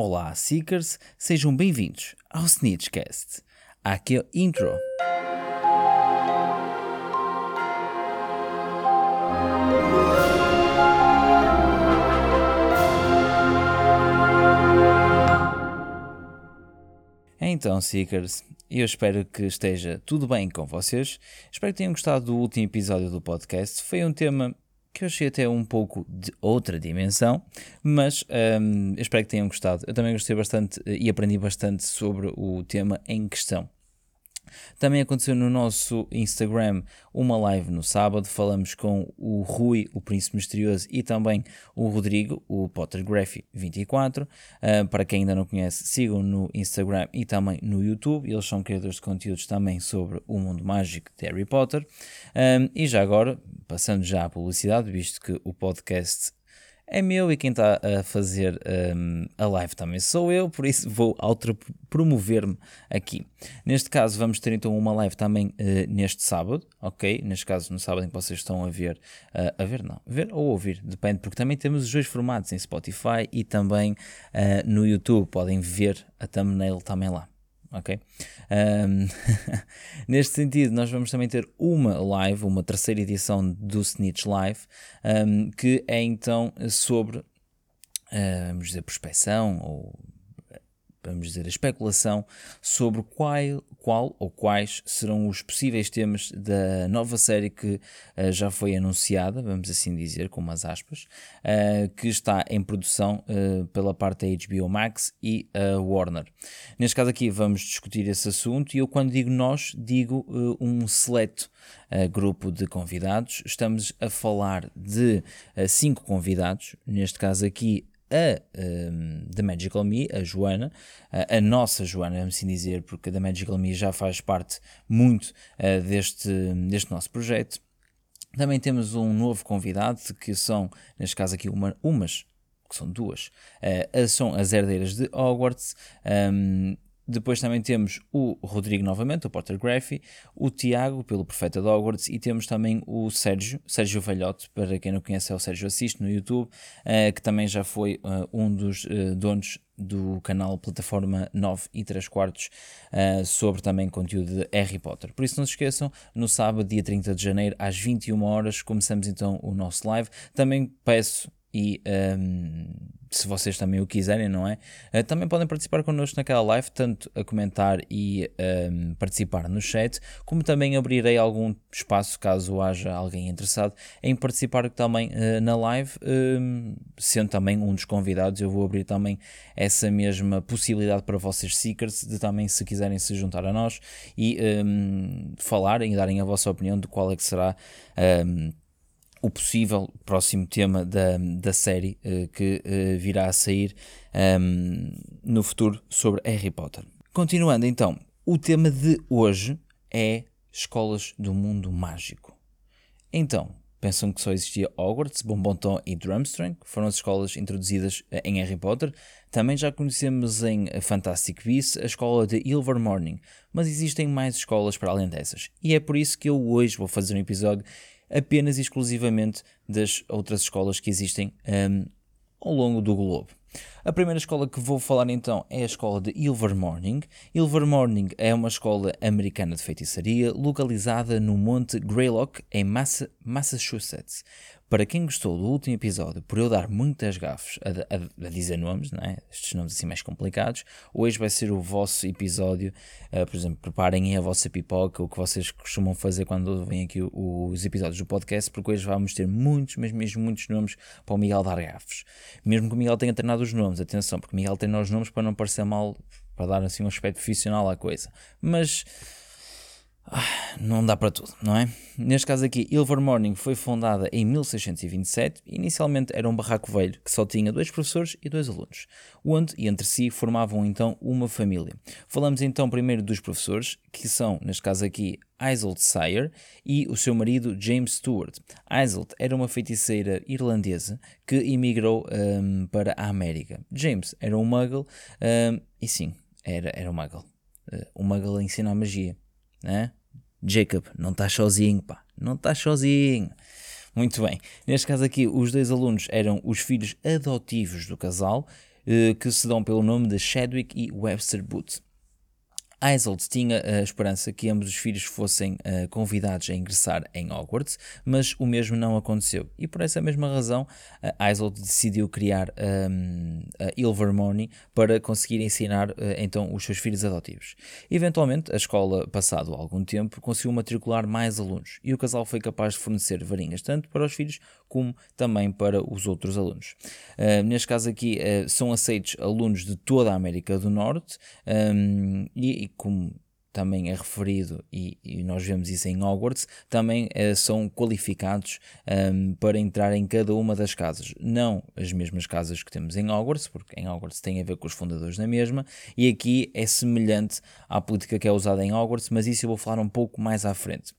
Olá, 0.00 0.32
Seekers, 0.32 0.96
sejam 1.18 1.56
bem-vindos 1.56 2.14
ao 2.30 2.44
Snitchcast. 2.44 3.42
Aqui 3.82 4.14
é 4.14 4.20
o 4.20 4.24
intro. 4.32 4.70
Então, 17.40 17.80
Seekers, 17.80 18.44
eu 18.70 18.84
espero 18.84 19.24
que 19.24 19.46
esteja 19.46 20.00
tudo 20.06 20.28
bem 20.28 20.48
com 20.48 20.64
vocês. 20.64 21.18
Espero 21.50 21.72
que 21.72 21.78
tenham 21.78 21.92
gostado 21.92 22.26
do 22.26 22.36
último 22.36 22.66
episódio 22.66 23.10
do 23.10 23.20
podcast. 23.20 23.82
Foi 23.82 24.04
um 24.04 24.12
tema 24.12 24.54
que 24.98 25.04
eu 25.04 25.06
achei 25.06 25.28
até 25.28 25.48
um 25.48 25.64
pouco 25.64 26.04
de 26.08 26.32
outra 26.40 26.78
dimensão, 26.78 27.42
mas 27.82 28.24
um, 28.60 28.94
espero 28.98 29.24
que 29.24 29.30
tenham 29.30 29.48
gostado. 29.48 29.84
Eu 29.86 29.94
também 29.94 30.12
gostei 30.12 30.34
bastante 30.34 30.80
eh, 30.84 30.96
e 31.00 31.08
aprendi 31.08 31.38
bastante 31.38 31.84
sobre 31.84 32.32
o 32.36 32.64
tema 32.64 33.00
em 33.06 33.28
questão. 33.28 33.68
Também 34.78 35.00
aconteceu 35.00 35.34
no 35.34 35.50
nosso 35.50 36.06
Instagram 36.10 36.82
uma 37.12 37.36
live 37.36 37.70
no 37.70 37.82
sábado. 37.82 38.26
Falamos 38.26 38.74
com 38.74 39.12
o 39.16 39.42
Rui, 39.42 39.88
o 39.92 40.00
Príncipe 40.00 40.36
Misterioso, 40.36 40.86
e 40.90 41.02
também 41.02 41.44
o 41.74 41.88
Rodrigo, 41.88 42.42
o 42.48 42.68
Pottergraphy24. 42.68 44.22
Uh, 44.24 44.88
para 44.88 45.04
quem 45.04 45.20
ainda 45.20 45.34
não 45.34 45.44
conhece, 45.44 45.86
sigam 45.86 46.22
no 46.22 46.50
Instagram 46.54 47.08
e 47.12 47.24
também 47.24 47.58
no 47.62 47.82
YouTube. 47.82 48.30
Eles 48.30 48.46
são 48.46 48.62
criadores 48.62 48.96
de 48.96 49.02
conteúdos 49.02 49.46
também 49.46 49.80
sobre 49.80 50.22
o 50.26 50.38
mundo 50.38 50.64
mágico 50.64 51.10
de 51.16 51.26
Harry 51.26 51.44
Potter. 51.44 51.86
Um, 52.34 52.68
e 52.74 52.86
já 52.86 53.02
agora, 53.02 53.38
passando 53.66 54.04
já 54.04 54.24
à 54.24 54.30
publicidade, 54.30 54.90
visto 54.90 55.20
que 55.20 55.40
o 55.44 55.52
podcast 55.52 56.32
é 56.90 57.02
meu 57.02 57.30
e 57.30 57.36
quem 57.36 57.50
está 57.50 57.80
a 57.82 58.02
fazer 58.02 58.58
um, 58.96 59.26
a 59.36 59.46
live 59.46 59.76
também 59.76 60.00
sou 60.00 60.32
eu, 60.32 60.48
por 60.48 60.66
isso 60.66 60.88
vou 60.90 61.16
promover-me 61.90 62.56
aqui. 62.90 63.26
Neste 63.64 63.90
caso, 63.90 64.18
vamos 64.18 64.40
ter 64.40 64.52
então 64.52 64.76
uma 64.76 64.92
live 64.92 65.16
também 65.16 65.48
uh, 65.48 65.52
neste 65.88 66.22
sábado, 66.22 66.66
ok? 66.80 67.20
Neste 67.22 67.46
caso, 67.46 67.72
no 67.72 67.78
sábado 67.78 68.04
em 68.04 68.08
que 68.08 68.14
vocês 68.14 68.38
estão 68.38 68.64
a 68.64 68.70
ver, 68.70 68.98
uh, 69.34 69.62
a 69.62 69.64
ver 69.64 69.82
não, 69.82 70.00
ver 70.06 70.28
ou 70.32 70.46
ouvir, 70.46 70.80
depende, 70.82 71.20
porque 71.20 71.36
também 71.36 71.56
temos 71.56 71.84
os 71.84 71.92
dois 71.92 72.06
formatos 72.06 72.52
em 72.52 72.58
Spotify 72.58 73.28
e 73.32 73.44
também 73.44 73.92
uh, 73.92 73.96
no 74.66 74.86
YouTube, 74.86 75.26
podem 75.28 75.60
ver 75.60 76.04
a 76.18 76.26
thumbnail 76.26 76.78
também 76.80 77.08
lá 77.08 77.28
ok? 77.70 77.98
Um, 78.50 79.06
neste 80.08 80.34
sentido, 80.34 80.72
nós 80.72 80.90
vamos 80.90 81.10
também 81.10 81.28
ter 81.28 81.48
uma 81.58 81.98
live, 81.98 82.44
uma 82.44 82.62
terceira 82.62 83.00
edição 83.00 83.52
do 83.52 83.80
Snitch 83.80 84.24
Live, 84.24 84.60
um, 85.04 85.50
que 85.50 85.84
é 85.86 86.02
então 86.02 86.52
sobre, 86.68 87.18
uh, 87.18 87.24
vamos 88.48 88.68
dizer, 88.68 88.82
prospecção 88.82 89.58
ou 89.62 89.98
vamos 91.08 91.28
dizer, 91.28 91.46
a 91.46 91.48
especulação 91.48 92.24
sobre 92.60 93.02
qual, 93.02 93.62
qual 93.78 94.14
ou 94.18 94.30
quais 94.30 94.82
serão 94.84 95.28
os 95.28 95.42
possíveis 95.42 95.90
temas 95.90 96.30
da 96.32 96.86
nova 96.88 97.16
série 97.16 97.50
que 97.50 97.80
uh, 98.16 98.32
já 98.32 98.50
foi 98.50 98.76
anunciada, 98.76 99.42
vamos 99.42 99.70
assim 99.70 99.94
dizer, 99.96 100.28
com 100.28 100.40
umas 100.40 100.64
aspas, 100.64 101.06
uh, 101.44 101.88
que 101.96 102.08
está 102.08 102.44
em 102.50 102.62
produção 102.62 103.24
uh, 103.28 103.66
pela 103.68 103.94
parte 103.94 104.26
da 104.26 104.46
HBO 104.46 104.68
Max 104.68 105.12
e 105.22 105.48
a 105.54 105.80
Warner. 105.80 106.26
Neste 106.78 106.94
caso 106.94 107.10
aqui 107.10 107.30
vamos 107.30 107.62
discutir 107.62 108.06
esse 108.06 108.28
assunto 108.28 108.74
e 108.74 108.78
eu 108.78 108.88
quando 108.88 109.10
digo 109.10 109.30
nós, 109.30 109.72
digo 109.76 110.26
um 110.60 110.86
seleto 110.86 111.50
grupo 112.10 112.52
de 112.52 112.66
convidados. 112.66 113.42
Estamos 113.44 113.92
a 114.00 114.10
falar 114.10 114.70
de 114.76 115.22
cinco 115.68 116.04
convidados, 116.04 116.76
neste 116.86 117.18
caso 117.18 117.46
aqui 117.46 117.87
a 118.10 118.40
um, 118.58 119.26
The 119.34 119.42
Magical 119.42 119.84
Me, 119.84 120.08
a 120.12 120.22
Joana, 120.22 120.72
a, 121.10 121.36
a 121.36 121.40
nossa 121.40 121.84
Joana, 121.84 122.18
vamos 122.18 122.36
assim 122.36 122.46
dizer, 122.46 122.82
porque 122.82 123.08
a 123.10 123.12
The 123.12 123.20
Magical 123.20 123.58
Me 123.58 123.74
já 123.74 123.92
faz 123.92 124.20
parte 124.20 124.60
muito 124.88 125.32
uh, 125.58 125.82
deste, 125.82 126.28
deste 126.68 126.90
nosso 126.90 127.10
projeto. 127.10 127.60
Também 128.36 128.60
temos 128.60 128.94
um 128.94 129.12
novo 129.12 129.44
convidado, 129.44 130.00
que 130.20 130.34
são, 130.34 130.70
neste 130.98 131.16
caso 131.16 131.34
aqui, 131.34 131.48
uma, 131.48 131.76
umas, 131.82 132.26
que 132.68 132.76
são 132.76 132.90
duas, 132.90 133.30
uh, 133.62 134.08
são 134.08 134.34
as 134.34 134.52
herdeiras 134.52 134.94
de 134.94 135.08
Hogwarts. 135.12 135.74
Um, 136.32 136.76
depois 137.08 137.40
também 137.40 137.62
temos 137.62 138.00
o 138.12 138.38
Rodrigo 138.42 138.84
novamente, 138.84 139.26
o 139.26 139.30
Potter 139.30 139.58
Graffy, 139.58 140.02
o 140.34 140.50
Tiago, 140.50 141.02
pelo 141.02 141.24
Profeta 141.24 141.62
de 141.62 141.66
Hogwarts, 141.66 142.08
e 142.08 142.18
temos 142.18 142.46
também 142.46 142.82
o 142.86 143.10
Sérgio, 143.10 143.60
Sérgio 143.66 144.00
Velhote, 144.00 144.50
para 144.50 144.78
quem 144.78 144.92
não 144.92 145.00
conhece 145.00 145.32
é 145.32 145.34
o 145.34 145.38
Sérgio 145.38 145.66
Assiste 145.66 146.02
no 146.02 146.10
YouTube, 146.10 146.48
uh, 146.48 147.12
que 147.14 147.22
também 147.22 147.48
já 147.48 147.64
foi 147.64 147.98
uh, 148.04 148.28
um 148.30 148.54
dos 148.54 148.84
uh, 148.84 149.16
donos 149.16 149.58
do 149.76 150.20
canal 150.22 150.58
Plataforma 150.58 151.30
9 151.32 151.68
e 151.72 151.84
3 151.84 152.08
quartos 152.08 152.50
sobre 153.24 153.62
também 153.62 153.88
conteúdo 153.88 154.34
de 154.34 154.48
Harry 154.52 154.76
Potter. 154.76 155.14
Por 155.14 155.24
isso 155.24 155.38
não 155.38 155.46
se 155.46 155.52
esqueçam, 155.52 155.92
no 156.12 156.26
sábado, 156.26 156.68
dia 156.68 156.82
30 156.82 157.14
de 157.14 157.22
janeiro, 157.22 157.54
às 157.60 157.78
21 157.78 158.20
horas, 158.24 158.60
começamos 158.60 159.06
então 159.06 159.38
o 159.40 159.54
nosso 159.54 159.86
live. 159.86 160.08
Também 160.34 160.66
peço 160.84 161.30
e 161.54 161.80
um, 162.18 162.74
se 163.10 163.26
vocês 163.26 163.56
também 163.56 163.80
o 163.80 163.86
quiserem, 163.86 164.28
não 164.28 164.46
é? 164.46 164.58
Uh, 164.92 165.02
também 165.04 165.28
podem 165.28 165.46
participar 165.46 165.82
connosco 165.82 166.16
naquela 166.16 166.42
live, 166.42 166.70
tanto 166.70 167.10
a 167.14 167.24
comentar 167.24 167.80
e 167.90 168.30
um, 168.70 168.94
participar 168.94 169.48
no 169.48 169.60
chat, 169.60 170.00
como 170.24 170.42
também 170.42 170.76
abrirei 170.76 171.16
algum 171.16 171.54
espaço 171.72 172.18
caso 172.18 172.60
haja 172.60 172.92
alguém 172.92 173.28
interessado 173.28 173.72
em 174.02 174.14
participar 174.14 174.68
também 174.70 175.08
uh, 175.08 175.40
na 175.40 175.56
live, 175.56 175.92
um, 176.02 176.74
sendo 176.96 177.28
também 177.28 177.58
um 177.58 177.74
dos 177.74 177.84
convidados. 177.84 178.40
Eu 178.40 178.50
vou 178.50 178.64
abrir 178.64 178.84
também 178.84 179.18
essa 179.56 179.90
mesma 179.90 180.42
possibilidade 180.42 181.02
para 181.02 181.18
vocês, 181.18 181.56
Seekers, 181.56 182.06
de 182.06 182.18
também, 182.18 182.48
se 182.48 182.64
quiserem 182.64 182.98
se 182.98 183.14
juntar 183.14 183.44
a 183.44 183.52
nós 183.52 183.80
e 184.16 184.38
um, 184.64 185.34
falarem 185.38 185.92
e 185.92 185.96
darem 185.96 186.20
a 186.20 186.24
vossa 186.24 186.50
opinião 186.50 186.78
de 186.78 186.86
qual 186.86 187.10
é 187.12 187.16
que 187.16 187.24
será 187.24 187.56
o 189.22 189.30
possível 189.30 189.92
próximo 190.04 190.46
tema 190.46 190.84
da, 190.84 191.18
da 191.18 191.52
série 191.52 191.98
uh, 192.04 192.28
que 192.28 192.62
uh, 192.64 192.98
virá 192.98 193.26
a 193.26 193.32
sair 193.32 193.74
um, 194.14 194.18
ehm, 194.18 194.92
no 195.24 195.42
futuro 195.42 195.82
sobre 195.88 196.20
Harry 196.24 196.50
Potter. 196.50 196.84
Continuando 197.12 197.66
então, 197.66 197.98
o 198.24 198.38
tema 198.38 198.70
de 198.70 199.00
hoje 199.08 199.58
é 199.92 200.24
escolas 200.52 201.14
do 201.18 201.32
mundo 201.32 201.70
mágico. 201.72 202.36
Então, 203.12 203.54
pensam 203.80 204.12
que 204.12 204.20
só 204.20 204.32
existia 204.32 204.70
Hogwarts, 204.76 205.22
Bonbonton 205.22 205.80
e 205.86 205.94
Durmstrang, 205.94 206.56
que 206.60 206.68
foram 206.68 206.88
as 206.88 206.96
escolas 206.96 207.36
introduzidas 207.36 208.02
eh, 208.10 208.22
em 208.24 208.36
Harry 208.36 208.56
Potter. 208.56 208.92
Também 209.30 209.56
já 209.56 209.70
conhecemos 209.70 210.42
em 210.42 210.66
Fantastic 210.80 211.44
Beasts 211.44 211.76
a 211.76 211.86
escola 211.86 212.26
de 212.26 212.42
Ilvermorning, 212.44 213.20
mas 213.52 213.68
existem 213.68 214.06
mais 214.06 214.36
escolas 214.36 214.76
para 214.76 214.90
além 214.90 215.08
dessas. 215.08 215.50
E 215.62 215.74
é 215.74 215.80
por 215.80 215.96
isso 215.96 216.18
que 216.18 216.28
eu 216.28 216.40
hoje 216.48 216.76
vou 216.76 216.88
fazer 216.88 217.14
um 217.14 217.18
episódio 217.18 217.64
apenas 218.10 218.58
e 218.58 218.62
exclusivamente 218.62 219.42
das 219.68 220.04
outras 220.08 220.42
escolas 220.42 220.80
que 220.80 220.90
existem 220.90 221.32
um, 221.46 221.86
ao 222.40 222.52
longo 222.52 222.80
do 222.80 222.94
globo. 222.94 223.28
A 223.84 223.92
primeira 223.92 224.18
escola 224.18 224.48
que 224.48 224.60
vou 224.60 224.78
falar 224.78 225.08
então 225.08 225.44
é 225.48 225.62
a 225.62 225.66
escola 225.66 226.00
de 226.00 226.12
Ilvermorning. 226.14 227.00
Ilvermorning 227.34 228.08
é 228.18 228.34
uma 228.34 228.48
escola 228.48 228.92
americana 229.00 229.56
de 229.56 229.62
feitiçaria 229.62 230.32
localizada 230.32 231.18
no 231.18 231.36
Monte 231.36 231.80
Greylock, 231.80 232.42
em 232.52 232.64
Massa 232.64 233.10
Massachusetts. 233.24 234.22
Para 234.68 234.84
quem 234.84 235.06
gostou 235.06 235.38
do 235.38 235.44
último 235.44 235.74
episódio, 235.74 236.20
por 236.20 236.38
eu 236.38 236.50
dar 236.50 236.68
muitas 236.68 237.16
gafes 237.16 237.58
a, 237.64 237.94
a, 237.94 238.26
a 238.26 238.28
dizer 238.28 238.58
nomes, 238.58 238.90
não 238.92 239.02
é? 239.02 239.16
estes 239.30 239.54
nomes 239.54 239.72
assim 239.72 239.86
mais 239.86 240.02
complicados, 240.02 240.62
hoje 240.92 241.18
vai 241.18 241.30
ser 241.30 241.50
o 241.50 241.58
vosso 241.58 242.06
episódio. 242.06 242.70
Uh, 243.10 243.24
por 243.24 243.34
exemplo, 243.34 243.56
preparem 243.62 244.14
a 244.14 244.20
vossa 244.20 244.50
pipoca, 244.50 245.02
o 245.02 245.08
que 245.08 245.16
vocês 245.16 245.50
costumam 245.50 245.94
fazer 245.94 246.26
quando 246.26 246.66
vêm 246.66 246.84
aqui 246.84 247.00
os 247.00 247.64
episódios 247.64 247.96
do 247.96 248.04
podcast, 248.04 248.50
porque 248.50 248.72
hoje 248.72 248.84
vamos 248.84 249.14
ter 249.14 249.26
muitos, 249.26 249.76
mas 249.76 249.90
mesmo 249.90 250.22
muitos 250.22 250.46
nomes 250.48 250.76
para 251.06 251.14
o 251.14 251.18
Miguel 251.18 251.42
dar 251.42 251.56
gafes. 251.62 252.04
Mesmo 252.44 252.68
que 252.68 252.74
o 252.74 252.78
Miguel 252.78 252.98
tenha 252.98 253.14
treinado 253.14 253.42
os 253.42 253.54
nomes, 253.54 253.80
atenção, 253.80 254.20
porque 254.20 254.34
o 254.34 254.36
Miguel 254.36 254.58
treina 254.58 254.78
os 254.80 254.90
nomes 254.90 255.08
para 255.08 255.22
não 255.22 255.32
parecer 255.32 255.64
mal, 255.64 255.96
para 256.36 256.44
dar 256.44 256.62
assim 256.62 256.82
um 256.82 256.88
aspecto 256.88 257.16
profissional 257.16 257.70
à 257.70 257.74
coisa. 257.76 258.12
Mas 258.38 258.84
não 260.60 260.84
dá 260.84 260.96
para 260.96 261.10
tudo, 261.10 261.34
não 261.42 261.56
é? 261.56 261.68
Neste 261.96 262.26
caso 262.26 262.44
aqui, 262.44 262.66
Ilvermorning 262.70 263.34
foi 263.34 263.54
fundada 263.54 264.08
em 264.12 264.24
1627. 264.24 265.42
Inicialmente 265.46 266.12
era 266.14 266.28
um 266.28 266.34
barraco 266.34 266.70
velho 266.70 267.00
que 267.04 267.10
só 267.10 267.26
tinha 267.26 267.52
dois 267.52 267.70
professores 267.70 268.16
e 268.22 268.28
dois 268.28 268.48
alunos, 268.48 268.86
onde 269.24 269.54
entre 269.58 269.86
si 269.86 270.10
formavam 270.10 270.64
então 270.64 270.96
uma 271.00 271.28
família. 271.28 271.74
Falamos 272.06 272.40
então 272.42 272.70
primeiro 272.70 273.02
dos 273.02 273.20
professores, 273.20 273.78
que 273.92 274.08
são, 274.08 274.38
neste 274.42 274.62
caso 274.62 274.84
aqui, 274.84 275.18
Isolt 275.40 275.78
Sire 275.78 276.30
e 276.64 276.86
o 276.88 276.96
seu 276.96 277.14
marido 277.14 277.56
James 277.58 277.94
Stewart. 277.94 278.36
Isolt 278.70 279.12
era 279.18 279.34
uma 279.34 279.48
feiticeira 279.48 280.22
irlandesa 280.26 281.00
que 281.26 281.36
emigrou 281.36 282.06
um, 282.12 282.66
para 282.66 282.94
a 282.96 283.08
América. 283.08 283.60
James 283.72 284.14
era 284.20 284.36
um 284.36 284.44
muggle 284.44 284.86
um, 285.22 285.60
e 285.80 285.88
sim, 285.88 286.14
era, 286.44 286.72
era 286.74 286.90
um 286.90 286.94
muggle. 286.94 287.24
Uh, 287.72 288.02
um 288.02 288.04
muggle 288.04 288.40
ensina 288.42 288.70
a 288.70 288.74
magia. 288.74 289.16
Né? 289.62 289.92
Jacob, 290.42 290.84
não 290.96 291.10
estás 291.10 291.32
sozinho, 291.32 291.82
pá, 291.82 292.02
não 292.18 292.34
estás 292.34 292.58
sozinho. 292.58 293.30
Muito 293.94 294.22
bem, 294.22 294.40
neste 294.66 294.86
caso 294.86 295.04
aqui, 295.04 295.26
os 295.26 295.50
dois 295.50 295.70
alunos 295.70 296.06
eram 296.10 296.40
os 296.44 296.60
filhos 296.60 296.94
adotivos 297.04 297.86
do 297.86 297.96
casal. 297.96 298.46
que 299.20 299.30
se 299.30 299.46
dão 299.46 299.62
pelo 299.62 299.82
nome 299.82 300.08
de 300.08 300.18
Chadwick 300.18 300.74
e 300.74 300.90
Webster 300.90 301.44
Booth. 301.44 301.82
Isolde 302.80 303.28
tinha 303.28 303.60
a 303.64 303.82
esperança 303.82 304.32
que 304.32 304.48
ambos 304.48 304.68
os 304.68 304.76
filhos 304.76 305.02
fossem 305.02 305.54
uh, 305.54 305.88
convidados 305.90 306.48
a 306.48 306.54
ingressar 306.54 307.04
em 307.12 307.32
Hogwarts, 307.32 307.76
mas 308.04 308.36
o 308.38 308.46
mesmo 308.46 308.76
não 308.76 308.96
aconteceu. 308.96 309.50
E 309.58 309.66
por 309.66 309.80
essa 309.80 310.00
mesma 310.00 310.32
razão, 310.32 310.62
uh, 311.02 311.24
Isolde 311.30 311.60
decidiu 311.60 312.08
criar 312.08 312.52
um, 312.88 313.42
a 313.58 313.72
Ilvermorny 313.76 314.48
para 314.72 315.00
conseguir 315.00 315.42
ensinar 315.42 315.90
uh, 315.90 315.94
então 316.18 316.54
os 316.54 316.64
seus 316.64 316.78
filhos 316.78 317.04
adotivos. 317.04 317.56
Eventualmente, 317.90 318.52
a 318.52 318.56
escola, 318.56 319.08
passado 319.08 319.52
algum 319.54 319.84
tempo, 319.84 320.20
conseguiu 320.20 320.52
matricular 320.52 321.04
mais 321.04 321.40
alunos 321.40 321.80
e 321.82 321.92
o 321.92 321.98
casal 321.98 322.24
foi 322.24 322.38
capaz 322.38 322.74
de 322.74 322.80
fornecer 322.80 323.24
varinhas 323.24 323.60
tanto 323.60 323.88
para 323.88 324.04
os 324.04 324.12
filhos 324.12 324.38
como 324.68 324.94
também 325.16 325.50
para 325.50 325.82
os 325.82 326.06
outros 326.06 326.38
alunos. 326.38 326.76
Uh, 327.18 327.42
neste 327.42 327.66
caso 327.66 327.90
aqui, 327.90 328.18
são 328.46 328.72
aceitos 328.72 329.16
alunos 329.18 329.64
de 329.64 329.74
toda 329.74 330.12
a 330.12 330.14
América 330.14 330.58
do 330.58 330.70
Norte 330.70 331.18
um, 331.74 332.26
e 332.36 332.67
como 332.76 333.14
também 333.58 333.90
é 333.90 333.94
referido, 333.94 334.64
e, 334.72 334.98
e, 335.02 335.24
nós 335.24 335.44
vemos 335.44 335.68
isso 335.68 335.88
em 335.88 336.00
Hogwarts, 336.00 336.46
também 336.68 337.08
eh, 337.12 337.34
são 337.34 337.68
qualificados 337.68 338.60
um, 338.86 338.92
ehm, 338.92 339.34
para 339.34 339.58
entrar 339.58 339.92
em 339.94 340.06
cada 340.06 340.32
uma 340.34 340.54
das 340.54 340.76
casas. 340.76 341.12
Não 341.18 341.62
as 341.74 341.92
mesmas 341.92 342.24
casas 342.24 342.62
que 342.62 342.70
temos 342.70 342.96
em 342.96 343.10
Hogwarts, 343.10 343.48
porque 343.48 343.78
em 343.80 343.88
Hogwarts 343.88 344.20
tem 344.20 344.40
a 344.40 344.44
ver 344.44 344.56
com 344.56 344.68
os 344.68 344.72
fundadores 344.74 345.16
da 345.16 345.26
mesma, 345.26 345.66
e 345.96 346.08
aqui 346.08 346.52
é 346.54 346.66
semelhante 346.66 347.40
à 347.68 347.80
política 347.80 348.16
que 348.16 348.28
é 348.28 348.32
usada 348.32 348.64
em 348.64 348.72
Hogwarts, 348.72 349.10
mas 349.10 349.26
isso 349.26 349.46
eu 349.46 349.48
vou 349.48 349.56
falar 349.56 349.80
um 349.80 349.88
pouco 349.88 350.20
mais 350.20 350.44
à 350.44 350.54
frente. 350.54 350.92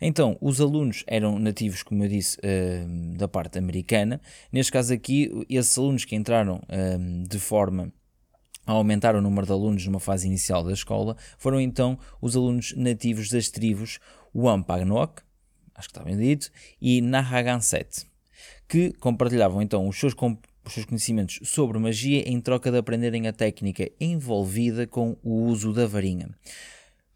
Então, 0.00 0.38
os 0.40 0.58
alunos 0.60 1.04
eram 1.06 1.38
nativos, 1.38 1.82
como 1.82 2.02
eu 2.04 2.08
disse, 2.08 2.38
ehm, 2.42 3.14
da 3.16 3.28
parte 3.28 3.58
americana. 3.58 4.20
Neste 4.50 4.72
caso 4.72 4.94
aqui, 4.94 5.30
esses 5.50 5.76
alunos 5.76 6.06
que 6.06 6.16
entraram 6.16 6.62
ehm, 6.70 7.24
de 7.24 7.38
forma 7.38 7.92
a 8.66 8.72
aumentar 8.72 9.14
o 9.14 9.22
número 9.22 9.46
de 9.46 9.52
alunos 9.52 9.86
numa 9.86 10.00
fase 10.00 10.26
inicial 10.26 10.64
da 10.64 10.72
escola, 10.72 11.16
foram 11.38 11.60
então 11.60 11.98
os 12.20 12.36
alunos 12.36 12.74
nativos 12.76 13.30
das 13.30 13.48
tribos 13.48 14.00
Wampanoag, 14.34 15.12
acho 15.74 15.88
que 15.88 15.92
está 15.92 16.02
bem 16.02 16.16
dito, 16.16 16.50
e 16.80 17.00
Narragansett, 17.00 18.06
que 18.68 18.92
compartilhavam 18.94 19.62
então 19.62 19.88
os 19.88 19.98
seus, 19.98 20.14
os 20.64 20.72
seus 20.72 20.84
conhecimentos 20.84 21.38
sobre 21.44 21.78
magia 21.78 22.28
em 22.28 22.40
troca 22.40 22.70
de 22.70 22.78
aprenderem 22.78 23.28
a 23.28 23.32
técnica 23.32 23.90
envolvida 24.00 24.86
com 24.86 25.16
o 25.22 25.44
uso 25.44 25.72
da 25.72 25.86
varinha. 25.86 26.28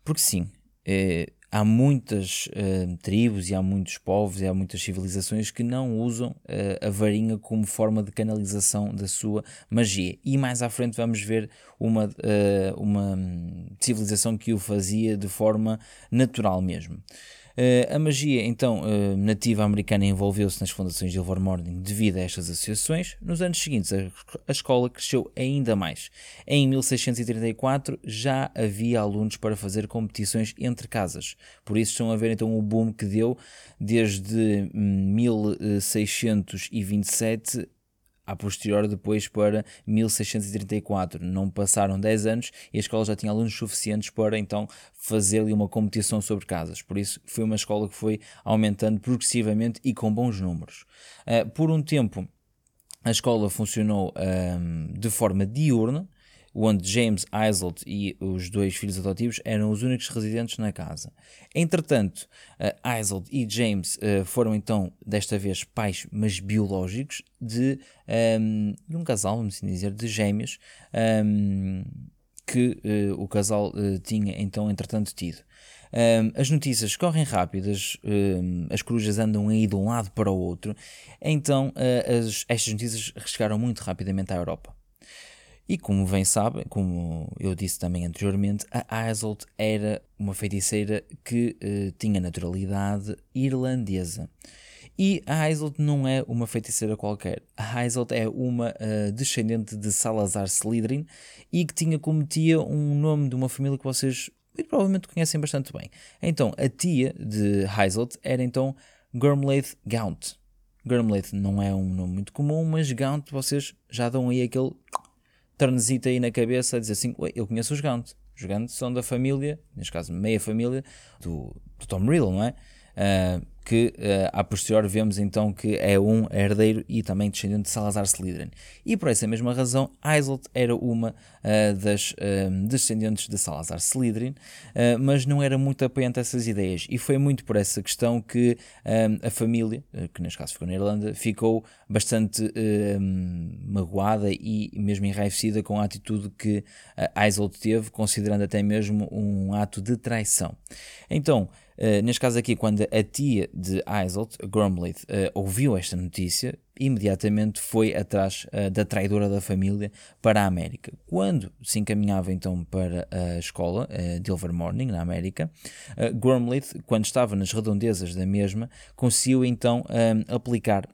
Porque 0.04 0.22
sim, 0.22 0.48
eh, 0.86 1.32
há 1.50 1.64
muitas 1.64 2.46
uh, 2.46 2.96
tribos 2.98 3.50
e 3.50 3.54
há 3.54 3.62
muitos 3.62 3.98
povos 3.98 4.40
e 4.40 4.46
há 4.46 4.54
muitas 4.54 4.82
civilizações 4.82 5.50
que 5.50 5.62
não 5.62 5.98
usam 5.98 6.30
uh, 6.30 6.86
a 6.86 6.90
varinha 6.90 7.36
como 7.36 7.66
forma 7.66 8.02
de 8.02 8.12
canalização 8.12 8.94
da 8.94 9.08
sua 9.08 9.42
magia. 9.68 10.16
E 10.24 10.38
mais 10.38 10.62
à 10.62 10.70
frente 10.70 10.96
vamos 10.96 11.20
ver 11.20 11.50
uma, 11.78 12.06
uh, 12.06 12.80
uma 12.80 13.18
civilização 13.80 14.38
que 14.38 14.52
o 14.52 14.58
fazia 14.58 15.16
de 15.16 15.28
forma 15.28 15.80
natural 16.10 16.62
mesmo. 16.62 17.02
Uh, 17.60 17.84
a 17.94 17.98
magia, 17.98 18.42
então, 18.46 18.80
uh, 18.80 19.14
nativa 19.18 19.62
americana 19.64 20.06
envolveu-se 20.06 20.58
nas 20.62 20.70
fundações 20.70 21.12
de 21.12 21.18
Ilvermorny 21.18 21.74
devido 21.74 22.16
a 22.16 22.20
estas 22.20 22.48
associações. 22.48 23.18
Nos 23.20 23.42
anos 23.42 23.58
seguintes, 23.58 23.92
a, 23.92 24.10
a, 24.48 24.52
escola 24.52 24.88
cresceu 24.88 25.30
ainda 25.36 25.76
mais. 25.76 26.10
Em 26.46 26.66
1634 26.66 27.98
já 28.02 28.50
havia 28.54 29.00
alunos 29.00 29.36
para 29.36 29.54
fazer 29.56 29.86
competições 29.86 30.54
entre 30.58 30.88
casas. 30.88 31.36
Por 31.62 31.76
isso 31.76 31.92
estão 31.92 32.10
a 32.10 32.16
ver 32.16 32.30
então 32.30 32.58
o 32.58 32.62
boom 32.62 32.94
que 32.94 33.04
deu 33.04 33.36
desde 33.78 34.70
1627 34.72 37.58
hum, 37.58 37.66
a 38.30 38.36
posterior 38.36 38.86
depois 38.86 39.26
para 39.26 39.64
1634. 39.84 41.24
Não 41.24 41.50
passaram 41.50 41.98
10 41.98 42.26
anos 42.26 42.50
e 42.72 42.78
a 42.78 42.80
escola 42.80 43.04
já 43.04 43.16
tinha 43.16 43.32
alunos 43.32 43.54
suficientes 43.54 44.08
para 44.08 44.38
então 44.38 44.68
fazer-lhe 44.94 45.52
uma 45.52 45.68
competição 45.68 46.20
sobre 46.20 46.46
casas. 46.46 46.80
Por 46.80 46.96
isso 46.96 47.20
foi 47.26 47.42
uma 47.42 47.56
escola 47.56 47.88
que 47.88 47.94
foi 47.94 48.20
aumentando 48.44 49.00
progressivamente 49.00 49.80
e 49.82 49.92
com 49.92 50.12
bons 50.14 50.40
números. 50.40 50.84
Uh, 51.26 51.48
por 51.50 51.70
um 51.70 51.82
tempo 51.82 52.28
a 53.02 53.10
escola 53.10 53.50
funcionou 53.50 54.12
um, 54.16 54.92
de 54.92 55.10
forma 55.10 55.44
diurna, 55.46 56.08
onde 56.54 56.88
James 56.88 57.24
Isolt 57.48 57.82
e 57.86 58.16
os 58.20 58.50
dois 58.50 58.76
filhos 58.76 58.98
adotivos 58.98 59.40
eram 59.44 59.70
os 59.70 59.82
únicos 59.82 60.08
residentes 60.08 60.58
na 60.58 60.72
casa. 60.72 61.12
Entretanto, 61.54 62.28
uh, 62.58 63.24
e 63.30 63.46
James 63.48 63.96
uh, 63.96 64.24
foram 64.24 64.54
então, 64.54 64.92
desta 65.04 65.38
vez, 65.38 65.64
pais, 65.64 66.06
mas 66.10 66.40
biológicos, 66.40 67.22
de, 67.40 67.78
um, 68.38 68.74
ehm, 68.88 68.98
um 68.98 69.04
casal, 69.04 69.36
vamos 69.36 69.56
assim 69.56 69.66
dizer, 69.66 69.92
de 69.92 70.08
gêmeos, 70.08 70.58
um, 70.92 70.98
ehm, 70.98 71.84
que 72.46 72.80
uh, 72.84 73.20
o 73.20 73.28
casal 73.28 73.72
tinha 74.02 74.34
então, 74.40 74.70
entretanto, 74.70 75.14
tido. 75.14 75.38
Um, 75.92 75.98
ehm, 75.98 76.32
as 76.34 76.50
notícias 76.50 76.96
correm 76.96 77.24
rápidas, 77.24 77.96
um, 78.04 78.66
as 78.70 78.82
corujas 78.82 79.18
andam 79.18 79.48
aí 79.48 79.66
de 79.66 79.76
um 79.76 79.86
lado 79.86 80.10
para 80.10 80.30
o 80.30 80.36
outro, 80.36 80.74
então 81.20 81.68
uh, 81.68 82.18
as, 82.26 82.44
estas 82.48 82.72
notícias 82.72 83.12
chegaram 83.26 83.58
muito 83.58 83.80
rapidamente 83.80 84.32
à 84.32 84.36
Europa. 84.36 84.79
E 85.70 85.78
como 85.78 86.04
bem 86.04 86.24
sabem, 86.24 86.64
como 86.68 87.30
eu 87.38 87.54
disse 87.54 87.78
também 87.78 88.04
anteriormente, 88.04 88.66
a 88.72 89.08
Isolt 89.08 89.44
era 89.56 90.02
uma 90.18 90.34
feiticeira 90.34 91.04
que 91.24 91.56
uh, 91.62 91.92
tinha 91.96 92.20
naturalidade 92.20 93.16
irlandesa. 93.32 94.28
E 94.98 95.22
a 95.24 95.48
Isolt 95.48 95.76
não 95.78 96.08
é 96.08 96.24
uma 96.26 96.48
feiticeira 96.48 96.96
qualquer. 96.96 97.44
A 97.56 97.86
Isolt 97.86 98.10
é 98.10 98.28
uma 98.28 98.70
uh, 98.70 99.12
descendente 99.12 99.76
de 99.76 99.92
Salazar 99.92 100.46
Slytherin 100.46 101.06
e 101.52 101.64
que 101.64 101.72
tinha 101.72 102.00
como 102.00 102.26
tia 102.26 102.60
um 102.60 102.96
nome 102.96 103.28
de 103.28 103.36
uma 103.36 103.48
família 103.48 103.78
que 103.78 103.84
vocês 103.84 104.28
muito 104.56 104.68
provavelmente 104.68 105.06
conhecem 105.06 105.40
bastante 105.40 105.72
bem. 105.72 105.88
Então, 106.20 106.52
a 106.58 106.68
tia 106.68 107.14
de 107.16 107.64
Isolt 107.86 108.16
era 108.24 108.42
então 108.42 108.74
Gormlaith 109.14 109.76
Gaunt. 109.86 110.34
Gormlaith 110.84 111.32
não 111.32 111.62
é 111.62 111.72
um 111.72 111.94
nome 111.94 112.14
muito 112.14 112.32
comum, 112.32 112.64
mas 112.64 112.90
Gaunt 112.90 113.30
vocês 113.30 113.72
já 113.88 114.08
dão 114.08 114.30
aí 114.30 114.42
aquele 114.42 114.72
turnzita 115.60 116.08
aí 116.08 116.18
na 116.18 116.30
cabeça 116.30 116.78
a 116.78 116.80
dizer 116.80 116.94
assim: 116.94 117.14
eu 117.34 117.46
conheço 117.46 117.74
os 117.74 117.80
Gaunt. 117.80 118.12
Os 118.34 118.44
Gaunt 118.44 118.68
são 118.68 118.92
da 118.92 119.02
família, 119.02 119.60
neste 119.76 119.92
caso 119.92 120.12
meia 120.12 120.40
família, 120.40 120.82
do, 121.20 121.54
do 121.78 121.86
Tom 121.86 122.00
Riddle, 122.00 122.32
não 122.32 122.44
é? 122.44 122.54
Uh, 122.96 123.46
que 123.64 123.94
uh, 123.98 124.30
a 124.32 124.42
posterior 124.42 124.86
vemos 124.88 125.18
então 125.18 125.52
que 125.52 125.76
é 125.76 125.98
um 125.98 126.26
herdeiro 126.32 126.84
e 126.88 127.02
também 127.02 127.30
descendente 127.30 127.64
de 127.64 127.70
Salazar 127.70 128.04
Slytherin. 128.04 128.50
E 128.84 128.96
por 128.96 129.08
essa 129.08 129.26
mesma 129.26 129.52
razão, 129.52 129.90
Isolt 130.18 130.46
era 130.54 130.74
uma 130.74 131.10
uh, 131.44 131.74
das 131.76 132.12
uh, 132.12 132.66
descendentes 132.66 133.28
de 133.28 133.38
Salazar 133.38 133.78
Slytherin, 133.78 134.34
mas 135.00 135.26
não 135.26 135.42
era 135.42 135.58
muito 135.58 135.84
apoiante 135.84 136.18
a 136.18 136.22
essas 136.22 136.46
ideias. 136.46 136.86
E 136.88 136.98
foi 136.98 137.18
muito 137.18 137.44
por 137.44 137.56
essa 137.56 137.82
questão 137.82 138.20
que 138.20 138.56
a 139.22 139.30
família, 139.30 139.82
que 140.12 140.22
neste 140.22 140.38
caso 140.38 140.52
ficou 140.52 140.66
na 140.66 140.74
Irlanda, 140.74 141.14
ficou 141.14 141.64
bastante 141.88 142.52
magoada 143.64 144.30
e 144.30 144.70
mesmo 144.74 145.06
enraivecida 145.06 145.62
com 145.62 145.78
a 145.80 145.84
atitude 145.84 146.30
que 146.30 146.64
Isolt 147.26 147.56
teve, 147.58 147.90
considerando 147.90 148.42
até 148.42 148.62
mesmo 148.62 149.08
um 149.10 149.52
ato 149.54 149.80
de 149.80 149.96
traição. 149.96 150.56
Então, 151.08 151.48
Uh, 151.80 152.02
neste 152.02 152.20
caso 152.20 152.38
aqui, 152.38 152.54
quando 152.54 152.82
a 152.82 153.02
tia 153.02 153.48
de 153.54 153.82
Isolt, 154.04 154.36
Grumblith, 154.46 155.04
uh, 155.04 155.30
ouviu 155.34 155.76
esta 155.76 155.96
notícia, 155.96 156.58
imediatamente 156.78 157.60
foi 157.60 157.94
atrás 157.94 158.46
uh, 158.46 158.70
da 158.70 158.84
traidora 158.84 159.28
da 159.28 159.40
família 159.40 159.92
para 160.20 160.42
a 160.42 160.46
América. 160.46 160.92
Quando 161.06 161.52
se 161.62 161.78
encaminhava 161.78 162.32
então 162.32 162.64
para 162.64 163.06
a 163.10 163.38
escola 163.38 163.88
uh, 163.90 164.20
de 164.20 164.30
Ilvermorning, 164.30 164.86
na 164.86 165.00
América, 165.00 165.50
uh, 165.96 166.14
Grumblith, 166.14 166.82
quando 166.86 167.04
estava 167.04 167.36
nas 167.36 167.52
redondezas 167.52 168.14
da 168.14 168.26
mesma, 168.26 168.70
conseguiu 168.96 169.44
então 169.44 169.84
aplicar 170.28 170.88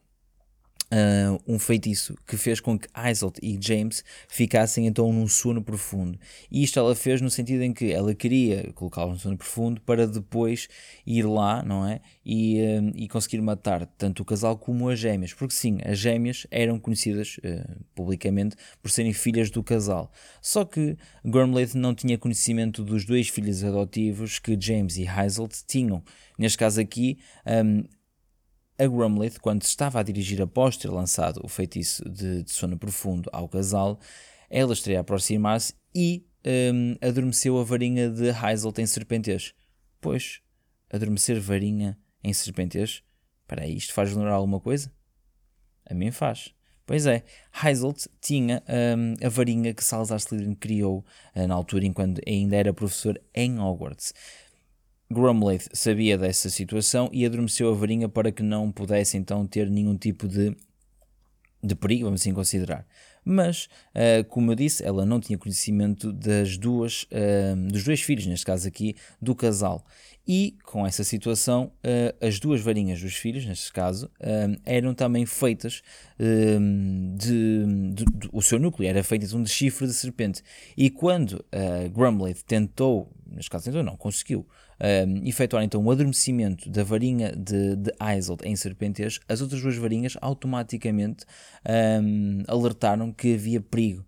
Uh, 0.89 1.37
um 1.45 1.59
feitiço 1.59 2.15
que 2.25 2.37
fez 2.37 2.61
com 2.61 2.79
que 2.79 2.87
Isolt 3.11 3.39
e 3.41 3.59
James 3.61 4.05
ficassem 4.29 4.87
então 4.87 5.11
num 5.11 5.27
sono 5.27 5.61
profundo. 5.61 6.17
E 6.49 6.63
isto 6.63 6.79
ela 6.79 6.95
fez 6.95 7.19
no 7.19 7.29
sentido 7.29 7.61
em 7.61 7.73
que 7.73 7.91
ela 7.91 8.15
queria 8.15 8.71
colocá-los 8.73 9.15
num 9.15 9.19
sono 9.19 9.37
profundo 9.37 9.81
para 9.81 10.07
depois 10.07 10.69
ir 11.05 11.23
lá, 11.23 11.61
não 11.61 11.85
é? 11.85 11.99
E, 12.25 12.61
uh, 12.61 12.91
e 12.95 13.07
conseguir 13.09 13.41
matar 13.41 13.85
tanto 13.97 14.21
o 14.21 14.25
casal 14.25 14.57
como 14.57 14.87
as 14.87 14.97
gêmeas. 14.97 15.33
Porque 15.33 15.53
sim, 15.53 15.79
as 15.83 15.99
gêmeas 15.99 16.47
eram 16.49 16.79
conhecidas 16.79 17.37
uh, 17.39 17.83
publicamente 17.93 18.55
por 18.81 18.89
serem 18.89 19.11
filhas 19.11 19.51
do 19.51 19.61
casal. 19.61 20.09
Só 20.41 20.63
que 20.63 20.97
Gormleth 21.25 21.75
não 21.75 21.93
tinha 21.93 22.17
conhecimento 22.17 22.81
dos 22.81 23.03
dois 23.03 23.27
filhos 23.27 23.61
adotivos 23.61 24.39
que 24.39 24.57
James 24.59 24.97
e 24.97 25.05
Isolt 25.05 25.53
tinham. 25.67 26.01
Neste 26.37 26.57
caso 26.57 26.79
aqui, 26.79 27.17
um, 27.45 27.83
a 28.77 28.85
Grumlith, 28.85 29.39
quando 29.39 29.63
estava 29.63 29.99
a 29.99 30.03
dirigir 30.03 30.41
após 30.41 30.77
ter 30.77 30.89
lançado 30.89 31.41
o 31.43 31.47
feitiço 31.47 32.07
de, 32.09 32.43
de 32.43 32.51
sono 32.51 32.77
profundo 32.77 33.29
ao 33.33 33.49
casal, 33.49 33.99
ela 34.49 34.73
estaria 34.73 34.99
a 34.99 35.01
aproximar-se 35.01 35.73
e 35.93 36.25
um, 36.73 36.95
adormeceu 37.01 37.57
a 37.57 37.63
varinha 37.63 38.09
de 38.09 38.29
Heiselt 38.29 38.77
em 38.79 38.85
serpentez. 38.85 39.53
Pois, 39.99 40.41
adormecer 40.91 41.39
varinha 41.39 41.97
em 42.23 42.31
serpentez? 42.33 43.03
Aí, 43.49 43.75
isto 43.75 43.93
faz 43.93 44.13
lembrar 44.13 44.33
alguma 44.33 44.59
coisa? 44.59 44.91
A 45.85 45.93
mim 45.93 46.11
faz. 46.11 46.53
Pois 46.85 47.05
é, 47.05 47.23
Heiselt 47.63 48.07
tinha 48.21 48.63
um, 48.97 49.25
a 49.25 49.27
varinha 49.27 49.73
que 49.73 49.83
Salazar 49.83 50.19
Slytherin 50.19 50.55
criou 50.55 51.05
uh, 51.35 51.47
na 51.47 51.53
altura, 51.53 51.85
enquanto 51.85 52.21
ainda 52.25 52.55
era 52.55 52.73
professor 52.73 53.21
em 53.35 53.59
Hogwarts. 53.59 54.13
Grumblade 55.09 55.65
sabia 55.73 56.17
dessa 56.17 56.49
situação 56.49 57.09
e 57.13 57.25
adormeceu 57.25 57.69
a 57.69 57.73
varinha 57.73 58.09
para 58.09 58.31
que 58.31 58.43
não 58.43 58.71
pudesse 58.71 59.17
então 59.17 59.47
ter 59.47 59.69
nenhum 59.69 59.97
tipo 59.97 60.27
de, 60.27 60.55
de 61.63 61.75
perigo, 61.75 62.05
vamos 62.05 62.21
assim 62.21 62.33
considerar. 62.33 62.85
Mas, 63.29 63.67
uh, 63.93 64.23
como 64.29 64.51
eu 64.51 64.55
disse, 64.55 64.85
ela 64.85 65.05
não 65.05 65.19
tinha 65.19 65.37
conhecimento 65.37 66.13
das 66.13 66.57
duas, 66.57 67.03
uh, 67.03 67.55
dos 67.69 67.83
dois 67.83 68.01
filhos, 68.01 68.25
neste 68.25 68.45
caso 68.45 68.65
aqui, 68.65 68.95
do 69.21 69.35
casal. 69.35 69.85
E 70.25 70.57
com 70.63 70.87
essa 70.87 71.03
situação, 71.03 71.73
uh, 71.83 72.25
as 72.25 72.39
duas 72.39 72.61
varinhas 72.61 73.01
dos 73.01 73.15
filhos, 73.15 73.45
neste 73.45 73.71
caso, 73.73 74.09
eram 74.65 74.93
também 74.93 75.25
feitas 75.25 75.81
de, 76.17 77.65
de, 77.93 78.05
de, 78.05 78.29
O 78.31 78.41
seu 78.41 78.59
núcleo 78.59 78.87
era 78.87 79.03
feito 79.03 79.25
de 79.25 79.49
chifre 79.49 79.87
de 79.87 79.93
serpente. 79.93 80.41
E 80.77 80.89
quando 80.89 81.33
uh, 81.33 81.89
Grumblade 81.89 82.45
tentou, 82.45 83.11
caso 83.49 83.65
tentou, 83.65 83.83
não, 83.83 83.97
conseguiu 83.97 84.47
efetuar 85.25 85.63
então 85.63 85.83
o 85.83 85.91
adormecimento 85.91 86.69
da 86.69 86.83
varinha 86.83 87.31
de, 87.35 87.75
de 87.75 87.91
Isold 88.17 88.47
em 88.47 88.55
serpentez, 88.55 89.19
as 89.27 89.41
outras 89.41 89.61
duas 89.61 89.75
varinhas 89.75 90.15
automaticamente 90.21 91.25
um, 92.01 92.43
alertaram 92.47 93.11
que 93.11 93.33
havia 93.33 93.59
perigo 93.59 94.06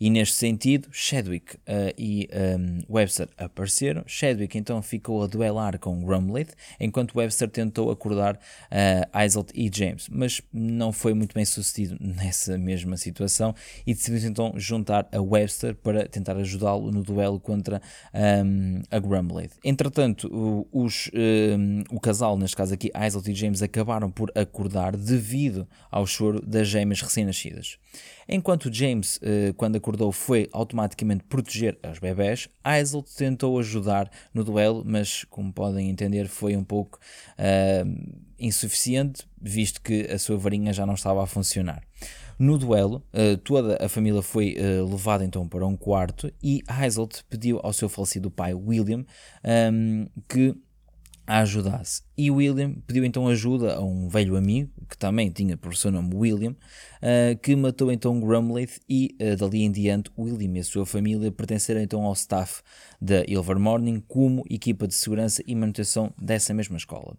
e 0.00 0.10
neste 0.10 0.36
sentido, 0.36 0.88
Chadwick 0.92 1.56
uh, 1.56 1.92
e 1.96 2.28
um, 2.58 2.80
Webster 2.88 3.28
apareceram. 3.36 4.02
Chadwick 4.06 4.56
então 4.56 4.82
ficou 4.82 5.22
a 5.22 5.26
duelar 5.26 5.78
com 5.78 6.04
Grumblade, 6.04 6.50
enquanto 6.78 7.16
Webster 7.16 7.48
tentou 7.48 7.90
acordar 7.90 8.36
uh, 8.36 9.46
e 9.54 9.70
James, 9.72 10.08
mas 10.10 10.40
não 10.52 10.92
foi 10.92 11.14
muito 11.14 11.34
bem 11.34 11.44
sucedido 11.44 11.96
nessa 12.00 12.58
mesma 12.58 12.96
situação 12.96 13.54
e 13.86 13.94
decidiu 13.94 14.28
então 14.28 14.52
juntar 14.56 15.08
a 15.12 15.20
Webster 15.20 15.74
para 15.74 16.06
tentar 16.06 16.36
ajudá-lo 16.36 16.90
no 16.90 17.02
duelo 17.02 17.40
contra 17.40 17.80
um, 18.14 18.82
a 18.90 18.98
Grumblade. 18.98 19.52
Entretanto, 19.64 20.28
os, 20.72 21.10
um, 21.14 21.82
o 21.90 22.00
casal, 22.00 22.38
neste 22.38 22.56
caso 22.56 22.74
aqui, 22.74 22.90
Isolt 23.06 23.26
e 23.28 23.34
James, 23.34 23.62
acabaram 23.62 24.10
por 24.10 24.30
acordar 24.34 24.96
devido 24.96 25.66
ao 25.90 26.06
choro 26.06 26.40
das 26.44 26.68
gêmeas 26.68 27.00
recém-nascidas. 27.00 27.78
Enquanto 28.28 28.72
James, 28.72 29.16
uh, 29.18 29.54
quando 29.54 29.76
acordou, 29.76 30.10
foi 30.10 30.48
automaticamente 30.52 31.24
proteger 31.24 31.78
as 31.82 31.98
bebés, 31.98 32.48
Isolt 32.80 33.08
tentou 33.16 33.58
ajudar 33.58 34.10
no 34.34 34.42
duelo, 34.42 34.82
mas 34.84 35.24
como 35.24 35.52
podem 35.52 35.88
entender, 35.88 36.26
foi 36.26 36.56
um 36.56 36.64
pouco 36.64 36.98
uh, 37.38 38.22
insuficiente, 38.38 39.26
visto 39.40 39.80
que 39.80 40.10
a 40.10 40.18
sua 40.18 40.36
varinha 40.36 40.72
já 40.72 40.84
não 40.84 40.94
estava 40.94 41.22
a 41.22 41.26
funcionar. 41.26 41.82
No 42.38 42.58
duelo, 42.58 43.02
uh, 43.14 43.36
toda 43.38 43.78
a 43.82 43.88
família 43.88 44.20
foi 44.20 44.56
levada 44.90 45.24
então 45.24 45.48
para 45.48 45.66
um 45.66 45.76
quarto 45.76 46.30
e 46.42 46.62
Isolt 46.84 47.22
pediu 47.30 47.60
ao 47.62 47.72
seu 47.72 47.88
falecido 47.88 48.30
pai 48.30 48.52
William 48.52 49.06
um, 49.72 50.06
que 50.28 50.54
a 51.26 51.40
ajudasse. 51.40 52.02
E 52.16 52.30
William 52.30 52.74
pediu 52.86 53.04
então 53.04 53.26
ajuda 53.28 53.74
a 53.74 53.80
um 53.82 54.08
velho 54.08 54.36
amigo, 54.36 54.70
que 54.88 54.96
também 54.96 55.30
tinha 55.30 55.56
por 55.56 55.76
seu 55.76 55.90
nome 55.90 56.14
William, 56.14 56.52
uh, 56.52 57.36
que 57.42 57.56
matou 57.56 57.90
então 57.90 58.20
Grumblade 58.20 58.80
e 58.88 59.16
uh, 59.20 59.36
dali 59.36 59.62
em 59.62 59.70
diante 59.70 60.10
William 60.16 60.56
e 60.56 60.60
a 60.60 60.64
sua 60.64 60.86
família 60.86 61.32
pertenceram 61.32 61.80
então 61.80 62.04
ao 62.04 62.12
staff 62.12 62.62
da 63.00 63.24
Ilvermorning 63.26 64.00
como 64.06 64.44
equipa 64.48 64.86
de 64.86 64.94
segurança 64.94 65.42
e 65.46 65.54
manutenção 65.54 66.12
dessa 66.16 66.54
mesma 66.54 66.76
escola. 66.76 67.16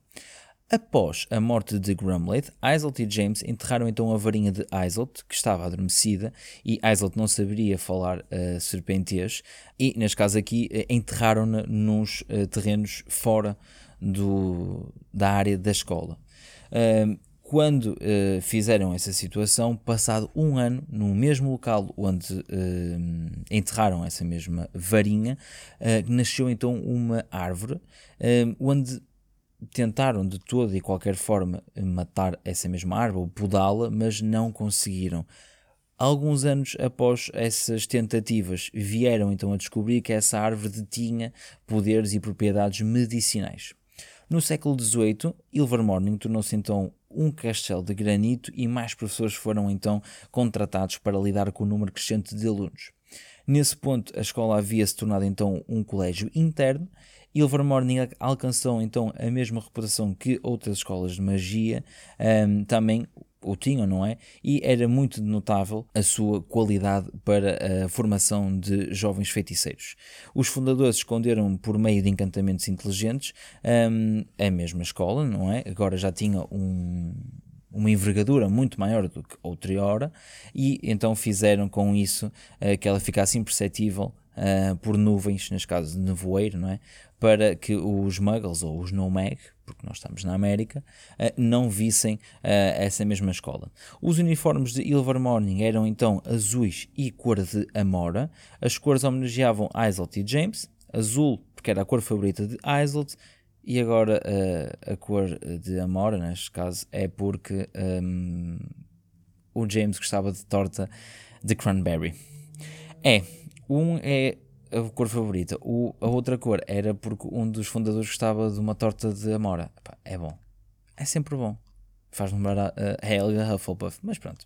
Após 0.70 1.26
a 1.30 1.40
morte 1.40 1.80
de 1.80 1.96
Grumblade, 1.96 2.52
Isolt 2.62 3.00
e 3.00 3.10
James 3.10 3.42
enterraram 3.42 3.88
então 3.88 4.14
a 4.14 4.18
varinha 4.18 4.52
de 4.52 4.66
Isolt, 4.86 5.24
que 5.26 5.34
estava 5.34 5.66
adormecida, 5.66 6.34
e 6.66 6.78
Isolt 6.84 7.16
não 7.16 7.26
saberia 7.26 7.78
falar 7.78 8.20
uh, 8.20 8.60
serpentez, 8.60 9.44
e 9.80 9.94
neste 9.98 10.18
caso 10.18 10.38
aqui 10.38 10.70
enterraram-na 10.90 11.64
nos 11.64 12.22
uh, 12.24 12.46
terrenos 12.48 13.02
fora 13.08 13.58
do, 14.01 14.94
da 15.13 15.32
área 15.32 15.58
da 15.58 15.72
escola. 15.72 16.18
Quando 17.50 17.94
uh, 17.94 18.42
fizeram 18.42 18.94
essa 18.94 19.13
situação, 19.13 19.74
passado 19.74 20.30
um 20.36 20.58
ano, 20.58 20.84
no 20.89 21.16
mesmo 21.16 21.50
local 21.50 21.94
onde 21.96 22.44
enterraram 23.50 24.04
essa 24.04 24.25
mesma 24.25 24.70
varinha, 24.74 25.38
uh, 25.80 26.12
nasceu 26.12 26.50
então 26.50 26.75
uma 26.75 27.25
árvore 27.32 27.80
onde 28.60 29.01
tentaram 29.74 30.27
de 30.27 30.39
toda 30.39 30.75
e 30.75 30.82
qualquer 30.82 31.16
forma 31.16 31.63
matar 31.82 32.38
essa 32.44 32.68
mesma 32.68 32.98
árvore 32.98 33.22
ou 33.22 33.30
podá-la, 33.30 33.89
mas 33.89 34.22
não 34.22 34.51
conseguiram. 34.51 35.25
Alguns 35.98 36.44
anos 36.44 36.75
após 36.77 37.32
essas 37.34 37.88
tentativas, 37.88 38.70
vieram 38.74 39.32
então 39.32 39.54
a 39.54 39.58
descobrir 39.58 40.01
que 40.01 40.12
essa 40.12 40.38
árvore 40.38 40.82
detinha 40.82 41.34
poderes 41.66 42.13
e 42.13 42.20
propriedades 42.20 42.82
medicinais. 42.82 43.74
No 44.29 44.41
século 44.41 44.75
XVIII, 44.77 45.34
Ilvermorning 45.53 46.17
tornou-se 46.17 46.53
então 46.53 46.91
um 47.10 47.31
castelo 47.31 47.81
de 47.81 47.93
granito 47.93 48.51
e 48.53 48.67
mais 48.67 48.93
professores 48.93 49.34
foram 49.34 49.72
então 49.72 50.01
contratados 50.29 50.98
para 50.98 51.17
lidar 51.17 51.50
com 51.53 51.63
o 51.63 51.67
número 51.67 51.93
crescente 51.93 52.36
de 52.36 52.46
alunos. 52.46 52.91
Nesse 53.48 53.77
ponto, 53.77 54.12
a 54.17 54.22
escola 54.22 54.57
havia 54.57 54.86
se 54.86 54.98
tornado 54.98 55.24
então 55.24 55.63
um 55.65 55.81
colégio 55.81 56.29
interno. 56.36 56.89
Ilvermorning 57.34 58.00
alcançou 58.19 58.81
então 58.81 59.13
a 59.17 59.31
mesma 59.31 59.62
reputação 59.62 60.13
que 60.13 60.38
outras 60.43 60.79
escolas 60.79 61.13
de 61.13 61.22
magia, 61.22 61.81
um, 62.19 62.65
também 62.65 63.07
o 63.41 63.56
tinham, 63.56 63.86
não 63.86 64.06
é? 64.06 64.17
E 64.44 64.62
era 64.63 64.88
muito 64.88 65.22
notável 65.22 65.86
a 65.94 66.01
sua 66.01 66.41
qualidade 66.41 67.10
para 67.24 67.86
a 67.86 67.89
formação 67.89 68.60
de 68.60 68.94
jovens 68.94 69.29
feiticeiros. 69.29 69.96
Os 70.34 70.48
fundadores 70.48 70.98
esconderam 70.98 71.56
por 71.58 71.77
meio 71.77 72.01
de 72.01 72.10
encantamentos 72.10 72.67
inteligentes 72.67 73.34
um, 73.91 74.25
a 74.38 74.50
mesma 74.50 74.84
escola, 74.84 75.25
não 75.25 75.51
é? 75.51 75.63
Agora 75.67 75.98
já 75.98 76.12
tinha 76.12 76.41
um, 76.51 77.13
uma 77.72 77.89
envergadura 77.91 78.50
muito 78.50 78.79
maior 78.79 79.08
do 79.08 79.24
que 79.24 79.38
outrora 79.44 80.12
e 80.53 80.79
então 80.84 81.15
fizeram 81.15 81.70
com 81.70 81.96
isso 81.96 82.27
uh, 82.27 82.77
que 82.79 82.88
ela 82.88 83.00
ficasse 83.00 83.38
imperceptível 83.38 84.13
uh, 84.38 84.75
por 84.77 84.98
nuvens, 84.98 85.50
neste 85.51 85.67
caso 85.67 85.98
de 85.98 86.00
nevoeiro, 86.00 86.58
não 86.58 86.70
é? 86.70 86.79
Para 87.20 87.56
que 87.56 87.76
os 87.76 88.20
muggles 88.20 88.64
ou 88.64 88.80
os 88.80 88.92
no-mag, 88.92 89.38
porque 89.66 89.86
nós 89.86 89.98
estamos 89.98 90.24
na 90.24 90.34
América, 90.34 90.84
uh, 91.14 91.34
não 91.36 91.70
vissem 91.70 92.16
uh, 92.16 92.20
essa 92.44 93.04
mesma 93.04 93.32
escola. 93.32 93.72
Os 94.02 94.20
uniformes 94.20 94.74
de 94.74 94.82
Ilvermorning 94.84 95.64
eram 95.64 95.86
então 95.86 96.22
azuis 96.26 96.88
e 96.96 97.12
cor 97.12 97.42
de 97.42 97.68
Amora. 97.74 98.30
As 98.62 98.78
cores 98.78 99.04
homenageavam 99.04 99.70
Isolt 99.88 100.18
e 100.18 100.24
James. 100.26 100.70
Azul, 100.94 101.44
porque 101.54 101.70
era 101.70 101.82
a 101.82 101.86
cor 101.86 102.02
favorita 102.02 102.48
de 102.48 102.58
Isolt, 102.84 103.16
e 103.64 103.82
agora 103.82 104.22
uh, 104.24 104.94
a 104.94 104.96
cor 104.96 105.28
de 105.60 105.78
Amora, 105.80 106.18
neste 106.18 106.50
caso, 106.50 106.88
é 106.90 107.10
porque 107.10 107.68
um, 108.02 108.58
o 109.54 109.70
James 109.70 110.00
gostava 110.00 110.32
de 110.32 110.46
torta 110.46 110.90
de 111.44 111.54
cranberry. 111.54 112.16
É, 113.04 113.22
um 113.70 113.98
é 114.02 114.38
a 114.72 114.90
cor 114.90 115.08
favorita. 115.08 115.58
O, 115.62 115.96
a 116.02 116.08
outra 116.08 116.38
cor 116.38 116.62
era 116.68 116.94
porque 116.94 117.28
um 117.32 117.50
dos 117.50 117.68
fundadores 117.68 118.08
gostava 118.08 118.50
de 118.50 118.60
uma 118.60 118.76
torta 118.76 119.14
de 119.14 119.32
amora. 119.32 119.72
Epá, 119.78 119.98
é 120.04 120.18
bom. 120.18 120.38
É 120.96 121.06
sempre 121.06 121.36
bom. 121.36 121.58
Faz 122.12 122.32
lembrar 122.32 122.58
a, 122.58 122.74
a 123.02 123.14
Helga 123.14 123.54
Hufflepuff, 123.54 124.00
mas 124.02 124.18
pronto. 124.18 124.46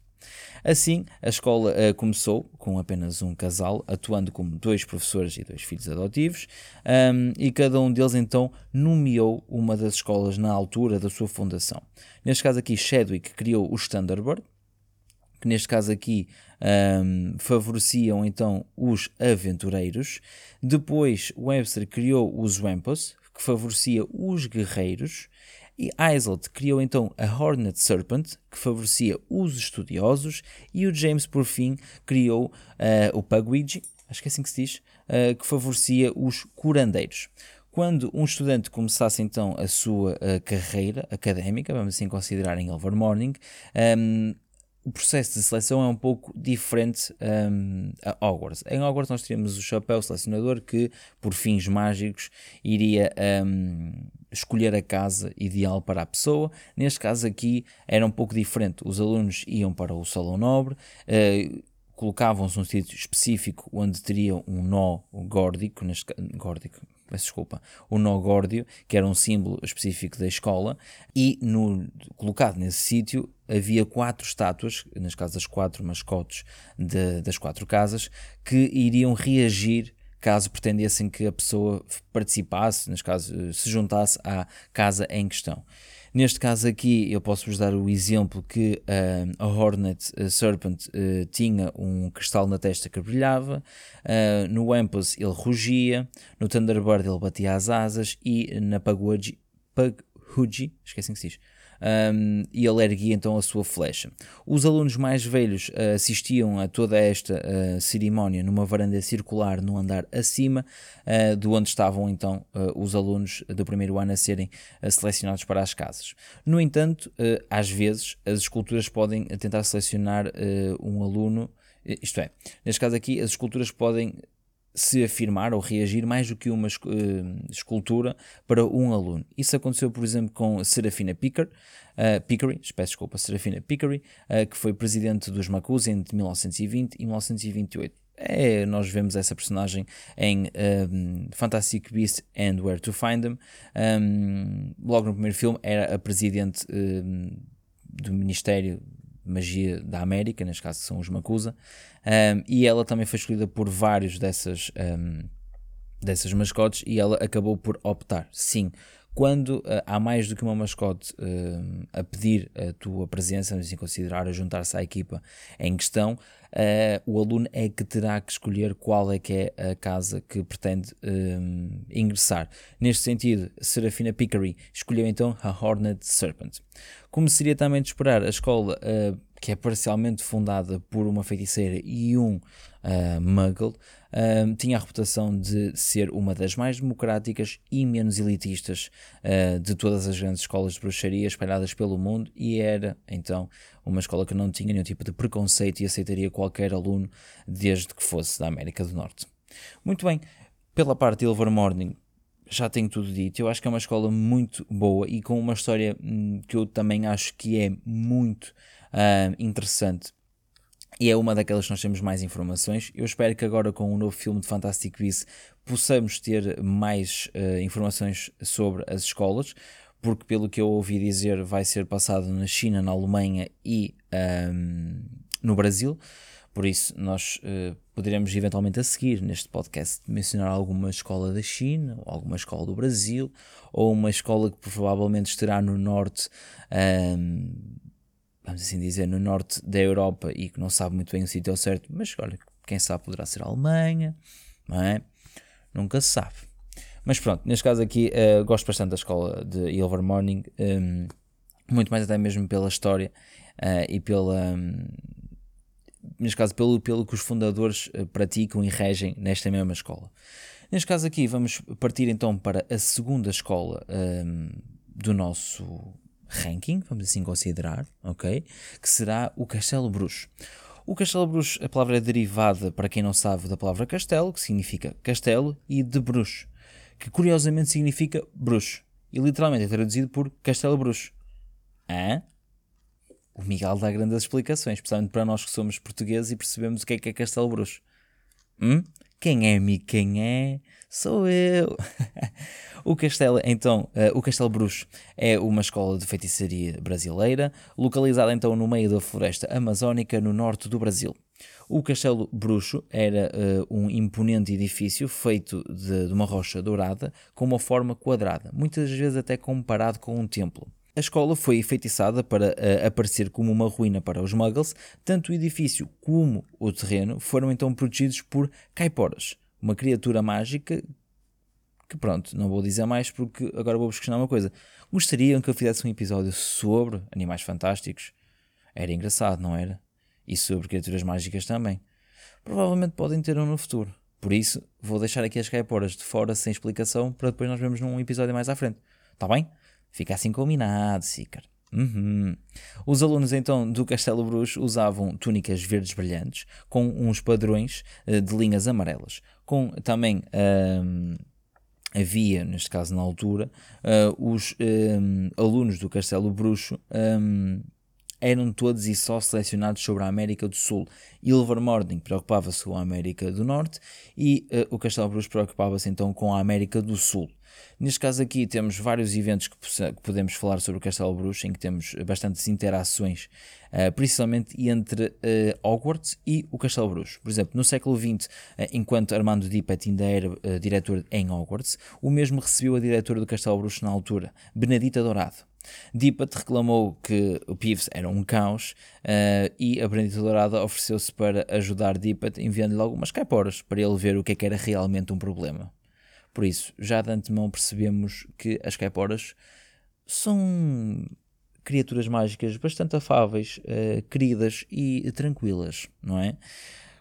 Assim, 0.64 1.06
a 1.22 1.30
escola 1.30 1.72
uh, 1.72 1.96
começou 1.96 2.44
com 2.58 2.78
apenas 2.78 3.22
um 3.22 3.34
casal, 3.34 3.84
atuando 3.88 4.32
como 4.32 4.58
dois 4.58 4.86
professores 4.86 5.38
e 5.38 5.44
dois 5.44 5.64
filhos 5.64 5.90
adotivos, 5.90 6.48
um, 6.86 7.34
e 7.38 7.52
cada 7.52 7.80
um 7.80 7.92
deles 7.92 8.14
então 8.14 8.52
nomeou 8.72 9.44
uma 9.48 9.76
das 9.76 9.96
escolas 9.96 10.38
na 10.38 10.52
altura 10.52 11.00
da 11.00 11.10
sua 11.10 11.28
fundação. 11.28 11.82
Neste 12.24 12.44
caso 12.44 12.60
aqui, 12.60 12.78
Chadwick 12.78 13.34
criou 13.34 13.72
o 13.72 13.76
Standardbird, 13.76 14.44
que 15.40 15.48
neste 15.48 15.68
caso 15.68 15.92
aqui 15.92 16.28
um, 16.62 17.36
favoreciam 17.38 18.26
então 18.26 18.66
os 18.76 19.10
aventureiros. 19.20 20.20
Depois 20.62 21.32
Webster 21.38 21.88
criou 21.88 22.40
os 22.40 22.58
Wampus, 22.58 23.16
que 23.34 23.42
favorecia 23.42 24.04
os 24.12 24.46
guerreiros. 24.46 25.28
E 25.78 25.90
Isolt 26.16 26.48
criou 26.50 26.80
então 26.80 27.12
a 27.18 27.26
Hornet 27.26 27.80
Serpent, 27.80 28.36
que 28.52 28.58
favorecia 28.58 29.18
os 29.30 29.58
estudiosos. 29.58 30.44
E 30.74 30.86
o 30.86 30.94
James, 30.94 31.26
por 31.26 31.44
fim, 31.44 31.78
criou 32.06 32.46
uh, 32.46 33.18
o 33.18 33.24
Pugwidge, 33.24 33.82
acho 34.08 34.22
que 34.22 34.28
é 34.28 34.30
assim 34.30 34.44
que 34.44 34.50
se 34.50 34.62
diz, 34.62 34.82
uh, 35.10 35.36
que 35.36 35.46
favorecia 35.46 36.12
os 36.16 36.46
curandeiros. 36.56 37.30
Quando 37.72 38.12
um 38.14 38.26
estudante 38.26 38.70
começasse 38.70 39.22
então 39.24 39.56
a 39.58 39.66
sua 39.66 40.12
uh, 40.16 40.42
carreira 40.44 41.08
académica, 41.10 41.74
vamos 41.74 41.96
assim 41.96 42.10
considerar 42.10 42.58
em 42.58 42.68
Ilvermorning, 42.68 43.34
um, 43.98 44.36
o 44.84 44.92
processo 44.92 45.34
de 45.34 45.44
seleção 45.44 45.82
é 45.84 45.88
um 45.88 45.96
pouco 45.96 46.34
diferente 46.36 47.14
um, 47.22 47.92
a 48.04 48.26
Hogwarts. 48.26 48.64
Em 48.68 48.82
Hogwarts 48.82 49.10
nós 49.10 49.22
teríamos 49.22 49.58
o 49.58 49.62
chapéu 49.62 50.02
selecionador 50.02 50.62
que, 50.62 50.92
por 51.20 51.34
fins 51.34 51.68
mágicos, 51.68 52.32
iria 52.64 53.14
um, 53.46 53.92
escolher 54.32 54.74
a 54.74 54.82
casa 54.82 55.32
ideal 55.38 55.82
para 55.82 56.02
a 56.02 56.06
pessoa. 56.06 56.52
Neste 56.76 57.00
caso 57.00 57.28
aqui 57.28 57.64
era 57.88 58.06
um 58.06 58.12
pouco 58.12 58.34
diferente. 58.34 58.82
Os 58.84 59.00
alunos 59.00 59.46
iam 59.48 59.72
para 59.72 59.94
o 59.94 60.04
salão 60.04 60.38
nobre, 60.38 60.74
uh, 60.74 61.64
colocavam-se 62.02 62.58
num 62.58 62.66
sítio 62.66 62.96
específico 62.96 63.70
onde 63.72 64.02
teriam 64.02 64.44
um 64.48 64.64
nó 64.64 65.02
górdico, 65.14 65.86
neste, 65.86 66.12
górdico, 66.36 66.82
peço 67.08 67.26
desculpa, 67.26 67.62
o 67.88 68.00
nó 68.00 68.18
górdio, 68.18 68.66
que 68.88 68.98
era 68.98 69.06
um 69.06 69.14
símbolo 69.14 69.60
específico 69.62 70.18
da 70.18 70.26
escola, 70.26 70.80
e 71.16 71.38
no, 71.44 71.88
colocado 72.18 72.58
nesse 72.58 72.80
sítio 72.80 73.30
havia 73.48 73.86
quatro 73.86 74.26
estátuas, 74.26 74.84
nas 74.96 75.14
casas 75.14 75.46
quatro 75.46 75.84
mascotes 75.84 76.44
de, 76.76 77.22
das 77.22 77.38
quatro 77.38 77.68
casas, 77.68 78.10
que 78.44 78.72
iriam 78.74 79.14
reagir 79.14 79.94
caso 80.20 80.50
pretendessem 80.50 81.08
que 81.08 81.28
a 81.28 81.32
pessoa 81.32 81.86
participasse, 82.12 82.90
neste 82.90 83.04
caso 83.04 83.54
se 83.54 83.70
juntasse 83.70 84.18
à 84.24 84.48
casa 84.74 85.06
em 85.08 85.28
questão. 85.28 85.64
Neste 86.14 86.42
caso 86.42 86.68
aqui, 86.68 87.10
eu 87.10 87.22
posso-vos 87.22 87.58
dar 87.58 87.74
o 87.74 87.90
exemplo 87.90 88.44
que 88.44 88.82
uh, 88.82 89.32
a 89.40 89.48
Hornet 89.48 90.12
a 90.22 90.30
Serpent 90.30 90.88
uh, 90.88 91.26
tinha 91.28 91.72
um 91.74 92.10
cristal 92.10 92.46
na 92.48 92.60
testa 92.60 92.90
que 92.90 93.00
brilhava, 93.00 93.64
uh, 94.04 94.48
no 94.52 94.66
Wampus 94.66 95.16
ele 95.18 95.32
rugia, 95.32 96.10
no 96.38 96.50
Thunderbird 96.50 97.08
ele 97.08 97.18
batia 97.18 97.56
as 97.56 97.70
asas 97.70 98.18
e 98.26 98.60
na 98.60 98.78
Pugwudgie, 98.78 99.40
Pugwudgie 99.74 100.74
esquecem 100.84 101.14
que 101.14 101.22
se 101.22 101.30
diz, 101.30 101.40
um, 101.82 102.44
e 102.54 102.66
ele 102.66 102.84
erguia 102.84 103.14
então 103.14 103.38
a 103.38 103.42
sua 103.42 103.64
flecha. 103.64 104.12
Os 104.46 104.66
alunos 104.66 104.96
mais 104.96 105.26
velhos 105.26 105.70
uh, 105.70 105.96
assistiam 105.96 106.60
a 106.60 106.68
toda 106.68 106.98
esta 106.98 107.36
uh, 107.36 107.82
cerimónia 107.82 108.44
numa 108.44 108.66
varanda 108.66 109.02
circular 109.02 109.62
no 109.62 109.78
andar 109.78 110.06
acima, 110.12 110.66
uh, 111.06 111.36
de 111.36 111.48
onde 111.48 111.70
estavam 111.70 112.10
então 112.10 112.46
os 112.76 112.96
alunos 112.96 113.44
do 113.48 113.66
primeiro 113.66 113.98
ano 113.98 114.12
a 114.12 114.18
serem 114.18 114.50
selecionados 114.90 115.44
para 115.44 115.62
as 115.62 115.74
casas. 115.74 116.14
No 116.46 116.60
entanto, 116.60 117.12
às 117.50 117.70
vezes 117.70 118.18
as 118.26 118.40
esculturas 118.40 118.90
podem 118.90 119.26
tentar 119.26 119.64
selecionar 119.64 120.32
um 120.82 121.04
aluno 121.04 121.50
isto 121.84 122.20
é, 122.20 122.30
neste 122.64 122.80
caso 122.80 122.96
aqui, 122.96 123.20
as 123.20 123.32
esculturas 123.32 123.72
podem 123.72 124.14
se 124.74 125.04
afirmar 125.04 125.54
ou 125.54 125.60
reagir 125.60 126.06
mais 126.06 126.28
do 126.28 126.36
que 126.36 126.50
uma 126.50 126.68
uh, 126.68 127.46
escultura 127.50 128.16
para 128.48 128.66
um 128.66 128.94
aluno. 128.94 129.26
Isso 129.38 129.56
aconteceu, 129.56 129.92
por 129.92 130.04
exemplo, 130.04 130.32
com 130.32 130.64
Serafina 130.64 131.14
Picker, 131.14 131.50
uh, 131.98 132.22
Pickery, 132.26 132.60
peço 132.76 132.92
desculpa, 132.92 133.18
Serafina 133.18 133.62
Pickery, 133.62 134.02
uh, 134.30 134.48
que 134.48 134.58
foi 134.58 134.74
presidente 134.74 135.30
dos 135.30 135.48
Macus 135.48 135.88
entre 135.88 136.16
1920 136.16 136.96
e 136.96 137.06
1928. 137.06 138.02
É, 138.24 138.68
nós 138.68 138.88
vemos 138.88 139.16
essa 139.16 139.34
personagem 139.34 139.84
em 140.16 140.44
um, 140.92 141.28
Fantastic 141.32 141.92
Beasts 141.92 142.24
and 142.38 142.62
Where 142.62 142.80
to 142.80 142.94
Find 142.94 143.24
Them. 143.24 143.40
Um, 143.76 144.76
logo 144.80 145.08
no 145.08 145.14
primeiro 145.14 145.36
filme 145.36 145.58
era 145.64 145.96
a 145.96 145.98
presidente 145.98 146.64
um, 146.72 147.32
do 147.84 148.14
Ministério 148.14 148.80
magia 149.26 149.82
da 149.82 150.02
América, 150.02 150.44
neste 150.44 150.62
caso 150.62 150.80
são 150.80 151.00
os 151.00 151.10
Macusa, 151.10 151.56
um, 152.06 152.44
e 152.48 152.66
ela 152.66 152.84
também 152.84 153.06
foi 153.06 153.18
escolhida 153.18 153.48
por 153.48 153.70
vários 153.70 154.18
dessas, 154.18 154.72
um, 154.76 155.24
dessas 156.02 156.34
mascotes 156.34 156.84
e 156.86 157.00
ela 157.00 157.18
acabou 157.18 157.56
por 157.56 157.80
optar, 157.84 158.28
sim, 158.32 158.72
quando 159.14 159.58
uh, 159.60 159.84
há 159.86 160.00
mais 160.00 160.28
do 160.28 160.36
que 160.36 160.44
uma 160.44 160.56
mascote 160.56 161.14
uh, 161.14 161.88
a 161.92 162.04
pedir 162.04 162.50
a 162.56 162.72
tua 162.74 163.08
presença, 163.08 163.56
assim 163.56 163.76
considerar 163.76 164.28
a 164.28 164.32
juntar-se 164.32 164.76
à 164.78 164.82
equipa 164.82 165.22
em 165.60 165.76
questão, 165.76 166.14
uh, 166.14 167.02
o 167.06 167.20
aluno 167.20 167.46
é 167.52 167.68
que 167.68 167.84
terá 167.84 168.22
que 168.22 168.32
escolher 168.32 168.74
qual 168.74 169.12
é 169.12 169.20
que 169.20 169.52
é 169.58 169.72
a 169.72 169.76
casa 169.76 170.22
que 170.22 170.44
pretende 170.44 170.94
ingressar. 171.90 172.50
Neste 172.80 173.04
sentido, 173.04 173.52
Serafina 173.60 174.14
Pickery 174.14 174.56
escolheu 174.74 175.06
então 175.06 175.38
a 175.42 175.50
Hornet 175.50 176.06
Serpent. 176.06 176.60
Como 177.12 177.30
seria 177.30 177.56
também 177.56 177.82
de 177.82 177.90
esperar, 177.90 178.24
a 178.24 178.30
escola, 178.30 178.80
que 179.42 179.52
é 179.52 179.56
parcialmente 179.56 180.24
fundada 180.24 180.80
por 180.90 181.06
uma 181.06 181.24
feiticeira 181.24 181.82
e 181.84 182.18
um 182.18 182.40
Muggle, 183.22 183.76
uh, 184.12 184.56
tinha 184.56 184.78
a 184.78 184.80
reputação 184.80 185.38
de 185.38 185.76
ser 185.78 186.10
uma 186.10 186.34
das 186.34 186.56
mais 186.56 186.80
democráticas 186.80 187.60
e 187.72 187.86
menos 187.86 188.20
elitistas 188.20 188.90
uh, 189.24 189.60
de 189.60 189.76
todas 189.76 190.08
as 190.08 190.20
grandes 190.20 190.42
escolas 190.42 190.74
de 190.74 190.80
bruxaria 190.80 191.28
espalhadas 191.28 191.74
pelo 191.74 191.98
mundo 191.98 192.32
e 192.36 192.60
era 192.60 192.98
então 193.08 193.50
uma 193.86 194.00
escola 194.00 194.26
que 194.26 194.34
não 194.34 194.52
tinha 194.52 194.74
nenhum 194.74 194.84
tipo 194.84 195.04
de 195.04 195.12
preconceito 195.12 195.82
e 195.82 195.86
aceitaria 195.86 196.30
qualquer 196.30 196.74
aluno 196.74 197.10
desde 197.48 197.94
que 197.94 198.04
fosse 198.04 198.40
da 198.40 198.48
América 198.48 198.84
do 198.84 198.94
Norte. 198.94 199.28
Muito 199.84 200.06
bem, 200.06 200.20
pela 200.74 200.96
parte 200.96 201.20
de 201.20 201.26
Ilvermorning, 201.26 201.96
já 202.52 202.70
tenho 202.70 202.90
tudo 202.90 203.12
dito. 203.12 203.40
Eu 203.40 203.48
acho 203.48 203.62
que 203.62 203.68
é 203.68 203.70
uma 203.70 203.78
escola 203.78 204.12
muito 204.12 204.66
boa 204.70 205.08
e 205.10 205.22
com 205.22 205.40
uma 205.40 205.54
história 205.54 205.96
hum, 206.04 206.42
que 206.48 206.56
eu 206.56 206.66
também 206.66 207.08
acho 207.08 207.34
que 207.36 207.60
é 207.60 207.72
muito 207.86 208.54
uh, 208.94 209.36
interessante 209.40 210.14
e 211.00 211.10
é 211.10 211.16
uma 211.16 211.34
daquelas 211.34 211.66
que 211.66 211.72
nós 211.72 211.82
temos 211.82 212.02
mais 212.02 212.22
informações. 212.22 212.92
Eu 212.94 213.06
espero 213.06 213.36
que 213.36 213.46
agora 213.46 213.72
com 213.74 213.92
o 213.92 213.98
novo 213.98 214.16
filme 214.16 214.40
de 214.40 214.48
Fantastic 214.48 215.00
Beasts 215.00 215.26
possamos 215.66 216.20
ter 216.20 216.62
mais 216.62 217.28
uh, 217.34 217.60
informações 217.60 218.30
sobre 218.42 218.84
as 218.88 219.04
escolas, 219.04 219.56
porque 220.02 220.26
pelo 220.26 220.50
que 220.50 220.62
eu 220.62 220.68
ouvi 220.68 221.00
dizer 221.00 221.44
vai 221.44 221.66
ser 221.66 221.86
passado 221.86 222.28
na 222.28 222.46
China, 222.46 222.82
na 222.82 222.92
Alemanha 222.92 223.50
e 223.66 223.96
um, 224.14 224.18
ehm, 224.18 225.04
no 225.42 225.56
Brasil. 225.56 225.98
Por 226.54 226.66
isso, 226.66 226.94
nós 226.98 227.40
uh, 227.44 227.76
poderemos 227.96 228.36
eventualmente 228.36 228.80
a 228.80 228.84
seguir 228.84 229.22
neste 229.22 229.48
podcast 229.48 230.02
mencionar 230.06 230.50
alguma 230.50 230.90
escola 230.90 231.32
da 231.32 231.42
China, 231.42 231.96
ou 232.06 232.14
alguma 232.14 232.36
escola 232.36 232.66
do 232.66 232.76
Brasil, 232.76 233.32
ou 233.72 233.94
uma 233.94 234.10
escola 234.10 234.52
que 234.52 234.58
provavelmente 234.58 235.28
estará 235.28 235.62
no 235.62 235.78
norte 235.78 236.30
um, 236.70 236.76
ehm, 236.78 237.52
vamos 238.44 238.62
assim 238.62 238.80
dizer, 238.80 239.08
no 239.08 239.18
norte 239.18 239.66
da 239.66 239.80
Europa 239.80 240.32
e 240.36 240.50
que 240.50 240.60
não 240.60 240.70
sabe 240.70 240.96
muito 240.96 241.12
bem 241.12 241.24
o 241.24 241.28
sítio 241.28 241.56
certo, 241.56 241.90
mas 241.90 242.14
olha, 242.20 242.38
quem 242.68 242.80
sabe 242.80 243.06
poderá 243.06 243.26
ser 243.26 243.44
a 243.44 243.46
Alemanha, 243.46 244.14
não 244.68 244.82
é? 244.82 245.02
Nunca 245.74 246.02
se 246.02 246.10
sabe. 246.10 246.36
Mas 247.06 247.18
pronto, 247.18 247.44
neste 247.46 247.64
caso 247.64 247.82
aqui 247.82 248.12
uh, 248.12 248.44
gosto 248.44 248.68
bastante 248.68 248.90
da 248.90 248.96
escola 248.96 249.46
de 249.46 249.70
Ilvermorning, 249.72 250.44
um, 250.60 250.64
ehm, 250.64 251.08
muito 251.72 251.90
mais 251.90 252.04
até 252.04 252.18
mesmo 252.18 252.46
pela 252.46 252.68
história 252.68 253.10
uh, 253.64 253.86
e 253.88 254.02
pela. 254.02 254.54
Um, 254.54 254.86
neste 256.20 256.38
caso, 256.38 256.54
pelo, 256.56 256.80
pelo 256.80 257.06
que 257.06 257.14
os 257.14 257.22
fundadores 257.22 257.88
uh, 257.88 258.06
praticam 258.08 258.64
e 258.64 258.70
regem 258.70 259.16
nesta 259.18 259.50
mesma 259.52 259.74
escola. 259.74 260.12
Neste 260.72 260.88
caso 260.88 261.06
aqui, 261.06 261.28
vamos 261.28 261.62
partir 261.80 262.08
então 262.08 262.38
para 262.38 262.66
a 262.70 262.78
segunda 262.78 263.30
escola 263.30 263.86
um, 263.90 263.94
ehm, 263.94 264.50
do 264.88 265.14
nosso 265.14 265.94
ranking, 266.28 266.82
vamos 266.88 267.10
assim 267.10 267.24
considerar, 267.24 267.86
ok? 268.02 268.46
Que 268.82 268.90
será 268.90 269.34
o 269.36 269.46
Castelo 269.46 269.90
Bruxo. 269.90 270.30
O 270.86 270.96
Castelo 270.96 271.28
Bruxo, 271.28 271.64
a 271.64 271.70
palavra 271.70 271.98
é 271.98 272.00
derivada, 272.00 272.72
para 272.72 272.90
quem 272.90 273.04
não 273.04 273.14
sabe, 273.14 273.48
da 273.48 273.58
palavra 273.58 273.86
castelo, 273.86 274.34
que 274.34 274.40
significa 274.40 274.96
castelo, 275.04 275.58
e 275.70 275.84
de 275.84 276.00
bruxo, 276.00 276.48
que 276.98 277.10
curiosamente 277.10 277.70
significa 277.70 278.26
bruxo. 278.34 278.84
E 279.12 279.20
literalmente 279.20 279.66
é 279.66 279.68
traduzido 279.68 280.08
por 280.08 280.32
Castelo 280.42 280.78
Bruxo. 280.78 281.12
Hã? 281.90 282.24
O 283.44 283.48
Miguel 283.48 283.76
dá 283.78 283.92
grandes 283.92 284.18
explicações, 284.18 284.78
especialmente 284.78 285.10
para 285.10 285.26
nós 285.26 285.44
que 285.44 285.52
somos 285.52 285.80
portugueses 285.80 286.32
e 286.32 286.36
percebemos 286.36 286.84
o 286.84 286.86
que 286.86 286.94
é 286.94 287.00
que 287.00 287.10
é 287.10 287.14
Castelo 287.14 287.50
Bruxo. 287.50 287.82
Hum? 288.62 288.84
Quem 289.20 289.52
é, 289.52 289.58
amigo? 289.58 289.84
Quem 289.86 290.22
é? 290.22 290.60
Sou 290.90 291.28
eu! 291.28 291.76
o 292.86 292.96
Castelo, 292.96 293.40
então, 293.44 293.90
uh, 293.96 294.18
o 294.18 294.22
Castelo 294.22 294.50
Bruxo 294.50 294.86
é 295.18 295.40
uma 295.40 295.62
escola 295.62 295.98
de 295.98 296.06
feitiçaria 296.06 296.80
brasileira, 296.82 297.52
localizada 297.78 298.32
então 298.32 298.56
no 298.56 298.68
meio 298.68 298.90
da 298.90 299.00
floresta 299.00 299.48
amazónica 299.56 300.22
no 300.22 300.34
norte 300.34 300.70
do 300.70 300.78
Brasil. 300.78 301.16
O 301.68 301.82
Castelo 301.82 302.30
Bruxo 302.32 302.84
era 302.90 303.32
uh, 303.34 303.66
um 303.76 303.90
imponente 303.90 304.54
edifício 304.54 305.08
feito 305.08 305.64
de, 305.74 306.08
de 306.08 306.14
uma 306.14 306.26
rocha 306.26 306.62
dourada 306.62 307.12
com 307.34 307.46
uma 307.46 307.60
forma 307.60 307.96
quadrada, 307.96 308.52
muitas 308.54 308.92
vezes 308.92 309.18
até 309.18 309.36
comparado 309.36 310.00
com 310.00 310.20
um 310.20 310.28
templo. 310.28 310.68
A 310.96 311.00
escola 311.00 311.36
foi 311.36 311.58
enfeitiçada 311.58 312.24
para 312.24 312.48
uh, 312.50 312.88
aparecer 312.88 313.30
como 313.30 313.52
uma 313.52 313.68
ruína 313.68 314.02
para 314.02 314.22
os 314.22 314.34
Muggles, 314.34 314.76
tanto 315.06 315.32
o 315.32 315.36
edifício 315.36 315.88
como 316.02 316.46
o 316.60 316.72
terreno 316.72 317.20
foram 317.20 317.52
então 317.52 317.74
protegidos 317.74 318.22
por 318.22 318.52
caiporas, 318.76 319.38
uma 319.62 319.76
criatura 319.76 320.22
mágica 320.22 320.84
que 321.92 321.98
pronto, 321.98 322.38
não 322.38 322.48
vou 322.48 322.62
dizer 322.62 322.86
mais 322.86 323.12
porque 323.12 323.52
agora 323.54 323.78
vou-vos 323.78 323.98
questionar 323.98 324.18
uma 324.18 324.28
coisa. 324.28 324.50
Gostariam 324.92 325.42
que 325.42 325.50
eu 325.50 325.54
fizesse 325.54 325.86
um 325.86 325.90
episódio 325.90 326.32
sobre 326.32 327.02
animais 327.12 327.42
fantásticos? 327.42 328.14
Era 328.74 328.94
engraçado, 328.94 329.42
não 329.42 329.58
era? 329.58 329.78
E 330.26 330.38
sobre 330.38 330.70
criaturas 330.70 331.04
mágicas 331.04 331.46
também. 331.46 331.82
Provavelmente 332.46 332.94
podem 332.94 333.22
ter 333.22 333.38
um 333.38 333.46
no 333.46 333.58
futuro. 333.58 333.94
Por 334.22 334.32
isso, 334.32 334.64
vou 334.82 335.00
deixar 335.00 335.22
aqui 335.26 335.38
as 335.38 335.50
caiporas 335.50 335.92
de 335.98 336.04
fora 336.06 336.34
sem 336.34 336.52
explicação 336.52 337.12
para 337.12 337.30
depois 337.30 337.50
nós 337.50 337.60
vermos 337.60 337.82
num 337.82 338.00
episódio 338.00 338.34
mais 338.34 338.48
à 338.48 338.56
frente. 338.56 338.78
Está 339.14 339.28
bem? 339.28 339.50
Fica 339.92 340.16
assim 340.16 340.32
combinado, 340.32 341.06
Sicar. 341.06 341.44
Uhum. 341.74 342.36
Os 342.86 343.02
alunos 343.02 343.32
então 343.32 343.70
do 343.70 343.86
Castelo 343.86 344.26
Bruxo 344.26 344.62
usavam 344.62 345.16
túnicas 345.16 345.64
verdes 345.64 345.94
brilhantes 345.94 346.46
com 346.68 346.86
uns 346.86 347.22
padrões 347.22 347.84
uh, 348.06 348.22
de 348.22 348.36
linhas 348.36 348.68
amarelas, 348.68 349.22
com 349.46 349.70
também 349.82 350.22
havia, 351.94 352.44
neste 352.46 352.70
caso 352.70 352.96
na 352.96 353.02
altura, 353.02 353.52
uh, 353.84 354.32
os 354.34 354.56
um, 354.60 355.30
alunos 355.38 355.78
do 355.78 355.90
Castelo 355.90 356.32
Bruxo 356.32 356.80
um, 356.90 357.62
eram 358.20 358.54
todos 358.54 358.86
e 358.86 358.96
só 358.96 359.20
selecionados 359.20 359.82
sobre 359.82 360.04
a 360.04 360.08
América 360.08 360.48
do 360.48 360.56
Sul. 360.56 360.88
Ilvermorning 361.22 362.00
preocupava-se 362.00 362.64
com 362.64 362.78
a 362.78 362.82
América 362.82 363.32
do 363.32 363.44
Norte 363.44 363.80
e 364.18 364.48
uh, 364.52 364.76
o 364.76 364.80
Castelo 364.80 365.10
Bruxo 365.10 365.30
preocupava-se 365.30 365.90
então 365.90 366.14
com 366.14 366.34
a 366.34 366.40
América 366.40 366.82
do 366.82 366.96
Sul. 366.96 367.30
Neste 367.80 368.00
caso 368.00 368.22
aqui 368.22 368.46
temos 368.46 368.78
vários 368.78 369.16
eventos 369.16 369.48
que, 369.48 369.58
que 369.58 370.02
podemos 370.02 370.34
falar 370.34 370.60
sobre 370.60 370.78
o 370.78 370.82
Castelo 370.82 371.14
Bruxo, 371.14 371.48
em 371.48 371.54
que 371.54 371.60
temos 371.60 371.96
bastantes 372.06 372.48
interações, 372.48 373.28
uh, 373.74 373.92
principalmente 373.92 374.56
entre 374.70 375.08
uh, 375.08 375.68
Hogwarts 375.68 376.18
e 376.26 376.46
o 376.52 376.58
Castelo 376.58 376.90
Bruxo. 376.90 377.20
Por 377.22 377.30
exemplo, 377.30 377.52
no 377.56 377.64
século 377.64 377.98
XX, 377.98 378.26
uh, 378.26 378.30
enquanto 378.72 379.16
Armando 379.16 379.50
Dippet 379.50 379.90
ainda 379.90 380.06
era 380.06 380.60
diretor 380.60 381.04
em 381.10 381.30
Hogwarts, 381.30 381.78
o 382.02 382.10
mesmo 382.10 382.40
recebeu 382.40 382.76
a 382.76 382.80
diretora 382.80 383.20
do 383.20 383.26
Castelo 383.26 383.58
Bruxo 383.58 383.84
na 383.84 383.92
altura, 383.92 384.34
Benedita 384.54 385.02
Dourado. 385.02 385.52
Dippet 385.94 386.36
reclamou 386.36 386.98
que 387.04 387.40
o 387.48 387.56
Peeves 387.56 387.90
era 387.92 388.08
um 388.10 388.24
caos 388.24 388.74
uh, 389.04 389.54
e 389.60 389.82
a 389.82 389.88
Benedita 389.88 390.22
Dourada 390.22 390.64
ofereceu-se 390.64 391.12
para 391.12 391.46
ajudar 391.50 391.98
Dippet 391.98 392.42
enviando-lhe 392.42 392.82
algumas 392.82 393.12
caiporas 393.12 393.62
para 393.62 393.82
ele 393.82 393.96
ver 393.98 394.18
o 394.18 394.24
que, 394.24 394.32
é 394.32 394.36
que 394.36 394.46
era 394.46 394.56
realmente 394.56 395.14
um 395.14 395.18
problema. 395.18 395.72
Por 396.34 396.46
isso, 396.46 396.74
já 396.80 397.02
de 397.02 397.12
antemão 397.12 397.50
percebemos 397.50 398.26
que 398.38 398.60
as 398.64 398.78
caiporas 398.78 399.36
são 400.06 401.06
criaturas 401.64 402.08
mágicas 402.08 402.58
bastante 402.58 402.96
afáveis, 402.96 403.60
uh, 403.60 404.02
queridas 404.10 404.66
e 404.72 405.12
tranquilas, 405.12 405.88
não 406.02 406.20
é? 406.20 406.38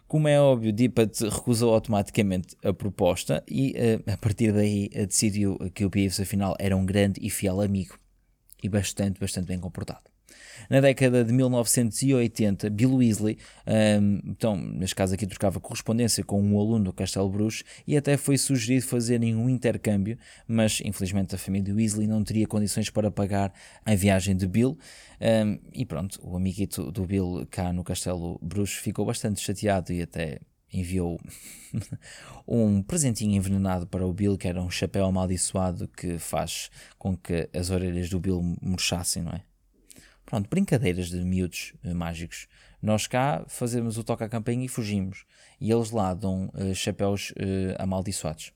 Como 0.07 0.27
é 0.27 0.39
óbvio, 0.39 0.73
Dippet 0.73 1.23
recusou 1.23 1.73
automaticamente 1.73 2.55
a 2.63 2.73
proposta 2.73 3.43
e 3.47 3.71
uh, 3.71 4.11
a 4.11 4.17
partir 4.17 4.51
daí 4.51 4.89
uh, 4.93 5.07
decidiu 5.07 5.57
que 5.73 5.85
o 5.85 5.89
Peeves 5.89 6.19
afinal 6.19 6.55
era 6.59 6.75
um 6.75 6.85
grande 6.85 7.19
e 7.23 7.29
fiel 7.29 7.61
amigo 7.61 7.97
e 8.61 8.69
bastante, 8.69 9.19
bastante 9.19 9.47
bem 9.47 9.59
comportado. 9.59 10.01
Na 10.69 10.79
década 10.79 11.23
de 11.23 11.33
1980, 11.33 12.69
Bill 12.69 12.95
Weasley, 12.95 13.37
um, 13.67 14.19
então, 14.25 14.55
neste 14.55 14.95
caso 14.95 15.13
aqui 15.13 15.27
trocava 15.27 15.59
correspondência 15.59 16.23
com 16.23 16.41
um 16.41 16.59
aluno 16.59 16.85
do 16.85 16.93
Castelo 16.93 17.29
Bruxo 17.29 17.63
e 17.85 17.97
até 17.97 18.17
foi 18.17 18.37
sugerido 18.37 18.85
fazerem 18.85 19.35
um 19.35 19.49
intercâmbio, 19.49 20.17
mas 20.47 20.81
infelizmente 20.83 21.35
a 21.35 21.37
família 21.37 21.73
Weasley 21.73 22.07
não 22.07 22.23
teria 22.23 22.47
condições 22.47 22.89
para 22.89 23.11
pagar 23.11 23.53
a 23.85 23.95
viagem 23.95 24.35
de 24.35 24.47
Bill. 24.47 24.77
Um, 25.19 25.59
e 25.73 25.85
pronto, 25.85 26.19
o 26.23 26.35
amiguito 26.35 26.91
do 26.91 27.05
Bill 27.05 27.45
cá 27.49 27.71
no 27.71 27.83
Castelo 27.83 28.39
Bruxo 28.41 28.81
ficou 28.81 29.05
bastante 29.05 29.39
chateado 29.41 29.93
e 29.93 30.01
até 30.01 30.39
enviou 30.73 31.19
um 32.47 32.81
presentinho 32.81 33.35
envenenado 33.35 33.85
para 33.87 34.05
o 34.05 34.13
Bill, 34.13 34.37
que 34.37 34.47
era 34.47 34.61
um 34.61 34.69
chapéu 34.69 35.05
amaldiçoado 35.05 35.87
que 35.87 36.17
faz 36.17 36.69
com 36.97 37.15
que 37.15 37.49
as 37.53 37.69
orelhas 37.69 38.09
do 38.09 38.19
Bill 38.19 38.41
murchassem, 38.61 39.23
não 39.23 39.31
é? 39.31 39.50
Pronto, 40.31 40.49
brincadeiras 40.49 41.09
de 41.09 41.17
miúdos 41.25 41.73
uh, 41.83 41.93
mágicos. 41.93 42.47
Nós 42.81 43.05
cá 43.05 43.43
fazemos 43.49 43.97
o 43.97 44.03
toque 44.03 44.23
à 44.23 44.29
campainha 44.29 44.63
e 44.63 44.69
fugimos. 44.69 45.25
E 45.59 45.69
eles 45.69 45.91
lá 45.91 46.13
dão 46.13 46.49
uh, 46.53 46.73
chapéus 46.73 47.31
uh, 47.31 47.75
amaldiçoados. 47.77 48.53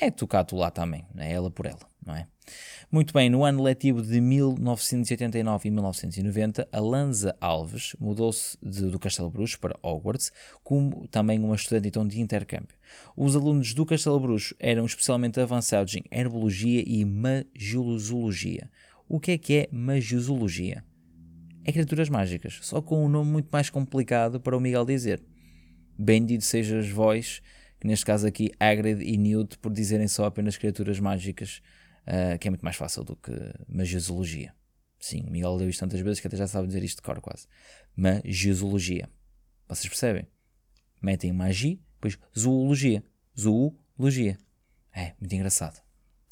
É 0.00 0.08
tu 0.08 0.28
lá 0.52 0.70
também, 0.70 1.04
é 1.16 1.32
ela 1.32 1.50
por 1.50 1.66
ela, 1.66 1.80
não 2.06 2.14
é? 2.14 2.28
Muito 2.92 3.12
bem, 3.12 3.28
no 3.28 3.44
ano 3.44 3.60
letivo 3.60 4.00
de 4.00 4.20
1989 4.20 5.66
e 5.66 5.70
1990, 5.72 6.68
a 6.70 6.78
Lanza 6.78 7.36
Alves 7.40 7.96
mudou-se 7.98 8.56
do 8.62 8.96
Castelo 9.00 9.30
Bruxo 9.30 9.58
para 9.58 9.76
Hogwarts, 9.82 10.30
como 10.62 11.08
também 11.08 11.42
uma 11.42 11.56
estudante 11.56 11.88
então 11.88 12.06
de 12.06 12.20
intercâmbio. 12.20 12.76
Os 13.16 13.34
alunos 13.34 13.74
do 13.74 13.84
Castelo 13.84 14.20
Bruxo 14.20 14.54
eram 14.60 14.86
especialmente 14.86 15.40
avançados 15.40 15.92
em 15.96 16.04
herbologia 16.08 16.84
e 16.86 17.04
magiologia. 17.04 18.70
O 19.08 19.18
que 19.18 19.32
é 19.32 19.38
que 19.38 19.56
é 19.56 19.68
magiologia? 19.72 20.84
É 21.70 21.72
criaturas 21.72 22.08
mágicas, 22.08 22.58
só 22.62 22.82
com 22.82 23.04
um 23.04 23.08
nome 23.08 23.30
muito 23.30 23.48
mais 23.50 23.70
complicado 23.70 24.40
para 24.40 24.56
o 24.56 24.60
Miguel 24.60 24.84
dizer. 24.84 25.22
Bendito 25.98 26.44
sejas 26.44 26.88
vós, 26.88 27.40
que 27.78 27.86
neste 27.86 28.04
caso 28.04 28.26
aqui 28.26 28.50
Hagrid 28.58 29.02
e 29.02 29.16
Newt, 29.16 29.58
por 29.58 29.72
dizerem 29.72 30.08
só 30.08 30.24
apenas 30.24 30.56
criaturas 30.56 30.98
mágicas, 30.98 31.62
uh, 32.06 32.38
que 32.38 32.48
é 32.48 32.50
muito 32.50 32.64
mais 32.64 32.76
fácil 32.76 33.04
do 33.04 33.16
que 33.16 33.32
magiosologia. 33.68 34.54
Sim, 34.98 35.24
Miguel 35.30 35.54
leu 35.54 35.70
isto 35.70 35.80
tantas 35.80 36.00
vezes 36.00 36.20
que 36.20 36.26
até 36.26 36.36
já 36.36 36.46
sabe 36.46 36.66
dizer 36.66 36.82
isto 36.82 36.96
de 36.96 37.02
cor 37.02 37.20
quase. 37.20 37.46
Magiosologia. 37.96 39.08
Vocês 39.68 39.88
percebem? 39.88 40.26
Metem 41.00 41.32
magia, 41.32 41.78
depois 41.94 42.18
zoologia. 42.38 43.02
Zoologia. 43.38 44.36
É, 44.94 45.14
muito 45.20 45.34
engraçado. 45.34 45.80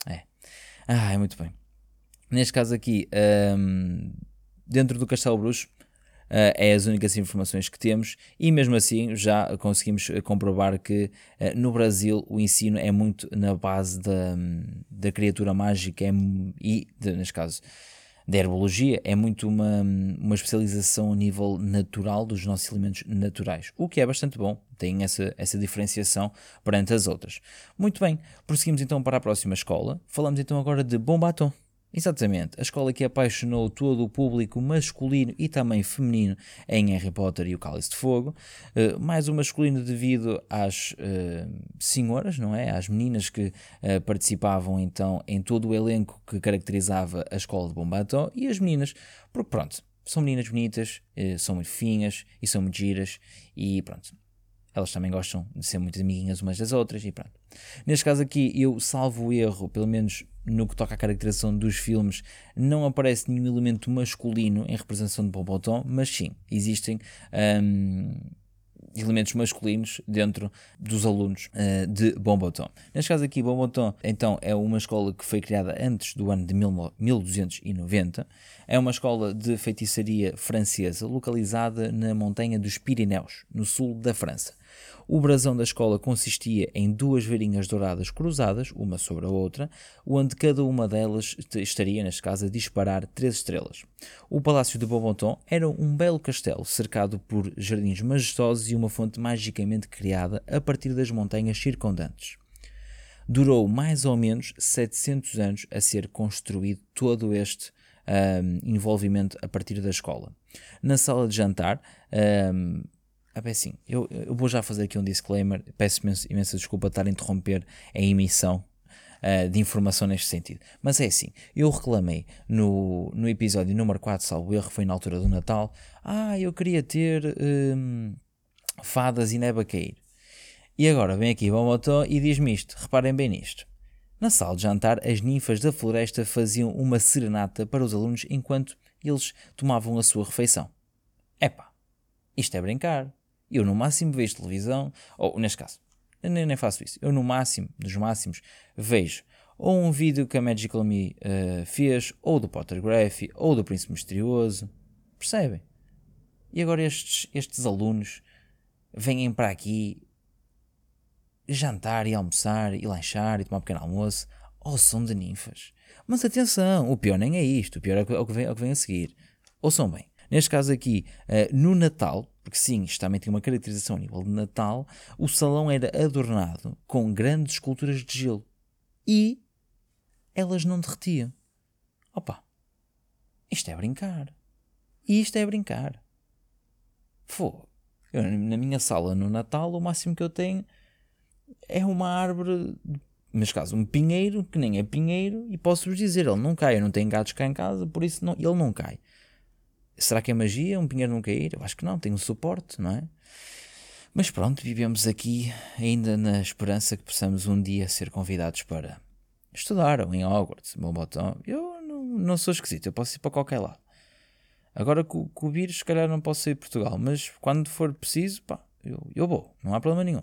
É. 0.07 0.25
Ah, 0.87 1.13
é 1.13 1.17
muito 1.17 1.37
bem. 1.41 1.55
Neste 2.31 2.53
caso 2.53 2.75
aqui, 2.75 3.09
um, 3.57 4.13
dentro 4.69 4.99
do 4.99 5.07
Castelo 5.07 5.39
Bruxo. 5.39 5.69
Uh, 6.31 6.53
é 6.57 6.75
as 6.75 6.85
únicas 6.85 7.17
informações 7.17 7.71
que 7.71 7.79
temos 7.79 8.17
e 8.39 8.53
mesmo 8.53 8.77
assim 8.77 9.17
já 9.17 9.57
conseguimos 9.57 10.11
comprovar 10.23 10.79
que 10.79 11.11
uh, 11.41 11.59
no 11.59 11.73
Brasil 11.73 12.23
o 12.29 12.39
ensino 12.39 12.79
é 12.79 12.93
muito 12.93 13.27
na 13.35 13.55
base 13.55 13.99
da, 13.99 14.37
da 14.91 15.11
criatura 15.11 15.55
mágica 15.55 16.05
é, 16.05 16.11
e, 16.61 16.87
de, 17.01 17.13
neste 17.13 17.33
caso, 17.33 17.63
da 18.29 18.37
herbologia, 18.37 19.01
é 19.05 19.15
muito 19.15 19.49
uma, 19.49 19.81
uma 19.81 20.35
especialização 20.35 21.15
a 21.15 21.17
nível 21.17 21.57
natural 21.57 22.27
dos 22.27 22.45
nossos 22.45 22.71
elementos 22.71 23.03
naturais, 23.07 23.73
o 23.75 23.89
que 23.89 24.03
é 24.03 24.07
bastante 24.07 24.37
bom, 24.37 24.61
tem 24.77 25.03
essa, 25.03 25.35
essa 25.39 25.59
diferenciação 25.59 26.31
perante 26.63 26.93
as 26.93 27.07
outras. 27.07 27.41
Muito 27.79 28.05
bem, 28.05 28.19
prosseguimos 28.47 28.83
então 28.83 29.03
para 29.03 29.17
a 29.17 29.21
próxima 29.21 29.55
escola, 29.55 29.99
falamos 30.07 30.39
então 30.39 30.61
agora 30.61 30.85
de 30.85 30.99
Bombaton. 30.99 31.51
Exatamente, 31.93 32.51
a 32.59 32.63
escola 32.63 32.93
que 32.93 33.03
apaixonou 33.03 33.71
todo 33.71 34.05
o 34.05 34.09
público 34.11 34.61
masculino 34.61 35.35
e 35.39 35.49
também 35.49 35.83
feminino 35.83 36.37
em 36.69 36.91
Harry 36.91 37.11
Potter 37.11 37.47
e 37.47 37.55
o 37.55 37.59
Cálice 37.59 37.91
de 37.91 37.97
Fogo, 37.97 38.35
uh, 38.77 39.01
mais 39.01 39.27
o 39.27 39.35
masculino 39.35 39.83
devido 39.83 40.43
às 40.51 40.93
uh, 40.93 41.51
senhoras, 41.79 42.39
não 42.39 42.55
é? 42.55 42.71
Às 42.71 42.91
meninas 42.91 43.31
que 43.31 43.47
uh, 43.83 44.01
participavam 44.05 44.79
então 44.79 45.25
em 45.27 45.41
todo 45.41 45.69
o 45.69 45.75
elenco 45.75 46.21
que 46.27 46.39
caracterizava 46.39 47.25
a 47.31 47.37
escola 47.37 47.69
de 47.69 47.75
Bombató 47.75 48.31
e 48.35 48.49
as 48.49 48.59
meninas, 48.59 48.93
porque 49.33 49.49
pronto, 49.49 49.83
são 50.05 50.23
meninas 50.23 50.49
bonitas, 50.49 51.03
são 51.39 51.57
muito 51.57 51.69
finas 51.69 52.25
e 52.41 52.47
são 52.47 52.63
muito 52.63 52.79
giras 52.79 53.19
e 53.55 53.83
pronto, 53.83 54.15
elas 54.75 54.93
também 54.93 55.11
gostam 55.11 55.47
de 55.55 55.67
ser 55.67 55.79
muito 55.79 56.01
amiguinhas 56.01 56.43
umas 56.43 56.59
das 56.59 56.73
outras 56.73 57.05
e 57.05 57.13
pronto. 57.13 57.31
Neste 57.87 58.05
caso 58.05 58.23
aqui, 58.23 58.53
eu 58.55 58.79
salvo 58.79 59.27
o 59.27 59.33
erro, 59.33 59.69
pelo 59.69 59.87
menos 59.87 60.25
no 60.45 60.67
que 60.67 60.77
toca 60.77 60.95
à 60.95 60.97
caracterização 60.97 61.57
dos 61.57 61.77
filmes, 61.77 62.23
não 62.57 62.85
aparece 62.85 63.31
nenhum 63.31 63.47
elemento 63.47 63.91
masculino 63.91 64.65
em 64.69 64.77
representação 64.77 65.25
de 65.25 65.31
Bobotom, 65.31 65.83
mas 65.87 66.09
sim, 66.09 66.31
existem 66.51 66.99
um, 67.63 68.15
elementos 68.97 69.35
masculinos 69.35 70.01
dentro 70.07 70.51
dos 70.79 71.05
alunos 71.05 71.49
uh, 71.55 71.87
de 71.87 72.13
Bombotom. 72.13 72.69
Neste 72.95 73.09
caso 73.09 73.25
aqui, 73.25 73.43
Bombotom, 73.43 73.95
então, 74.03 74.39
é 74.41 74.55
uma 74.55 74.79
escola 74.79 75.13
que 75.13 75.25
foi 75.25 75.41
criada 75.41 75.77
antes 75.81 76.15
do 76.15 76.31
ano 76.31 76.47
de 76.47 76.55
1290. 76.55 78.27
É 78.67 78.79
uma 78.79 78.91
escola 78.91 79.35
de 79.35 79.57
feitiçaria 79.57 80.37
francesa 80.37 81.07
localizada 81.07 81.93
na 81.93 82.15
montanha 82.15 82.59
dos 82.59 82.79
Pirineus, 82.79 83.45
no 83.53 83.65
sul 83.65 83.95
da 83.95 84.15
França. 84.15 84.58
O 85.11 85.23
brasão 85.23 85.57
da 85.57 85.65
escola 85.65 85.99
consistia 85.99 86.71
em 86.75 86.93
duas 86.93 87.25
varinhas 87.25 87.67
douradas 87.67 88.11
cruzadas, 88.11 88.71
uma 88.73 88.99
sobre 88.99 89.25
a 89.25 89.31
outra, 89.31 89.71
onde 90.05 90.37
cada 90.37 90.63
uma 90.63 90.87
delas 90.87 91.35
estaria, 91.57 92.05
neste 92.05 92.21
caso, 92.21 92.45
a 92.45 92.51
disparar 92.51 93.07
três 93.07 93.37
estrelas. 93.37 93.87
O 94.29 94.39
Palácio 94.39 94.79
de 94.79 94.85
Beaumonton 94.85 95.41
era 95.47 95.67
um 95.67 95.97
belo 95.97 96.21
castelo, 96.21 96.63
cercado 96.63 97.19
por 97.21 97.51
jardins 97.57 98.03
majestosos 98.03 98.71
e 98.71 98.77
uma 98.77 98.91
fonte 98.91 99.19
magicamente 99.19 99.89
criada 99.89 100.43
a 100.47 100.61
partir 100.61 100.93
das 100.93 101.11
montanhas 101.11 101.57
circundantes. 101.57 102.37
Durou 103.27 103.67
mais 103.67 104.05
ou 104.05 104.15
menos 104.15 104.53
700 104.59 105.39
anos 105.39 105.67
a 105.71 105.81
ser 105.81 106.09
construído 106.09 106.83
todo 106.95 107.35
este 107.35 107.73
um, 108.07 108.75
envolvimento 108.75 109.39
a 109.41 109.49
partir 109.49 109.81
da 109.81 109.89
escola. 109.89 110.35
Na 110.83 110.99
sala 110.99 111.27
de 111.27 111.35
jantar, 111.35 111.81
um, 112.53 112.83
ah, 113.39 113.41
bem, 113.41 113.55
sim, 113.55 113.75
eu, 113.89 114.09
eu 114.11 114.35
vou 114.35 114.49
já 114.49 114.63
fazer 114.63 114.85
aqui 114.85 114.99
um 114.99 115.05
disclaimer. 115.05 115.63
Peço 115.77 116.01
imensa, 116.03 116.27
imensa 116.31 116.57
desculpa 116.57 116.89
estar 116.89 117.07
a 117.07 117.11
interromper 117.11 117.65
a 117.95 118.01
emissão 118.01 118.65
uh, 119.23 119.49
de 119.49 119.61
informação 119.61 120.09
neste 120.09 120.27
sentido. 120.27 120.61
Mas 120.83 121.01
é 121.01 121.07
assim, 121.07 121.33
eu 121.55 121.71
reclamei 121.71 122.27
no, 122.49 123.13
no 123.15 123.29
episódio 123.29 123.77
número 123.77 124.01
4, 124.01 124.27
salvo 124.27 124.55
erro, 124.55 124.71
foi 124.71 124.85
na 124.85 124.93
altura 124.93 125.21
do 125.21 125.29
Natal. 125.29 125.73
Ah, 126.03 126.39
eu 126.39 126.53
queria 126.53 126.83
ter 126.83 127.37
um, 127.41 128.15
fadas 128.83 129.33
e 129.33 129.39
neve 129.39 129.61
a 129.61 129.65
cair. 129.65 129.97
E 130.77 130.89
agora 130.89 131.17
vem 131.17 131.31
aqui 131.31 131.51
Bomotó 131.51 132.05
e 132.05 132.21
diz-me 132.21 132.53
isto. 132.53 132.77
Reparem 132.79 133.15
bem 133.15 133.29
nisto. 133.29 133.67
Na 134.21 134.31
sala 134.31 134.57
de 134.57 134.63
jantar, 134.63 135.07
as 135.07 135.21
ninfas 135.21 135.61
da 135.61 135.71
floresta 135.71 136.25
faziam 136.25 136.71
uma 136.71 136.99
serenata 136.99 137.65
para 137.65 137.85
os 137.85 137.95
alunos 137.95 138.27
enquanto 138.29 138.77
eles 139.05 139.33
tomavam 139.57 139.97
a 139.97 140.03
sua 140.03 140.25
refeição. 140.25 140.69
Epá, 141.41 141.71
isto 142.37 142.57
é 142.57 142.61
brincar. 142.61 143.13
Eu 143.51 143.65
no 143.65 143.75
máximo 143.75 144.13
vejo 144.13 144.37
televisão, 144.37 144.93
ou 145.17 145.39
neste 145.39 145.59
caso, 145.59 145.79
nem, 146.23 146.45
nem 146.45 146.57
faço 146.57 146.85
isso. 146.85 146.99
Eu, 147.01 147.13
no 147.13 147.23
máximo, 147.23 147.69
dos 147.79 147.95
máximos, 147.97 148.41
vejo 148.77 149.23
ou 149.59 149.77
um 149.77 149.91
vídeo 149.91 150.27
que 150.27 150.39
a 150.39 150.43
Magical 150.43 150.85
Me 150.85 151.17
uh, 151.17 151.67
fez, 151.67 152.13
ou 152.23 152.39
do 152.39 152.49
Pottergraphy, 152.49 153.29
ou 153.35 153.57
do 153.57 153.65
Príncipe 153.65 153.93
Misterioso. 153.93 154.71
Percebem? 155.19 155.61
E 156.53 156.63
agora 156.63 156.83
estes, 156.83 157.27
estes 157.35 157.67
alunos 157.67 158.23
vêm 158.95 159.33
para 159.33 159.51
aqui 159.51 160.01
jantar 161.49 162.07
e 162.07 162.15
almoçar 162.15 162.73
e 162.73 162.87
lanchar 162.87 163.41
e 163.41 163.45
tomar 163.45 163.59
um 163.59 163.61
pequeno 163.61 163.81
almoço 163.81 164.29
ao 164.61 164.79
som 164.79 165.05
de 165.05 165.15
ninfas. 165.15 165.73
Mas 166.07 166.25
atenção, 166.25 166.91
o 166.91 166.97
pior 166.97 167.19
nem 167.19 167.37
é 167.37 167.43
isto, 167.43 167.77
o 167.77 167.83
pior 167.83 167.99
é 167.99 168.03
o 168.03 168.27
que 168.27 168.33
vem, 168.33 168.45
é 168.45 168.51
o 168.51 168.55
que 168.55 168.61
vem 168.61 168.71
a 168.71 168.77
seguir. 168.77 169.15
Ouçam 169.61 169.91
bem, 169.91 170.08
neste 170.31 170.51
caso 170.51 170.73
aqui, 170.73 171.05
uh, 171.29 171.55
no 171.57 171.75
Natal, 171.75 172.27
porque 172.43 172.59
sim, 172.59 172.83
isto 172.85 173.01
também 173.01 173.21
tem 173.21 173.31
uma 173.31 173.41
caracterização 173.41 173.97
a 173.97 173.99
nível 173.99 174.23
de 174.23 174.31
Natal, 174.31 174.87
o 175.19 175.29
salão 175.29 175.71
era 175.71 175.91
adornado 176.05 176.77
com 176.87 177.13
grandes 177.13 177.55
esculturas 177.55 178.05
de 178.05 178.19
gelo 178.19 178.47
e 179.07 179.43
elas 180.35 180.65
não 180.65 180.81
derretiam. 180.81 181.33
Opa, 182.15 182.43
isto 183.51 183.71
é 183.71 183.77
brincar. 183.77 184.35
E 185.07 185.21
isto 185.21 185.37
é 185.37 185.47
brincar. 185.47 186.03
Fô, 187.27 187.67
eu, 188.13 188.23
na 188.23 188.57
minha 188.57 188.79
sala 188.79 189.15
no 189.15 189.29
Natal, 189.29 189.73
o 189.73 189.81
máximo 189.81 190.15
que 190.15 190.23
eu 190.23 190.31
tenho 190.31 190.65
é 191.69 191.85
uma 191.85 192.09
árvore, 192.09 192.77
neste 193.33 193.55
caso 193.55 193.77
um 193.77 193.85
pinheiro, 193.85 194.45
que 194.45 194.59
nem 194.59 194.79
é 194.79 194.83
pinheiro, 194.83 195.47
e 195.51 195.57
posso-vos 195.57 195.99
dizer, 195.99 196.27
ele 196.27 196.37
não 196.37 196.55
cai. 196.55 196.77
Eu 196.77 196.81
não 196.83 196.91
tenho 196.91 197.09
gatos 197.09 197.33
cá 197.33 197.47
em 197.47 197.53
casa, 197.53 197.87
por 197.87 198.05
isso 198.05 198.25
não, 198.25 198.35
ele 198.35 198.55
não 198.55 198.73
cai. 198.73 198.99
Será 199.99 200.23
que 200.23 200.31
é 200.31 200.35
magia 200.35 200.79
um 200.79 200.87
pinheiro 200.87 201.13
não 201.13 201.21
cair? 201.21 201.55
Eu 201.55 201.63
acho 201.63 201.77
que 201.77 201.85
não, 201.85 201.99
tem 201.99 202.13
um 202.13 202.19
suporte, 202.19 202.81
não 202.81 202.93
é? 202.93 203.03
Mas 204.15 204.31
pronto, 204.31 204.63
vivemos 204.63 205.07
aqui 205.07 205.53
ainda 205.79 206.17
na 206.17 206.41
esperança 206.41 206.97
que 206.97 207.03
possamos 207.03 207.47
um 207.47 207.61
dia 207.61 207.89
ser 207.89 208.11
convidados 208.11 208.63
para 208.63 209.01
estudar 209.53 210.01
ou 210.01 210.15
em 210.15 210.25
Hogwarts, 210.25 210.77
meu 210.77 210.93
botão. 210.93 211.37
Eu 211.47 211.81
não, 211.83 212.05
não 212.05 212.37
sou 212.37 212.53
esquisito, 212.53 212.87
eu 212.87 212.93
posso 212.93 213.17
ir 213.17 213.19
para 213.19 213.31
qualquer 213.31 213.59
lado. 213.59 213.79
Agora 214.75 215.03
com, 215.05 215.29
com 215.29 215.49
o 215.49 215.51
vírus, 215.51 215.79
se 215.79 215.85
calhar 215.85 216.09
não 216.09 216.21
posso 216.21 216.43
sair 216.43 216.55
de 216.55 216.61
Portugal, 216.61 216.97
mas 216.99 217.33
quando 217.41 217.69
for 217.69 217.93
preciso, 217.93 218.43
pá, 218.43 218.61
eu, 218.85 219.05
eu 219.15 219.27
vou, 219.27 219.55
não 219.63 219.75
há 219.75 219.81
problema 219.81 220.05
nenhum. 220.05 220.23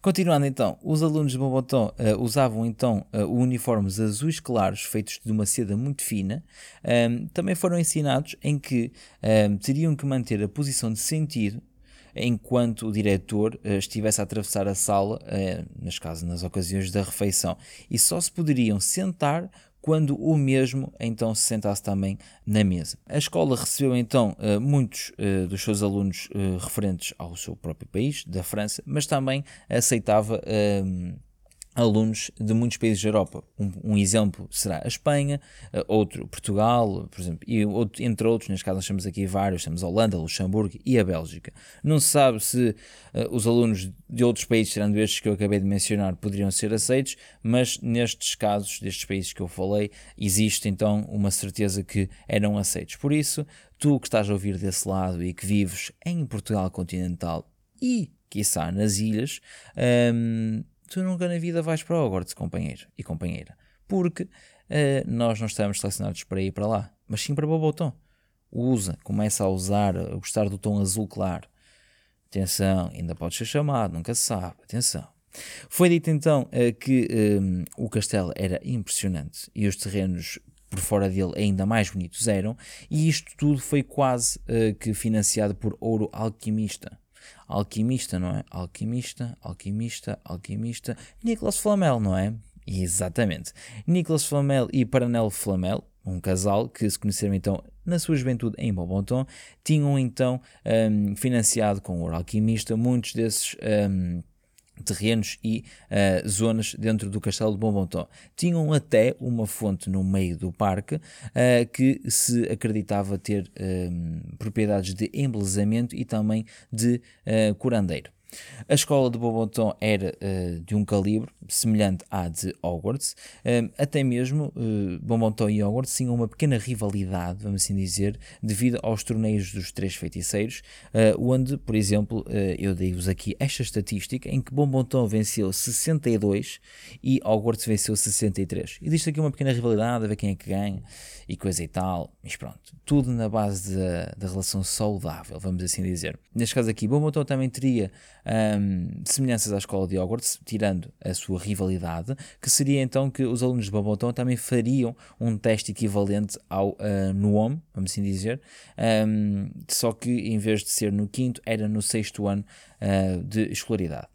Continuando 0.00 0.46
então, 0.46 0.78
os 0.82 1.00
alunos 1.00 1.30
de 1.30 1.38
Bombotão 1.38 1.94
uh, 1.96 2.20
usavam 2.20 2.66
então 2.66 3.06
uh, 3.12 3.24
uniformes 3.24 4.00
azuis 4.00 4.40
claros 4.40 4.82
feitos 4.82 5.20
de 5.24 5.30
uma 5.30 5.46
seda 5.46 5.76
muito 5.76 6.02
fina. 6.02 6.44
Um, 6.84 7.28
também 7.28 7.54
foram 7.54 7.78
ensinados 7.78 8.34
em 8.42 8.58
que 8.58 8.92
um, 9.48 9.56
teriam 9.56 9.94
que 9.94 10.04
manter 10.04 10.42
a 10.42 10.48
posição 10.48 10.92
de 10.92 10.98
sentido 10.98 11.62
enquanto 12.16 12.88
o 12.88 12.92
diretor 12.92 13.54
uh, 13.64 13.74
estivesse 13.78 14.20
a 14.20 14.24
atravessar 14.24 14.66
a 14.66 14.74
sala, 14.74 15.20
uh, 15.22 15.84
nas 15.84 15.98
casos, 15.98 16.24
nas 16.24 16.42
ocasiões 16.42 16.90
da 16.90 17.02
refeição, 17.02 17.56
e 17.90 17.98
só 17.98 18.20
se 18.20 18.30
poderiam 18.30 18.80
sentar 18.80 19.50
quando 19.82 20.16
o 20.16 20.36
mesmo 20.36 20.94
então 20.98 21.34
se 21.34 21.42
sentasse 21.42 21.82
também 21.82 22.16
na 22.46 22.62
mesa. 22.62 22.96
A 23.06 23.18
escola 23.18 23.56
recebeu 23.56 23.96
então 23.96 24.34
eh, 24.38 24.58
muitos 24.58 25.12
eh, 25.18 25.46
dos 25.46 25.60
seus 25.60 25.82
alunos 25.82 26.28
eh, 26.32 26.56
referentes 26.58 27.12
ao 27.18 27.36
seu 27.36 27.56
próprio 27.56 27.88
país, 27.88 28.24
da 28.24 28.44
França, 28.44 28.80
mas 28.86 29.06
também 29.06 29.44
aceitava 29.68 30.40
alunos 31.74 32.30
de 32.38 32.52
muitos 32.52 32.76
países 32.76 33.02
da 33.02 33.08
Europa. 33.08 33.42
Um, 33.58 33.72
um, 33.84 33.98
exemplo 33.98 34.46
será 34.50 34.82
a 34.84 34.88
Espanha, 34.88 35.40
uh, 35.72 35.84
outro 35.88 36.26
Portugal, 36.26 37.08
por 37.10 37.20
exemplo, 37.20 37.40
e 37.46 37.64
outro, 37.64 38.02
entre 38.02 38.26
outros, 38.26 38.50
neste 38.50 38.64
caso 38.64 38.76
nós 38.76 38.86
temos 38.86 39.06
aqui 39.06 39.26
vários, 39.26 39.64
temos 39.64 39.82
a 39.82 39.88
Holanda, 39.88 40.18
Luxemburgo 40.18 40.78
e 40.84 40.98
a 40.98 41.04
Bélgica. 41.04 41.52
Não 41.82 41.98
se 41.98 42.08
sabe 42.08 42.40
se 42.40 42.74
uh, 43.14 43.34
os 43.34 43.46
alunos 43.46 43.90
de 44.08 44.24
outros 44.24 44.44
países, 44.44 44.72
tirando 44.72 44.96
estes 44.96 45.20
que 45.20 45.28
eu 45.28 45.32
acabei 45.32 45.58
de 45.58 45.66
mencionar, 45.66 46.14
poderiam 46.16 46.50
ser 46.50 46.72
aceitos, 46.74 47.16
mas 47.42 47.78
nestes 47.80 48.34
casos, 48.34 48.78
destes 48.80 49.04
países 49.04 49.32
que 49.32 49.40
eu 49.40 49.48
falei, 49.48 49.90
existe 50.18 50.68
então 50.68 51.02
uma 51.08 51.30
certeza 51.30 51.82
que 51.82 52.08
eram 52.28 52.58
aceitos. 52.58 52.96
Por 52.96 53.12
isso, 53.12 53.46
tu 53.78 53.98
que 53.98 54.06
estás 54.06 54.28
a 54.28 54.32
ouvir 54.32 54.58
desse 54.58 54.86
lado 54.86 55.22
e 55.24 55.32
que 55.32 55.46
vives 55.46 55.90
em 56.04 56.24
Portugal 56.26 56.70
continental 56.70 57.50
e, 57.80 58.12
quiçá, 58.30 58.70
nas 58.70 58.98
ilhas, 58.98 59.40
um, 60.14 60.62
tu 60.92 61.02
nunca 61.02 61.26
na 61.26 61.38
vida 61.38 61.62
vais 61.62 61.82
para 61.82 61.96
Hogwarts, 61.96 62.34
companheiro 62.34 62.86
e 62.98 63.02
companheira. 63.02 63.56
Porque 63.88 64.24
uh, 64.24 64.28
nós 65.06 65.40
não 65.40 65.46
estamos 65.46 65.80
selecionados 65.80 66.22
para 66.24 66.42
ir 66.42 66.52
para 66.52 66.66
lá, 66.66 66.92
mas 67.08 67.22
sim 67.22 67.34
para 67.34 67.46
Bobotom. 67.46 67.94
Usa, 68.50 68.98
começa 69.02 69.42
a 69.42 69.48
usar, 69.48 69.96
a 69.96 70.14
gostar 70.16 70.50
do 70.50 70.58
tom 70.58 70.78
azul 70.78 71.08
claro. 71.08 71.48
Atenção, 72.26 72.90
ainda 72.92 73.14
pode 73.14 73.34
ser 73.36 73.46
chamado, 73.46 73.94
nunca 73.94 74.14
se 74.14 74.20
sabe. 74.20 74.56
Atenção. 74.62 75.08
Foi 75.70 75.88
dito 75.88 76.10
então 76.10 76.42
uh, 76.42 76.74
que 76.78 77.08
um, 77.40 77.62
eh, 77.62 77.64
o 77.78 77.88
castelo 77.88 78.30
era 78.36 78.60
impressionante 78.62 79.50
e 79.54 79.66
os 79.66 79.76
terrenos 79.76 80.38
por 80.68 80.78
fora 80.78 81.08
dele 81.08 81.32
ainda 81.36 81.64
mais 81.64 81.88
bonitos 81.88 82.28
eram, 82.28 82.54
e 82.90 83.08
isto 83.08 83.32
tudo 83.38 83.60
foi 83.60 83.82
quase 83.82 84.38
uh, 84.40 84.74
que 84.78 84.92
financiado 84.92 85.54
por 85.54 85.74
ouro 85.80 86.10
alquimista. 86.12 86.98
Alquimista, 87.52 88.18
não 88.18 88.30
é? 88.30 88.44
Alquimista, 88.50 89.36
alquimista, 89.42 90.18
alquimista. 90.24 90.96
Nicolas 91.22 91.58
Flamel, 91.58 92.00
não 92.00 92.16
é? 92.16 92.32
Exatamente. 92.66 93.52
Nicolas 93.86 94.24
Flamel 94.24 94.68
e 94.72 94.86
Paranel 94.86 95.28
Flamel, 95.28 95.84
um 96.04 96.18
casal 96.18 96.66
que 96.66 96.88
se 96.88 96.98
conheceram 96.98 97.34
então 97.34 97.62
na 97.84 97.98
sua 97.98 98.16
juventude 98.16 98.56
em 98.58 98.72
Bonbonton, 98.72 99.26
tinham 99.62 99.98
então 99.98 100.40
um, 100.64 101.14
financiado 101.14 101.82
com 101.82 102.00
o 102.02 102.08
alquimista 102.08 102.74
muitos 102.74 103.12
desses 103.12 103.54
um, 103.90 104.22
terrenos 104.84 105.38
e 105.42 105.64
uh, 105.90 106.28
zonas 106.28 106.74
dentro 106.74 107.10
do 107.10 107.20
Castelo 107.20 107.52
de 107.52 107.58
Bonbonton. 107.58 108.06
Tinham 108.36 108.72
até 108.72 109.14
uma 109.20 109.46
fonte 109.46 109.88
no 109.88 110.02
meio 110.02 110.36
do 110.36 110.52
parque 110.52 110.96
uh, 110.96 111.00
que 111.72 112.00
se 112.08 112.42
acreditava 112.44 113.18
ter 113.18 113.44
uh, 113.44 114.36
propriedades 114.36 114.94
de 114.94 115.10
embelezamento 115.12 115.94
e 115.94 116.04
também 116.04 116.44
de 116.72 117.00
curandeiro. 117.58 118.10
A 118.68 118.74
escola 118.74 119.10
de 119.10 119.18
Beauxbatons 119.18 119.74
era 119.80 120.14
uh, 120.22 120.60
de 120.60 120.74
um 120.74 120.84
calibre 120.84 121.30
semelhante 121.48 122.04
à 122.10 122.28
de 122.28 122.54
Hogwarts, 122.62 123.12
uh, 123.44 123.72
até 123.78 124.02
mesmo 124.02 124.52
uh, 124.56 125.50
e 125.50 125.62
Hogwarts 125.62 125.94
tinham 125.94 126.14
uma 126.14 126.28
pequena 126.28 126.58
rivalidade, 126.58 127.42
vamos 127.42 127.64
assim 127.64 127.74
dizer, 127.74 128.18
devido 128.42 128.78
aos 128.82 129.02
torneios 129.02 129.52
dos 129.52 129.72
três 129.72 129.94
feiticeiros, 129.94 130.62
uh, 130.94 131.30
onde, 131.30 131.56
por 131.56 131.74
exemplo, 131.74 132.24
eu 132.58 132.74
dei-vos 132.74 133.08
aqui 133.08 133.36
esta 133.38 133.62
estatística 133.62 134.28
em 134.28 134.40
que 134.40 134.52
Beauxbatons 134.54 135.10
venceu 135.10 135.52
62 135.52 136.60
e 137.02 137.20
Hogwarts 137.24 137.66
venceu 137.66 137.94
63. 137.96 138.78
Existe 138.82 139.10
aqui 139.10 139.20
uma 139.20 139.30
pequena 139.30 139.52
rivalidade, 139.52 140.04
a 140.04 140.08
ver 140.08 140.16
quem 140.16 140.30
é 140.30 140.34
que 140.34 140.48
ganha 140.48 140.82
e 141.28 141.36
coisa 141.36 141.62
e 141.62 141.68
tal, 141.68 142.14
mas 142.22 142.36
pronto, 142.36 142.58
tudo 142.84 143.10
na 143.10 143.28
base 143.28 143.76
da, 143.76 144.14
da 144.16 144.28
relação 144.28 144.62
saudável, 144.62 145.38
vamos 145.38 145.62
assim 145.62 145.82
dizer. 145.82 146.18
Neste 146.34 146.54
caso 146.54 146.70
aqui, 146.70 146.88
Beauxbatons 146.88 147.26
também 147.26 147.48
teria 147.48 147.90
um, 148.26 149.02
semelhanças 149.04 149.52
à 149.52 149.58
escola 149.58 149.86
de 149.86 149.98
Hogwarts, 149.98 150.40
tirando 150.44 150.92
a 151.04 151.12
sua 151.14 151.38
rivalidade, 151.38 152.14
que 152.40 152.48
seria 152.48 152.82
então 152.82 153.10
que 153.10 153.24
os 153.24 153.42
alunos 153.42 153.66
de 153.66 153.70
Babotão 153.70 154.12
também 154.12 154.36
fariam 154.36 154.96
um 155.20 155.36
teste 155.36 155.72
equivalente 155.72 156.38
ao 156.48 156.70
uh, 156.70 157.12
NUOM, 157.14 157.58
vamos 157.74 157.92
assim 157.92 158.02
dizer, 158.02 158.40
um, 159.06 159.50
só 159.68 159.92
que 159.92 160.10
em 160.10 160.38
vez 160.38 160.62
de 160.62 160.70
ser 160.70 160.92
no 160.92 161.08
quinto, 161.08 161.40
era 161.44 161.68
no 161.68 161.82
sexto 161.82 162.26
ano 162.26 162.44
uh, 162.80 163.22
de 163.24 163.50
escolaridade. 163.50 164.08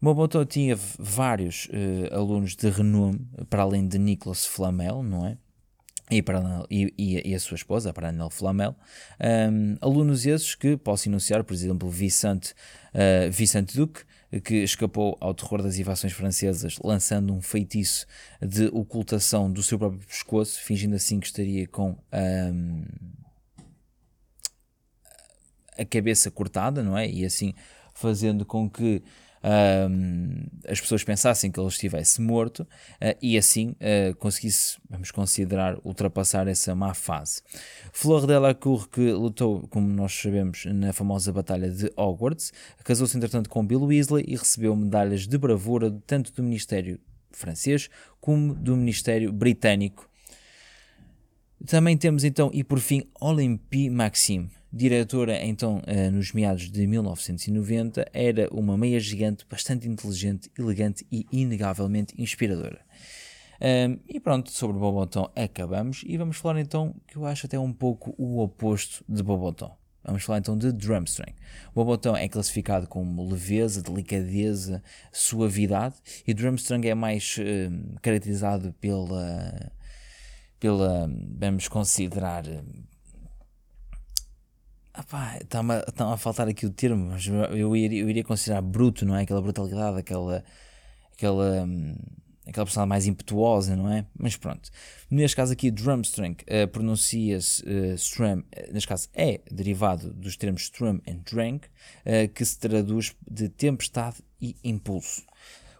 Moboto 0.00 0.44
tinha 0.44 0.76
vários 0.98 1.66
uh, 1.66 2.12
alunos 2.12 2.56
de 2.56 2.68
renome, 2.68 3.20
para 3.48 3.62
além 3.62 3.86
de 3.86 3.98
Nicolas 3.98 4.44
Flamel, 4.44 5.00
não 5.02 5.26
é? 5.26 5.38
E, 6.10 6.20
para, 6.20 6.66
e, 6.70 7.22
e, 7.24 7.34
a 7.34 7.40
sua 7.40 7.54
esposa, 7.54 7.90
a 7.90 7.92
Paranel 7.92 8.28
Flamel, 8.28 8.76
um, 9.50 9.76
alunos 9.80 10.26
esses 10.26 10.54
que 10.54 10.76
posso 10.76 11.08
enunciar, 11.08 11.42
por 11.42 11.54
exemplo, 11.54 11.88
Vicente, 11.88 12.52
uh, 12.92 13.30
Vicente 13.30 13.74
Duque, 13.76 14.02
que 14.44 14.56
escapou 14.56 15.16
ao 15.20 15.32
terror 15.32 15.62
das 15.62 15.78
invasões 15.78 16.12
francesas, 16.12 16.78
lançando 16.82 17.32
um 17.32 17.40
feitiço 17.40 18.06
de 18.40 18.66
ocultação 18.66 19.50
do 19.50 19.62
seu 19.62 19.78
próprio 19.78 20.00
pescoço, 20.06 20.60
fingindo 20.60 20.96
assim 20.96 21.20
que 21.20 21.26
estaria 21.26 21.66
com 21.68 21.96
um, 22.12 22.84
a 25.78 25.84
cabeça 25.84 26.30
cortada, 26.30 26.82
não 26.82 26.96
é? 26.96 27.08
E 27.08 27.24
assim 27.24 27.54
fazendo 27.94 28.44
com 28.44 28.68
que 28.68 29.02
as 30.68 30.80
pessoas 30.80 31.02
pensassem 31.02 31.50
que 31.50 31.58
ele 31.58 31.68
estivesse 31.68 32.20
morto 32.20 32.60
uh, 32.60 33.16
e 33.20 33.36
assim 33.36 33.70
uh, 33.70 34.14
conseguisse, 34.16 34.78
vamos 34.88 35.10
considerar, 35.10 35.78
ultrapassar 35.84 36.46
essa 36.46 36.74
má 36.74 36.94
fase. 36.94 37.42
Flor 37.92 38.26
Delacour, 38.26 38.88
que 38.88 39.12
lutou, 39.12 39.66
como 39.68 39.88
nós 39.88 40.12
sabemos, 40.12 40.64
na 40.66 40.92
famosa 40.92 41.32
Batalha 41.32 41.70
de 41.70 41.90
Hogwarts, 41.96 42.52
casou-se 42.84 43.16
entretanto 43.16 43.50
com 43.50 43.66
Bill 43.66 43.82
Weasley 43.82 44.24
e 44.28 44.36
recebeu 44.36 44.74
medalhas 44.76 45.26
de 45.26 45.36
bravura 45.36 45.90
tanto 46.06 46.32
do 46.32 46.42
Ministério 46.42 47.00
francês 47.32 47.88
como 48.20 48.54
do 48.54 48.76
Ministério 48.76 49.32
britânico. 49.32 50.08
Também 51.66 51.96
temos 51.96 52.24
então, 52.24 52.50
e 52.52 52.62
por 52.62 52.78
fim, 52.78 53.08
Olympie 53.20 53.88
Maxime 53.88 54.50
Diretora 54.72 55.44
então 55.44 55.82
uh, 55.86 56.10
nos 56.10 56.32
meados 56.32 56.70
de 56.70 56.86
1990, 56.86 58.08
era 58.12 58.48
uma 58.50 58.74
meia 58.78 58.98
gigante 58.98 59.44
bastante 59.48 59.86
inteligente, 59.86 60.50
elegante 60.58 61.06
e 61.12 61.26
inegavelmente 61.30 62.14
inspiradora. 62.16 62.80
Um, 63.60 64.00
e 64.08 64.18
pronto, 64.18 64.50
sobre 64.50 64.78
Bobotom 64.78 65.30
acabamos 65.36 66.02
e 66.06 66.16
vamos 66.16 66.38
falar 66.38 66.58
então 66.58 66.96
que 67.06 67.16
eu 67.16 67.26
acho 67.26 67.46
até 67.46 67.58
um 67.58 67.72
pouco 67.72 68.14
o 68.16 68.40
oposto 68.40 69.04
de 69.06 69.22
Bobotom. 69.22 69.76
Vamos 70.02 70.24
falar 70.24 70.38
então 70.38 70.56
de 70.56 70.72
Drumstring. 70.72 71.34
O 71.70 71.74
Bobotom 71.74 72.16
é 72.16 72.28
classificado 72.28 72.88
como 72.88 73.28
leveza, 73.28 73.82
delicadeza, 73.82 74.82
suavidade 75.12 75.96
e 76.26 76.34
Drumstring 76.34 76.88
é 76.88 76.94
mais 76.94 77.36
uh, 77.38 78.00
caracterizado 78.00 78.72
pela, 78.80 79.70
pela, 80.58 81.08
vamos 81.38 81.68
considerar, 81.68 82.44
está-me 85.40 85.74
a, 85.74 86.12
a 86.12 86.16
faltar 86.16 86.48
aqui 86.48 86.66
o 86.66 86.70
termo, 86.70 87.10
mas 87.10 87.26
eu 87.26 87.74
iria, 87.76 88.00
eu 88.00 88.10
iria 88.10 88.24
considerar 88.24 88.62
bruto, 88.62 89.04
não 89.04 89.16
é? 89.16 89.22
Aquela 89.22 89.40
brutalidade, 89.40 89.98
aquela, 89.98 90.44
aquela 91.12 91.64
hum, 91.64 91.94
aquela 92.46 92.66
personagem 92.66 92.88
mais 92.88 93.06
impetuosa, 93.06 93.76
não 93.76 93.90
é? 93.90 94.04
Mas 94.18 94.36
pronto. 94.36 94.70
Neste 95.10 95.36
caso 95.36 95.52
aqui, 95.52 95.70
drumstring 95.70 96.32
uh, 96.42 96.68
pronuncia-se 96.68 97.62
uh, 97.64 97.94
strum, 97.94 98.40
uh, 98.40 98.72
neste 98.72 98.88
caso 98.88 99.08
é 99.14 99.40
derivado 99.50 100.12
dos 100.12 100.36
termos 100.36 100.62
strum 100.62 101.00
e 101.06 101.14
drink, 101.14 101.68
que 102.34 102.44
se 102.44 102.58
traduz 102.58 103.14
de 103.28 103.48
tempestade 103.48 104.16
e 104.40 104.56
impulso. 104.64 105.22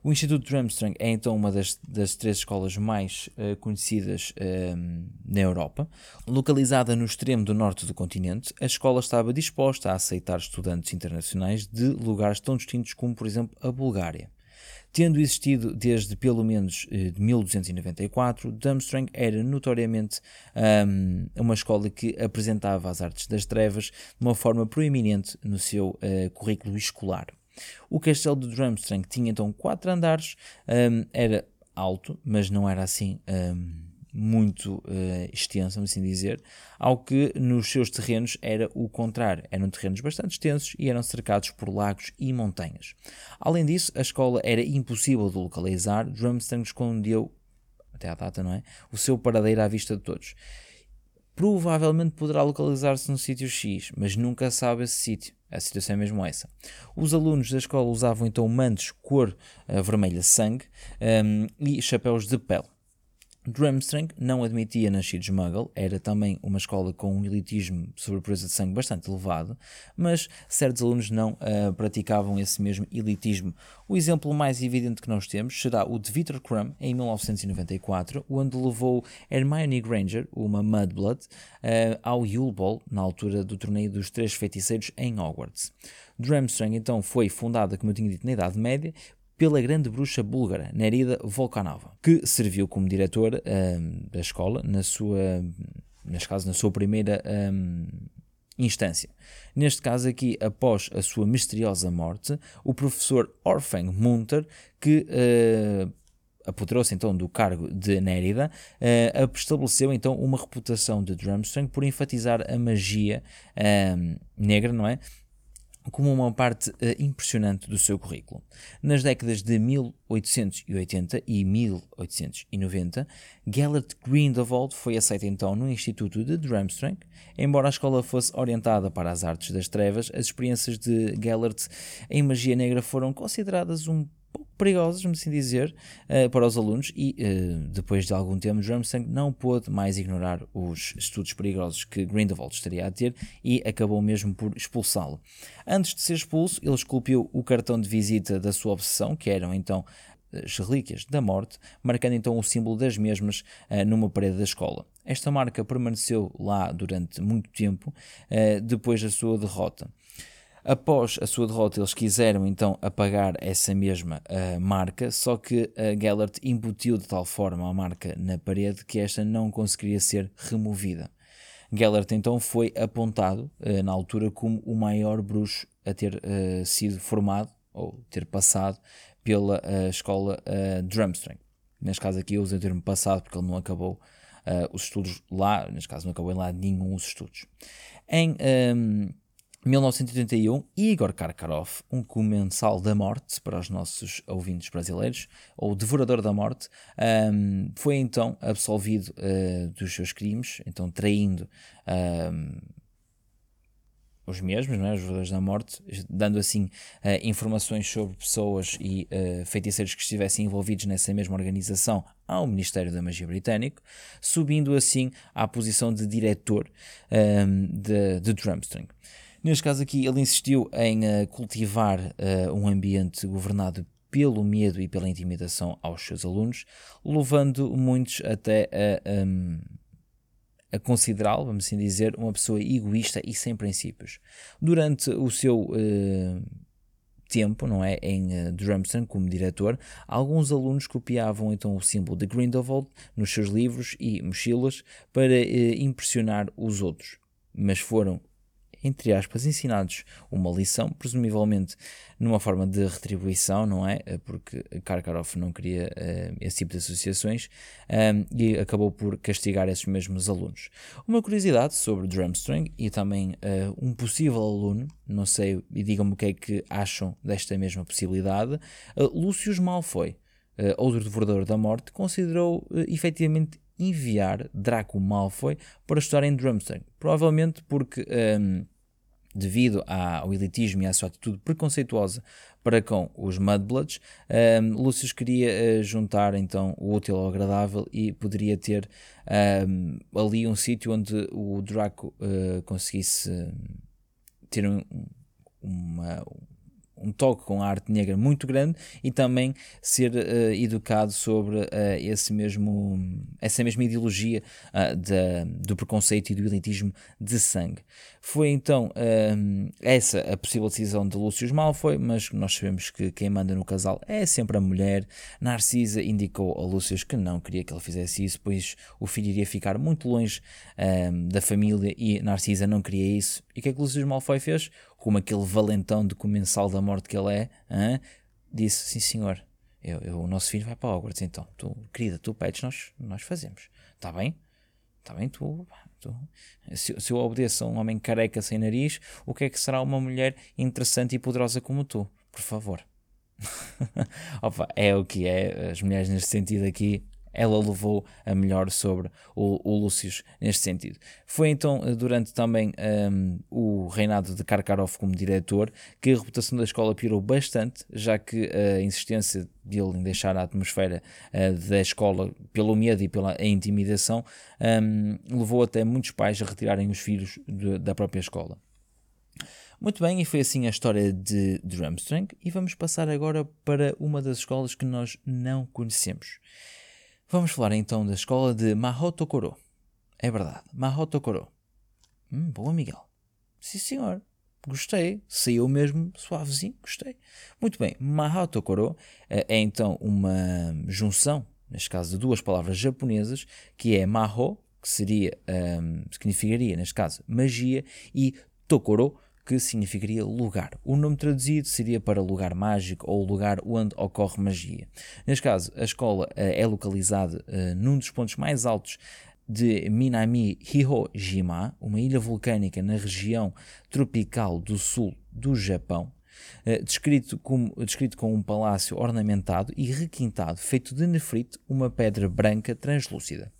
O 0.05 0.11
Instituto 0.11 0.45
Drumstring 0.45 0.95
é 0.99 1.11
então 1.11 1.37
uma 1.37 1.53
das, 1.53 1.79
das 1.87 2.17
três 2.17 2.39
escolas 2.39 2.77
mais 2.77 3.31
uh, 3.39 3.55
conhecidas 3.59 4.31
uh, 4.31 5.09
na 5.25 5.41
Europa. 5.41 5.89
Localizada 6.27 6.97
no 6.97 7.05
extremo 7.05 7.45
do 7.45 7.55
norte 7.55 7.87
do 7.87 7.95
continente, 7.95 8.53
a 8.61 8.67
escola 8.67 8.99
estava 8.99 9.33
disposta 9.33 9.93
a 9.93 9.95
aceitar 9.95 10.41
estudantes 10.41 10.93
internacionais 10.93 11.69
de 11.69 11.85
lugares 11.85 12.41
tão 12.41 12.57
distintos 12.57 12.95
como, 12.95 13.15
por 13.15 13.29
exemplo, 13.29 13.57
a 13.61 13.71
Bulgária. 13.71 14.29
Tendo 14.93 15.21
existido 15.21 15.73
desde 15.73 16.17
pelo 16.17 16.45
menos 16.45 16.87
eh, 16.91 17.13
1294, 17.17 18.53
Durmstrang 18.53 19.09
era 19.15 19.43
notoriamente 19.43 20.21
um, 20.87 21.29
uma 21.35 21.55
escola 21.55 21.89
que 21.89 22.15
apresentava 22.21 22.91
as 22.91 23.01
artes 23.01 23.27
das 23.27 23.47
trevas 23.47 23.85
de 23.85 23.93
uma 24.21 24.35
forma 24.35 24.67
proeminente 24.67 25.39
no 25.43 25.59
seu 25.59 25.91
uh, 25.91 26.31
currículo 26.35 26.77
escolar. 26.77 27.27
O 27.89 28.01
castelo 28.01 28.37
de 28.37 28.49
Durmstrang 28.49 29.07
tinha 29.09 29.31
então 29.31 29.53
quatro 29.53 29.91
andares, 29.91 30.37
um, 30.69 31.05
era 31.13 31.47
alto, 31.75 32.19
mas 32.25 32.51
não 32.51 32.69
era 32.69 32.83
assim. 32.83 33.21
Um, 33.29 33.93
muito 34.13 34.75
uh, 34.75 35.31
extensa, 35.33 35.77
vamos 35.77 35.91
assim 35.91 36.03
dizer, 36.03 36.43
ao 36.79 36.99
que 36.99 37.33
nos 37.35 37.71
seus 37.71 37.89
terrenos 37.91 38.37
era 38.43 38.71
o 38.75 38.89
contrário. 38.89 39.45
Eram 39.51 39.71
terrenos 39.71 40.01
bastante 40.01 40.33
extensos 40.33 40.77
e 40.79 40.91
eram 40.91 41.03
cercados 41.03 41.51
por 41.51 41.71
lagos 41.71 42.13
e 42.19 42.33
montanhas. 42.33 42.95
Além 43.41 43.65
disso, 43.65 43.91
a 43.95 44.03
escola 44.03 44.41
era 44.45 44.61
impossível 44.61 45.31
de 45.31 45.39
localizar, 45.39 46.05
Drumstang 46.05 46.63
escondeu, 46.63 47.33
até 47.95 48.09
à 48.09 48.15
data, 48.15 48.43
não 48.43 48.53
é? 48.53 48.63
O 48.93 48.99
seu 48.99 49.17
paradeiro 49.17 49.63
à 49.63 49.69
vista 49.69 49.97
de 49.97 50.03
todos. 50.03 50.35
Provavelmente 51.35 52.15
poderá 52.15 52.43
localizar-se 52.43 53.11
no 53.11 53.17
sítio 53.17 53.49
X, 53.49 53.91
mas 53.97 54.15
nunca 54.15 54.51
sabe 54.51 54.85
esse 54.85 54.97
sítio. 54.97 55.35
A 55.53 55.61
situação 55.61 55.95
é 55.95 55.97
mesmo 55.97 56.25
essa. 56.25 56.49
Os 56.97 57.13
alunos 57.13 57.51
da 57.51 57.59
escola 57.59 57.87
usavam 57.89 58.27
então 58.27 58.49
mantos 58.49 58.91
cor 59.03 59.37
uh, 59.69 59.83
vermelha 59.83 60.23
sangue 60.23 60.65
um, 61.25 61.47
e 61.61 61.83
chapéus 61.83 62.27
de 62.27 62.39
pele. 62.39 62.72
Drumstring 63.45 64.09
não 64.17 64.45
admitia 64.45 64.89
nascidos 64.89 65.29
muggle, 65.31 65.69
era 65.75 65.99
também 65.99 66.39
uma 66.41 66.59
escola 66.59 66.93
com 66.93 67.13
um 67.13 67.25
elitismo 67.25 67.89
sobre 67.97 68.21
pureza 68.21 68.47
de 68.47 68.53
sangue 68.53 68.73
bastante 68.73 69.11
elevado, 69.11 69.59
mas 69.97 70.29
certos 70.49 70.81
alunos 70.81 71.11
não 71.11 71.33
uh, 71.33 71.73
praticavam 71.77 72.39
esse 72.39 72.63
mesmo 72.63 72.87
elitismo. 72.93 73.53
O 73.89 73.97
exemplo 73.97 74.33
mais 74.33 74.63
evidente 74.63 75.03
que 75.03 75.09
nós 75.09 75.27
temos 75.27 75.61
será 75.61 75.85
o 75.85 75.99
de 75.99 76.13
Victor 76.13 76.41
Crumb, 76.41 76.73
em 76.81 76.95
1994, 76.95 78.25
onde 78.31 78.57
levou 78.57 79.05
Hermione 79.29 79.81
Granger, 79.81 80.29
uma 80.33 80.63
Mudblood, 80.63 81.23
uh, 81.25 81.99
ao 82.01 82.25
Yule 82.25 82.53
Ball, 82.53 82.81
na 82.89 83.01
altura 83.01 83.43
do 83.43 83.57
torneio 83.57 83.91
dos 83.91 84.09
Três 84.09 84.33
Feiticeiros 84.35 84.93
em 84.97 85.19
Hogwarts. 85.19 85.73
Drumstring 86.17 86.77
então 86.77 87.03
foi 87.03 87.29
fundada, 87.29 87.77
como 87.77 87.91
eu 87.91 87.95
tinha 87.95 88.09
dito, 88.09 88.25
na 88.25 88.33
Idade 88.33 88.57
Média, 88.57 88.95
pela 89.43 89.61
grande 89.61 89.91
bruxa 89.91 90.23
búlgara 90.23 90.71
Nerida 90.73 91.19
Volkanova, 91.25 91.91
que 92.01 92.25
serviu 92.25 92.69
como 92.69 92.89
diretora 92.89 93.43
um, 93.45 94.07
da 94.09 94.21
escola 94.21 94.63
na 94.63 94.85
sua, 94.85 95.45
neste 96.05 96.29
caso, 96.29 96.47
na 96.47 96.55
sua 96.55 96.71
primeira 96.71 97.21
um, 97.53 97.89
instância. 98.57 99.11
Neste 99.53 99.83
caso 99.83 100.09
aqui, 100.09 100.39
após 100.41 100.89
a 100.95 101.03
sua 101.03 101.27
misteriosa 101.27 101.91
morte, 101.91 102.39
o 102.63 102.73
professor 102.73 103.35
Orfeng 103.43 103.91
Munter, 103.91 104.47
que 104.81 105.09
uh, 105.11 105.93
apoderou-se 106.47 106.95
então 106.95 107.13
do 107.13 107.29
cargo 107.29 107.69
de 107.75 108.01
Nérida, 108.01 108.49
uh, 108.81 109.31
estabeleceu 109.35 109.93
então 109.93 110.15
uma 110.15 110.39
reputação 110.39 111.03
de 111.03 111.17
Drumstring 111.17 111.67
por 111.67 111.83
enfatizar 111.83 112.49
a 112.49 112.57
magia 112.57 113.25
negra, 114.39 114.73
não 114.73 114.87
é? 114.87 115.01
Como 115.91 116.13
uma 116.13 116.33
parte 116.33 116.71
uh, 116.71 116.75
impressionante 116.99 117.69
do 117.69 117.77
seu 117.77 117.99
currículo. 117.99 118.43
Nas 118.83 119.03
décadas 119.03 119.43
de 119.43 119.59
1880 119.59 121.23
e 121.27 121.45
1890, 121.45 123.07
Gellert 123.47 123.97
Grindelwald 124.05 124.75
foi 124.75 124.97
aceito 124.97 125.27
então 125.27 125.57
no 125.57 125.71
Instituto 125.71 126.25
de 126.25 126.37
Drumstring. 126.37 126.97
Embora 127.37 127.69
a 127.69 127.71
escola 127.71 128.03
fosse 128.03 128.31
orientada 128.37 128.91
para 128.91 129.11
as 129.11 129.25
artes 129.25 129.51
das 129.51 129.69
trevas, 129.69 130.11
as 130.15 130.27
experiências 130.27 130.79
de 130.79 131.15
Gellert 131.21 131.67
em 132.09 132.23
magia 132.23 132.55
negra 132.55 132.83
foram 132.83 133.13
consideradas 133.13 133.89
um 133.89 134.07
perigosas, 134.63 135.03
vamos 135.03 135.21
assim 135.21 135.31
dizer, 135.31 135.75
uh, 136.09 136.31
para 136.31 136.47
os 136.47 136.57
alunos 136.57 136.93
e 136.95 137.17
uh, 137.19 137.69
depois 137.71 138.07
de 138.07 138.15
algum 138.15 138.39
tempo 138.39 138.61
Drumsang 138.61 139.05
não 139.09 139.33
pôde 139.33 139.69
mais 139.69 139.99
ignorar 139.99 140.41
os 140.55 140.95
estudos 140.97 141.33
perigosos 141.33 141.85
que 141.85 142.05
Grindelwald 142.05 142.55
estaria 142.55 142.87
a 142.87 142.91
ter 142.93 143.13
e 143.43 143.61
acabou 143.67 144.01
mesmo 144.01 144.33
por 144.33 144.57
expulsá-lo. 144.57 145.21
Antes 145.67 145.97
de 145.97 146.01
ser 146.01 146.15
expulso, 146.15 146.61
ele 146.63 146.77
esculpiu 146.77 147.29
o 147.33 147.43
cartão 147.43 147.81
de 147.81 147.89
visita 147.89 148.39
da 148.39 148.53
sua 148.53 148.75
obsessão, 148.75 149.17
que 149.17 149.31
eram 149.31 149.53
então 149.53 149.85
as 150.33 150.57
relíquias 150.59 151.05
da 151.07 151.21
morte, 151.21 151.59
marcando 151.83 152.13
então 152.13 152.39
o 152.39 152.43
símbolo 152.43 152.77
das 152.77 152.97
mesmas 152.97 153.43
uh, 153.69 153.85
numa 153.85 154.09
parede 154.09 154.37
da 154.37 154.45
escola. 154.45 154.87
Esta 155.05 155.29
marca 155.33 155.65
permaneceu 155.65 156.33
lá 156.39 156.71
durante 156.71 157.21
muito 157.21 157.51
tempo, 157.51 157.93
depois 158.63 159.03
da 159.03 159.11
sua 159.11 159.37
derrota. 159.37 159.91
Após 160.65 161.19
a 161.21 161.27
sua 161.27 161.49
derrota, 161.49 161.81
eles 161.81 161.93
quiseram 161.93 162.47
então 162.47 162.79
apagar 162.81 163.35
essa 163.41 163.75
mesma 163.75 164.23
uh, 164.31 164.61
marca, 164.61 165.11
só 165.11 165.37
que 165.37 165.65
uh, 165.77 166.01
Gellert 166.01 166.39
embutiu 166.41 166.97
de 166.97 167.09
tal 167.09 167.25
forma 167.25 167.69
a 167.69 167.75
marca 167.75 168.15
na 168.17 168.39
parede 168.39 168.85
que 168.85 169.01
esta 169.01 169.25
não 169.25 169.51
conseguiria 169.51 169.99
ser 169.99 170.31
removida. 170.37 171.11
Gellert 171.73 172.13
então 172.13 172.39
foi 172.39 172.73
apontado 172.77 173.51
uh, 173.59 173.83
na 173.83 173.91
altura 173.91 174.31
como 174.31 174.61
o 174.61 174.77
maior 174.77 175.21
bruxo 175.21 175.67
a 175.85 175.93
ter 175.93 176.15
uh, 176.15 176.65
sido 176.65 177.01
formado 177.01 177.53
ou 177.75 178.01
ter 178.09 178.25
passado 178.25 178.79
pela 179.25 179.61
escola 179.89 180.43
Drumstring. 180.85 181.39
Neste 181.81 182.01
caso 182.01 182.19
aqui 182.19 182.35
eu 182.35 182.43
usei 182.43 182.59
o 182.59 182.61
termo 182.61 182.83
passado 182.83 183.23
porque 183.23 183.39
ele 183.39 183.47
não 183.47 183.57
acabou 183.57 184.01
os 184.73 184.83
estudos 184.83 185.23
lá, 185.31 185.71
neste 185.71 185.89
caso 185.89 186.05
não 186.05 186.11
acabou 186.11 186.33
em 186.33 186.35
lá 186.35 186.53
nenhum 186.53 186.93
os 186.93 187.07
estudos. 187.07 187.47
Em 188.09 188.33
um, 188.33 188.37
ehm, 188.41 189.15
1981, 189.65 190.65
Igor 190.77 191.13
Karkaroff, 191.13 191.85
um 191.91 192.03
comensal 192.03 192.81
da 192.81 192.97
morte 192.97 193.41
para 193.41 193.61
os 193.61 193.71
nossos 193.71 194.21
ouvintes 194.27 194.69
brasileiros, 194.69 195.29
ou 195.57 195.77
devorador 195.77 196.21
da 196.21 196.33
morte, 196.33 196.69
um, 197.33 197.71
foi 197.77 197.97
então 197.97 198.37
absolvido 198.41 199.11
uh, 199.11 199.69
dos 199.71 199.95
seus 199.95 200.13
crimes, 200.13 200.61
então 200.67 200.91
traindo 200.91 201.49
um, 201.87 202.59
os 204.27 204.41
mesmos, 204.41 204.77
não 204.77 204.87
é? 204.87 204.95
os 204.95 205.01
devoradores 205.01 205.31
da 205.31 205.41
morte, 205.41 205.81
dando 206.11 206.41
assim 206.41 206.65
uh, 206.65 206.71
informações 207.23 207.89
sobre 207.89 208.17
pessoas 208.17 208.77
e 208.81 209.07
uh, 209.13 209.47
feiticeiros 209.47 209.95
que 209.95 210.03
estivessem 210.03 210.45
envolvidos 210.45 210.87
nessa 210.87 211.15
mesma 211.15 211.37
organização 211.37 212.05
ao 212.27 212.49
Ministério 212.49 212.91
da 212.91 213.01
Magia 213.01 213.29
Britânico, 213.29 213.81
subindo 214.21 214.75
assim 214.75 215.13
à 215.33 215.47
posição 215.47 215.95
de 215.95 216.05
diretor 216.05 216.69
um, 217.13 217.67
de, 217.81 218.19
de 218.19 218.33
Drumstring. 218.33 218.89
Neste 219.43 219.65
caso 219.65 219.83
aqui, 219.83 220.07
ele 220.07 220.21
insistiu 220.21 220.71
em 220.73 221.01
uh, 221.01 221.27
cultivar 221.29 221.99
uh, 222.01 222.53
um 222.55 222.69
ambiente 222.69 223.27
governado 223.27 223.85
pelo 224.13 224.45
medo 224.45 224.81
e 224.81 224.87
pela 224.87 225.09
intimidação 225.09 225.79
aos 225.83 226.03
seus 226.03 226.25
alunos, 226.25 226.67
levando 227.05 227.75
muitos 227.75 228.21
até 228.25 228.69
a, 228.71 229.25
um, 229.25 229.59
a 230.71 230.79
considerá-lo, 230.79 231.47
vamos 231.47 231.65
assim 231.65 231.79
dizer, 231.79 232.15
uma 232.17 232.33
pessoa 232.33 232.61
egoísta 232.61 233.23
e 233.25 233.35
sem 233.35 233.57
princípios. 233.57 234.21
Durante 234.61 235.11
o 235.11 235.31
seu 235.31 235.63
uh, 235.63 236.43
tempo, 237.27 237.67
não 237.67 237.83
é, 237.83 237.99
em 238.03 238.49
uh, 238.49 238.53
Drumston 238.53 239.07
como 239.07 239.29
diretor, 239.29 239.79
alguns 240.07 240.53
alunos 240.53 240.87
copiavam 240.87 241.51
então 241.51 241.75
o 241.75 241.81
símbolo 241.81 242.17
de 242.17 242.27
Grindelwald 242.27 242.89
nos 243.17 243.33
seus 243.33 243.49
livros 243.49 243.97
e 243.99 244.21
mochilas 244.21 244.85
para 245.11 245.33
uh, 245.33 245.75
impressionar 245.79 246.49
os 246.55 246.83
outros, 246.83 247.17
mas 247.55 247.79
foram 247.79 248.21
entre 248.83 249.13
aspas, 249.13 249.47
ensinados 249.47 250.05
uma 250.31 250.51
lição, 250.51 250.91
presumivelmente 250.91 251.77
numa 252.19 252.39
forma 252.39 252.67
de 252.67 252.85
retribuição, 252.85 253.67
não 253.67 253.87
é? 253.87 254.01
Eh, 254.07 254.19
porque 254.19 254.63
Karkaroff 254.85 255.39
não 255.39 255.53
queria 255.53 255.87
uh, 255.87 256.37
esse 256.41 256.59
tipo 256.59 256.73
de 256.73 256.79
associações 256.79 257.49
um, 257.91 258.39
e 258.39 258.59
acabou 258.59 258.91
por 258.91 259.19
castigar 259.19 259.69
esses 259.69 259.87
mesmos 259.87 260.29
alunos. 260.29 260.71
Uma 261.07 261.21
curiosidade 261.21 261.75
sobre 261.75 262.07
Drumstring 262.07 262.73
e 262.79 262.91
também 262.91 263.31
uh, 263.31 263.77
um 263.81 263.93
possível 263.93 264.41
aluno, 264.41 264.89
não 265.07 265.27
sei, 265.27 265.63
e 265.75 265.83
digam-me 265.83 266.13
o 266.13 266.17
que 266.17 266.27
é 266.27 266.33
que 266.33 266.65
acham 266.71 267.17
desta 267.23 267.57
mesma 267.59 267.85
possibilidade, 267.85 268.55
uh, 268.97 269.19
Lúcius 269.19 269.59
Malfoy. 269.59 270.17
Uh, 270.59 270.75
outro 270.77 271.03
devorador 271.03 271.47
da 271.47 271.57
morte, 271.57 271.91
considerou 271.93 272.59
uh, 272.71 272.81
efetivamente 272.87 273.59
enviar 273.79 274.49
Draco 274.53 275.01
Malfoy 275.01 275.57
para 275.87 275.99
estudar 275.99 276.25
em 276.25 276.37
Drumstring. 276.37 276.83
Provavelmente 276.99 277.63
porque, 277.65 278.07
um, 278.39 278.65
devido 279.35 279.83
ao 279.87 280.33
elitismo 280.33 280.83
e 280.83 280.87
à 280.87 280.93
sua 280.93 281.09
atitude 281.09 281.39
preconceituosa 281.39 282.23
para 282.63 282.81
com 282.81 283.11
os 283.17 283.39
Mudbloods, 283.39 284.01
um, 284.63 284.75
Lucius 284.75 285.13
queria 285.13 285.81
uh, 285.81 285.83
juntar 285.83 286.35
então 286.35 286.75
o 286.79 286.95
útil 286.95 287.17
ao 287.17 287.29
agradável 287.29 287.89
e 287.93 288.13
poderia 288.13 288.57
ter 288.57 288.89
um, 289.67 289.99
ali 290.15 290.47
um 290.47 290.55
sítio 290.55 290.93
onde 290.93 291.29
o 291.33 291.61
Draco 291.63 292.15
uh, 292.21 292.63
conseguisse 292.63 293.31
ter 294.49 294.69
um, 294.69 294.83
uma, 295.61 296.23
um 296.97 297.13
toque 297.13 297.45
com 297.45 297.63
a 297.63 297.67
arte 297.67 297.91
negra 297.91 298.17
muito 298.17 298.47
grande 298.47 298.79
e 299.03 299.11
também 299.11 299.55
ser 299.81 300.13
uh, 300.15 300.53
educado 300.53 301.13
sobre 301.13 301.57
uh, 301.57 301.69
esse 301.99 302.33
mesmo, 302.33 302.99
essa 303.41 303.65
mesma 303.65 303.85
ideologia 303.85 304.43
uh, 304.69 304.97
da, 304.97 305.45
do 305.45 305.75
preconceito 305.75 306.31
e 306.31 306.35
do 306.35 306.47
elitismo 306.47 306.95
de 307.21 307.39
sangue. 307.39 307.83
Foi 308.25 308.51
então 308.51 308.93
essa 309.81 310.21
a 310.21 310.37
possível 310.37 310.69
decisão 310.69 311.07
de 311.09 311.17
Lúcio 311.17 311.53
Malfoy, 311.53 311.99
mas 311.99 312.31
nós 312.31 312.55
sabemos 312.55 312.89
que 312.89 313.11
quem 313.11 313.29
manda 313.29 313.53
no 313.55 313.65
casal 313.65 314.01
é 314.07 314.25
sempre 314.25 314.57
a 314.57 314.61
mulher. 314.61 315.07
Narcisa 315.41 316.01
indicou 316.01 316.57
a 316.57 316.63
Lúcio 316.65 316.97
que 317.05 317.17
não 317.17 317.41
queria 317.41 317.65
que 317.65 317.73
ele 317.73 317.81
fizesse 317.81 318.25
isso, 318.25 318.41
pois 318.41 318.77
o 319.01 319.09
filho 319.09 319.27
iria 319.27 319.45
ficar 319.45 319.77
muito 319.77 320.09
longe 320.09 320.41
da 321.29 321.41
família 321.41 321.93
e 321.99 322.23
Narcisa 322.23 322.65
não 322.65 322.81
queria 322.81 323.19
isso. 323.19 323.43
E 323.57 323.59
o 323.59 323.63
que 323.63 323.71
é 323.71 323.73
que 323.73 323.81
Lúcio 323.81 324.07
Malfoy 324.07 324.39
fez? 324.39 324.71
como 325.03 325.19
aquele 325.19 325.45
valentão 325.45 326.07
de 326.07 326.15
comensal 326.15 326.71
da 326.71 326.81
morte 326.81 327.09
que 327.09 327.19
ele 327.19 327.35
é, 327.35 327.51
hein? 327.69 328.01
disse: 328.53 328.89
Sim, 328.89 329.01
senhor, 329.01 329.45
eu, 329.83 329.99
eu, 329.99 330.21
o 330.21 330.29
nosso 330.29 330.49
filho 330.49 330.65
vai 330.65 330.77
para 330.77 330.91
Hogwarts, 330.91 331.23
então, 331.23 331.45
tu, 331.57 331.77
querida, 331.93 332.21
tu 332.21 332.33
pedes, 332.33 332.63
nós, 332.63 332.93
nós 333.01 333.23
fazemos. 333.23 333.69
Está 333.95 334.13
bem? 334.13 334.39
Está 335.01 335.13
bem, 335.13 335.29
tu. 335.29 335.67
Se, 336.75 336.99
se 336.99 337.13
eu 337.13 337.17
obedeço 337.17 337.65
a 337.65 337.67
um 337.69 337.79
homem 337.79 337.99
careca 337.99 338.41
sem 338.41 338.59
nariz, 338.59 339.01
o 339.27 339.35
que 339.35 339.45
é 339.45 339.51
que 339.51 339.61
será 339.61 339.81
uma 339.81 340.01
mulher 340.01 340.35
interessante 340.57 341.15
e 341.15 341.19
poderosa 341.19 341.61
como 341.61 341.85
tu? 341.85 342.09
Por 342.31 342.41
favor. 342.41 342.85
Opa, 344.41 344.69
é 344.77 344.95
o 344.97 345.05
que 345.05 345.27
é. 345.27 345.71
As 345.71 345.83
mulheres, 345.83 346.09
neste 346.09 346.29
sentido 346.29 346.65
aqui, 346.65 347.05
ela 347.33 347.59
levou 347.59 348.05
a 348.25 348.35
melhor 348.35 348.71
sobre 348.71 349.11
o, 349.35 349.61
o 349.69 349.79
Lúcius 349.79 350.23
neste 350.41 350.63
sentido. 350.63 350.99
Foi 351.27 351.49
então 351.49 351.83
eh, 351.85 351.95
durante 351.95 352.33
também 352.33 352.73
um, 353.11 353.39
o 353.51 353.89
reinado 353.89 354.35
de 354.35 354.45
Karkaroff 354.45 354.99
como 354.99 355.15
diretor 355.15 355.73
que 356.01 356.11
a 356.11 356.17
reputação 356.17 356.59
da 356.59 356.65
escola 356.65 356.95
piorou 356.95 357.21
bastante, 357.21 357.85
já 357.93 358.19
que 358.19 358.51
a 358.55 358.81
insistência 358.81 359.49
dele 359.65 359.97
em 359.97 360.03
deixar 360.03 360.37
a 360.37 360.43
atmosfera 360.43 361.03
uh, 361.33 361.69
da 361.69 361.81
escola 361.81 362.31
pelo 362.53 362.75
medo 362.75 363.03
e 363.03 363.09
pela 363.09 363.37
intimidação 363.41 364.25
um, 364.61 365.19
levou 365.31 365.63
até 365.63 365.85
muitos 365.85 366.11
pais 366.11 366.41
a 366.43 366.45
retirarem 366.45 366.91
os 366.91 366.99
filhos 366.99 367.39
de, 367.47 367.79
da 367.79 367.95
própria 367.95 368.21
escola. 368.21 368.59
Muito 369.81 370.01
bem, 370.01 370.21
e 370.21 370.25
foi 370.25 370.39
assim 370.39 370.69
a 370.69 370.71
história 370.71 371.13
de 371.13 371.59
Drumstring, 371.65 372.29
e 372.45 372.51
vamos 372.51 372.73
passar 372.73 373.09
agora 373.09 373.45
para 373.65 373.97
uma 373.99 374.23
das 374.23 374.39
escolas 374.39 374.77
que 374.77 374.85
nós 374.85 375.17
não 375.27 375.67
conhecemos. 375.67 376.39
Vamos 377.33 377.53
falar 377.53 377.75
então 377.75 378.05
da 378.05 378.13
escola 378.13 378.55
de 378.55 378.75
Mahotokoro. 378.75 379.57
É 380.19 380.31
verdade, 380.31 380.65
Mahotokoro. 380.71 381.49
Hum, 382.31 382.51
boa, 382.51 382.75
Miguel. 382.75 383.09
Sim, 383.59 383.79
senhor. 383.79 384.23
Gostei. 384.69 385.23
Saiu 385.27 385.67
mesmo 385.67 386.13
suavezinho. 386.15 386.75
Gostei. 386.83 387.17
Muito 387.59 387.79
bem. 387.79 387.97
Mahotokoro 387.99 388.95
é, 389.31 389.47
é 389.49 389.59
então 389.59 389.97
uma 389.99 390.31
junção, 390.87 391.47
neste 391.71 391.89
caso, 391.89 392.11
de 392.11 392.19
duas 392.19 392.43
palavras 392.43 392.77
japonesas, 392.77 393.47
que 393.79 393.97
é 393.97 394.05
Maho, 394.05 394.59
que 394.83 394.91
seria, 394.91 395.33
um, 395.49 396.05
significaria, 396.11 396.77
neste 396.77 396.93
caso, 396.93 397.25
magia, 397.27 397.83
e 398.15 398.35
Tokoro, 398.69 399.19
que 399.59 399.69
significaria 399.69 400.25
lugar. 400.25 400.71
O 400.85 400.97
nome 400.97 401.17
traduzido 401.17 401.67
seria 401.67 402.01
para 402.01 402.21
lugar 402.21 402.55
mágico 402.55 403.11
ou 403.11 403.25
lugar 403.25 403.59
onde 403.65 403.95
ocorre 403.97 404.43
magia. 404.43 404.89
Neste 405.27 405.43
caso, 405.43 405.73
a 405.77 405.85
escola 405.85 406.27
uh, 406.27 406.31
é 406.37 406.67
localizada 406.67 407.45
uh, 407.49 407.75
num 407.77 407.99
dos 407.99 408.11
pontos 408.11 408.37
mais 408.37 408.67
altos 408.67 408.99
de 409.49 409.89
Minami 409.91 410.59
Hihojima, 410.61 411.77
uma 411.81 412.01
ilha 412.01 412.19
vulcânica 412.19 412.83
na 412.83 412.95
região 412.95 413.53
tropical 413.91 414.59
do 414.59 414.79
sul 414.79 415.15
do 415.31 415.55
Japão. 415.55 416.13
Uh, 416.67 416.83
descrito, 416.83 417.39
como, 417.39 417.73
descrito 417.85 418.17
com 418.17 418.33
um 418.33 418.43
palácio 418.43 418.97
ornamentado 418.97 419.73
e 419.77 419.91
requintado, 419.91 420.59
feito 420.59 420.95
de 420.95 421.07
nefrite, 421.07 421.59
uma 421.69 421.91
pedra 421.91 422.29
branca 422.29 422.75
translúcida. 422.75 423.53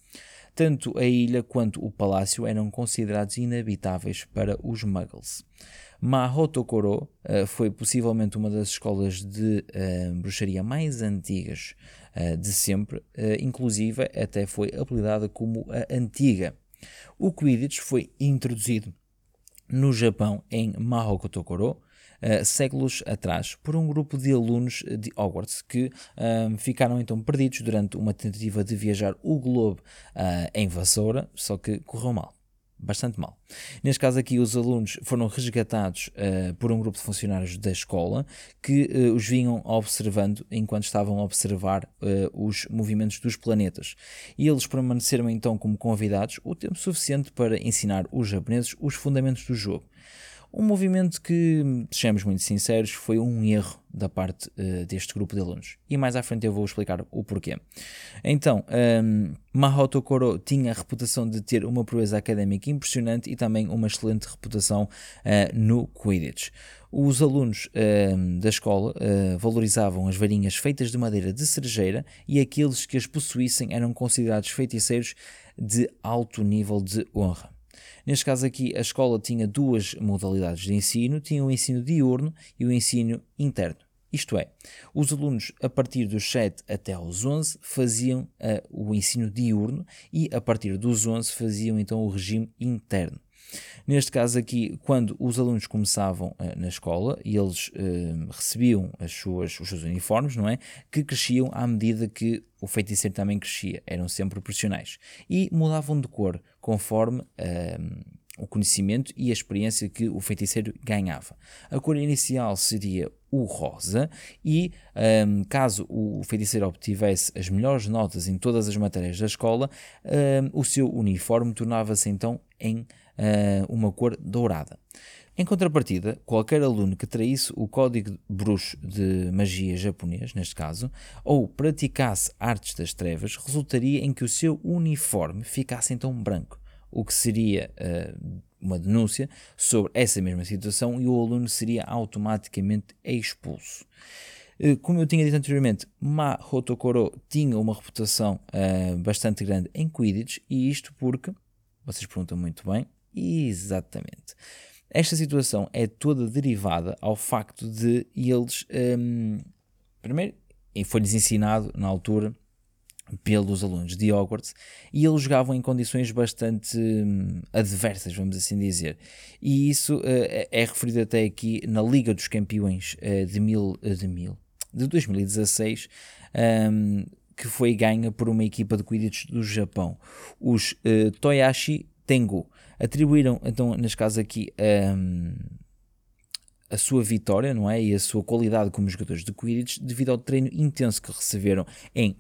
Tanto 0.55 0.99
a 0.99 1.05
ilha 1.05 1.43
quanto 1.43 1.85
o 1.85 1.91
palácio 1.91 2.47
eram 2.47 2.71
considerados 2.71 3.39
inabitáveis 3.39 4.25
para 4.27 4.59
os 4.63 4.85
muggles. 4.85 5.45
Mahotokoro 6.05 7.09
uh, 7.25 7.47
foi 7.47 7.71
possivelmente 7.71 8.37
uma 8.37 8.51
das 8.51 8.69
escolas 8.69 9.25
de 9.25 9.65
uh, 9.69 10.15
bruxaria 10.17 10.63
mais 10.63 11.01
antigas 11.01 11.75
uh, 12.17 12.37
de 12.37 12.53
sempre, 12.53 13.03
inclusive 13.41 14.03
até 14.15 14.45
foi 14.45 14.71
apelidada 14.77 15.29
como 15.29 15.65
a 15.71 15.95
Antiga. 15.95 16.57
O 17.17 17.33
Quidditch 17.33 17.79
foi 17.79 18.11
introduzido 18.19 18.93
no 19.69 19.93
Japão 19.93 20.43
em 20.51 20.75
Mahotokoro, 20.77 21.81
uh, 22.23 22.45
séculos 22.45 23.03
atrás 23.07 23.57
por 23.63 23.77
um 23.77 23.87
grupo 23.87 24.17
de 24.17 24.33
alunos 24.33 24.85
de 24.99 25.11
Hogwarts 25.17 25.63
que 25.63 25.87
uh, 25.87 26.57
ficaram 26.59 27.01
então 27.01 27.21
perdidos 27.21 27.61
durante 27.63 27.97
uma 27.97 28.15
tentativa 28.15 28.63
de 28.65 28.77
viajar 28.77 29.15
o 29.23 29.39
globo 29.39 29.81
uh, 30.17 30.51
em 30.55 30.69
vassoura, 30.69 31.29
só 31.35 31.57
que 31.57 31.79
correu 31.81 32.13
mal 32.13 32.35
bastante 32.83 33.19
mal. 33.19 33.39
Neste 33.83 34.01
caso 34.01 34.19
aqui, 34.19 34.39
os 34.39 34.57
alunos 34.57 34.99
foram 35.05 35.29
resgatados 35.29 36.09
uh, 36.09 36.55
por 36.55 36.73
um 36.73 36.81
grupo 36.81 36.99
de 36.99 37.05
funcionários 37.05 37.57
da 37.57 37.71
escola 37.71 38.27
que 38.61 38.91
uh, 38.93 39.15
os 39.15 39.27
vinham 39.27 39.63
observando 39.65 40.45
enquanto 40.51 40.85
estavam 40.85 41.21
a 41.21 41.23
observar 41.23 41.85
uh, 41.85 42.47
os 42.47 42.67
movimentos 42.69 43.21
dos 43.21 43.37
planetas. 43.37 43.95
E 44.37 44.49
eles 44.49 44.67
permaneceram 44.67 45.31
então 45.31 45.57
como 45.57 45.79
convidados 45.79 46.41
o 46.43 46.55
tempo 46.55 46.75
suficiente 46.75 47.31
para 47.31 47.57
ensinar 47.57 48.07
os 48.11 48.29
japoneses 48.29 48.75
os 48.81 48.95
fundamentos 48.95 49.47
do 49.47 49.55
jogo. 49.55 49.85
Um 50.55 50.63
movimento 50.63 51.21
que, 51.23 51.87
sejamos 51.91 52.25
muito 52.25 52.43
sinceros, 52.43 52.91
foi 52.91 53.19
um 53.19 53.43
erro 53.43 53.81
da 53.93 54.07
parte 54.07 54.49
uh, 54.59 54.85
deste 54.87 55.15
grupo 55.15 55.35
de 55.35 55.41
alunos. 55.41 55.79
E 55.89 55.97
mais 55.97 56.15
à 56.15 56.23
frente 56.23 56.47
eu 56.47 56.53
vou 56.53 56.65
explicar 56.65 57.05
o 57.11 57.25
porquê. 57.25 57.59
Então, 58.23 58.65
um, 58.69 58.75
ehm, 58.75 59.35
Mahoto 59.53 60.01
Koro 60.03 60.39
tinha 60.39 60.73
a 60.73 60.75
reputação 60.75 61.29
de 61.29 61.41
ter 61.41 61.65
uma 61.65 61.85
proeza 61.85 62.19
académica 62.19 62.71
impressionante 62.71 63.31
e 63.31 63.37
também 63.37 63.69
uma 63.69 63.87
excelente 63.87 64.25
reputação 64.25 64.85
uh, 64.85 65.59
no 65.59 65.87
Quidditch. 65.89 66.51
Os 66.91 67.23
alunos 67.23 67.69
uh, 67.69 68.41
da 68.41 68.51
escola 68.51 68.93
uh, 68.93 69.39
valorizavam 69.39 70.07
as 70.07 70.17
varinhas 70.17 70.57
feitas 70.57 70.91
de 70.91 70.99
madeira 70.99 71.33
de 71.33 71.47
cerejeira 71.47 72.05
e 72.29 72.39
aqueles 72.41 72.85
que 72.85 72.99
as 72.99 73.07
possuíssem 73.07 73.73
eram 73.73 73.95
considerados 73.95 74.51
feiticeiros 74.51 75.15
de 75.59 75.89
alto 76.03 76.43
nível 76.43 76.83
de 76.83 77.07
honra. 77.15 77.52
Neste 78.07 78.25
caso 78.25 78.45
aqui, 78.47 78.77
a 78.77 78.81
escola 78.81 79.19
tinha 79.19 79.47
duas 79.47 79.95
modalidades 79.95 80.63
de 80.63 80.75
ensino: 80.75 81.21
tinha 81.21 81.45
o 81.45 81.51
ensino 81.51 81.83
diurno 81.83 82.35
e 82.59 82.65
o 82.65 82.73
ensino 82.73 83.23
interno. 83.39 83.81
Isto 84.13 84.37
é, 84.37 84.51
os 84.93 85.11
alunos 85.11 85.53
a 85.63 85.71
partir 85.71 86.07
dos 86.07 86.31
7 86.31 86.63
até 86.69 86.93
aos 86.93 87.25
11 87.25 87.59
faziam 87.63 88.23
uh, 88.23 88.29
o 88.71 88.95
ensino 88.95 89.31
diurno 89.31 89.87
e 90.13 90.29
a 90.35 90.41
partir 90.41 90.77
dos 90.77 91.07
11 91.07 91.33
faziam 91.33 91.79
então 91.81 92.05
o 92.05 92.11
regime 92.11 92.53
interno. 92.61 93.19
Neste 93.87 94.11
caso 94.11 94.39
aqui, 94.39 94.79
quando 94.83 95.17
os 95.19 95.39
alunos 95.39 95.67
começavam 95.67 96.29
uh, 96.39 96.59
na 96.59 96.69
escola 96.69 97.19
e 97.25 97.37
eles 97.37 97.69
uh, 97.69 98.31
recebiam 98.31 98.91
as 98.99 99.13
suas, 99.13 99.59
os 99.61 99.69
seus 99.69 99.83
uniformes, 99.83 100.37
não 100.37 100.49
é? 100.49 100.59
Que 100.91 101.05
cresciam 101.05 101.51
à 101.53 101.67
medida 101.67 102.09
que 102.09 102.43
o 102.61 102.67
feiticeiro 102.67 103.15
também 103.15 103.39
crescia, 103.39 103.83
eram 103.87 104.09
sempre 104.09 104.35
proporcionais. 104.35 104.99
E 105.29 105.49
mudavam 105.53 106.01
de 106.01 106.09
cor 106.09 106.41
conforme 106.61 107.21
uh, 107.21 108.23
o 108.39 108.47
conhecimento 108.47 109.13
e 109.17 109.31
a 109.31 109.33
experiência 109.33 109.89
que 109.89 110.09
o 110.09 110.21
feiticeiro 110.21 110.73
ganhava. 110.83 111.37
A 111.71 111.79
cor 111.79 111.97
inicial 111.97 112.57
seria 112.57 113.11
o 113.31 113.45
rosa 113.45 114.11
e 114.45 114.73
um, 115.27 115.45
caso 115.45 115.87
o 115.89 116.23
feiticeiro 116.25 116.67
obtivesse 116.67 117.33
as 117.37 117.49
melhores 117.49 117.89
notas 117.89 118.29
em 118.29 118.39
todas 118.39 118.69
as 118.69 118.77
matérias 118.77 119.19
da 119.19 119.27
escola, 119.27 119.71
um, 120.05 120.61
o 120.61 120.65
seu 120.65 120.91
uniforme 120.93 121.53
tornava-se 121.55 122.09
então 122.09 122.41
em 122.61 122.87
uma 123.69 123.93
cor 123.93 124.17
dourada. 124.17 124.79
Em 125.37 125.47
contrapartida, 125.47 126.21
qualquer 126.27 126.63
aluno 126.63 126.95
que 126.95 127.07
traísse 127.07 127.51
o 127.57 127.67
código 127.67 128.19
bruxo 128.29 128.77
de 128.77 129.31
magia 129.33 129.75
japonês, 129.79 130.35
neste 130.35 130.55
caso, 130.55 130.91
ou 131.25 131.49
praticasse 131.49 132.31
artes 132.39 132.75
das 132.75 132.93
trevas, 132.93 133.37
resultaria 133.37 134.05
em 134.05 134.13
que 134.13 134.25
o 134.25 134.29
seu 134.29 134.61
uniforme 134.63 135.43
ficasse 135.43 135.95
então 135.95 136.13
branco, 136.13 136.61
o 136.91 137.03
que 137.03 137.15
seria 137.15 137.71
uh, 137.81 138.43
uma 138.61 138.79
denúncia 138.79 139.27
sobre 139.57 139.91
essa 139.95 140.21
mesma 140.21 140.45
situação 140.45 141.01
e 141.01 141.09
o 141.09 141.19
aluno 141.19 141.49
seria 141.49 141.83
automaticamente 141.85 142.95
expulso. 143.03 143.87
Uh, 144.61 144.77
como 144.77 145.01
eu 145.01 145.07
tinha 145.07 145.25
dito 145.25 145.35
anteriormente, 145.35 145.87
Ma 145.99 146.39
Hotokoro 146.53 147.11
tinha 147.31 147.59
uma 147.59 147.75
reputação 147.75 148.39
uh, 148.53 148.99
bastante 148.99 149.47
grande 149.47 149.71
em 149.75 149.89
Quidditch, 149.89 150.41
e 150.49 150.69
isto 150.69 150.93
porque, 150.93 151.33
vocês 151.87 152.05
perguntam 152.05 152.37
muito 152.37 152.71
bem, 152.71 152.87
exatamente 153.15 154.35
esta 154.93 155.17
situação 155.17 155.69
é 155.73 155.87
toda 155.87 156.29
derivada 156.29 156.97
ao 157.01 157.17
facto 157.17 157.67
de 157.67 158.07
eles, 158.15 158.67
um, 158.99 159.39
primeiro, 160.03 160.35
foi-lhes 160.85 161.15
ensinado 161.15 161.73
na 161.75 161.87
altura 161.87 162.35
pelos 163.25 163.65
alunos 163.65 163.97
de 163.97 164.13
Hogwarts 164.13 164.55
e 164.93 165.05
eles 165.05 165.23
jogavam 165.23 165.55
em 165.55 165.61
condições 165.61 166.11
bastante 166.11 166.79
hum, 166.79 167.41
adversas, 167.53 168.15
vamos 168.15 168.37
assim 168.37 168.59
dizer. 168.59 168.99
E 169.41 169.69
isso 169.69 169.97
uh, 169.97 170.03
é 170.51 170.65
referido 170.65 171.01
até 171.01 171.25
aqui 171.25 171.63
na 171.67 171.83
Liga 171.83 172.15
dos 172.15 172.29
Campeões 172.29 172.97
uh, 173.03 173.27
de, 173.27 173.41
mil, 173.41 173.79
de, 173.83 174.07
mil, 174.07 174.37
de 174.73 174.87
2016, 174.87 175.89
um, 176.71 177.05
que 177.35 177.49
foi 177.49 177.75
ganha 177.75 178.13
por 178.13 178.29
uma 178.29 178.45
equipa 178.45 178.77
de 178.77 178.85
Quidditch 178.85 179.27
do 179.27 179.43
Japão, 179.43 179.99
os 180.39 180.77
Toyashi 181.21 181.87
Tengu 182.07 182.47
atribuíram, 182.83 183.41
então, 183.45 183.75
neste 183.77 183.97
caso 183.97 184.21
aqui, 184.21 184.53
um, 184.97 185.35
a 186.73 186.79
sua 186.79 187.03
vitória, 187.03 187.53
não 187.53 187.71
é? 187.71 187.81
E 187.81 187.95
a 187.95 187.99
sua 187.99 188.25
qualidade 188.25 188.71
como 188.71 188.89
jogadores 188.89 189.23
de 189.23 189.33
Quidditch 189.33 189.79
devido 189.79 190.09
ao 190.09 190.17
treino 190.17 190.49
intenso 190.53 191.03
que 191.03 191.13
receberam 191.13 191.67
em 191.95 192.17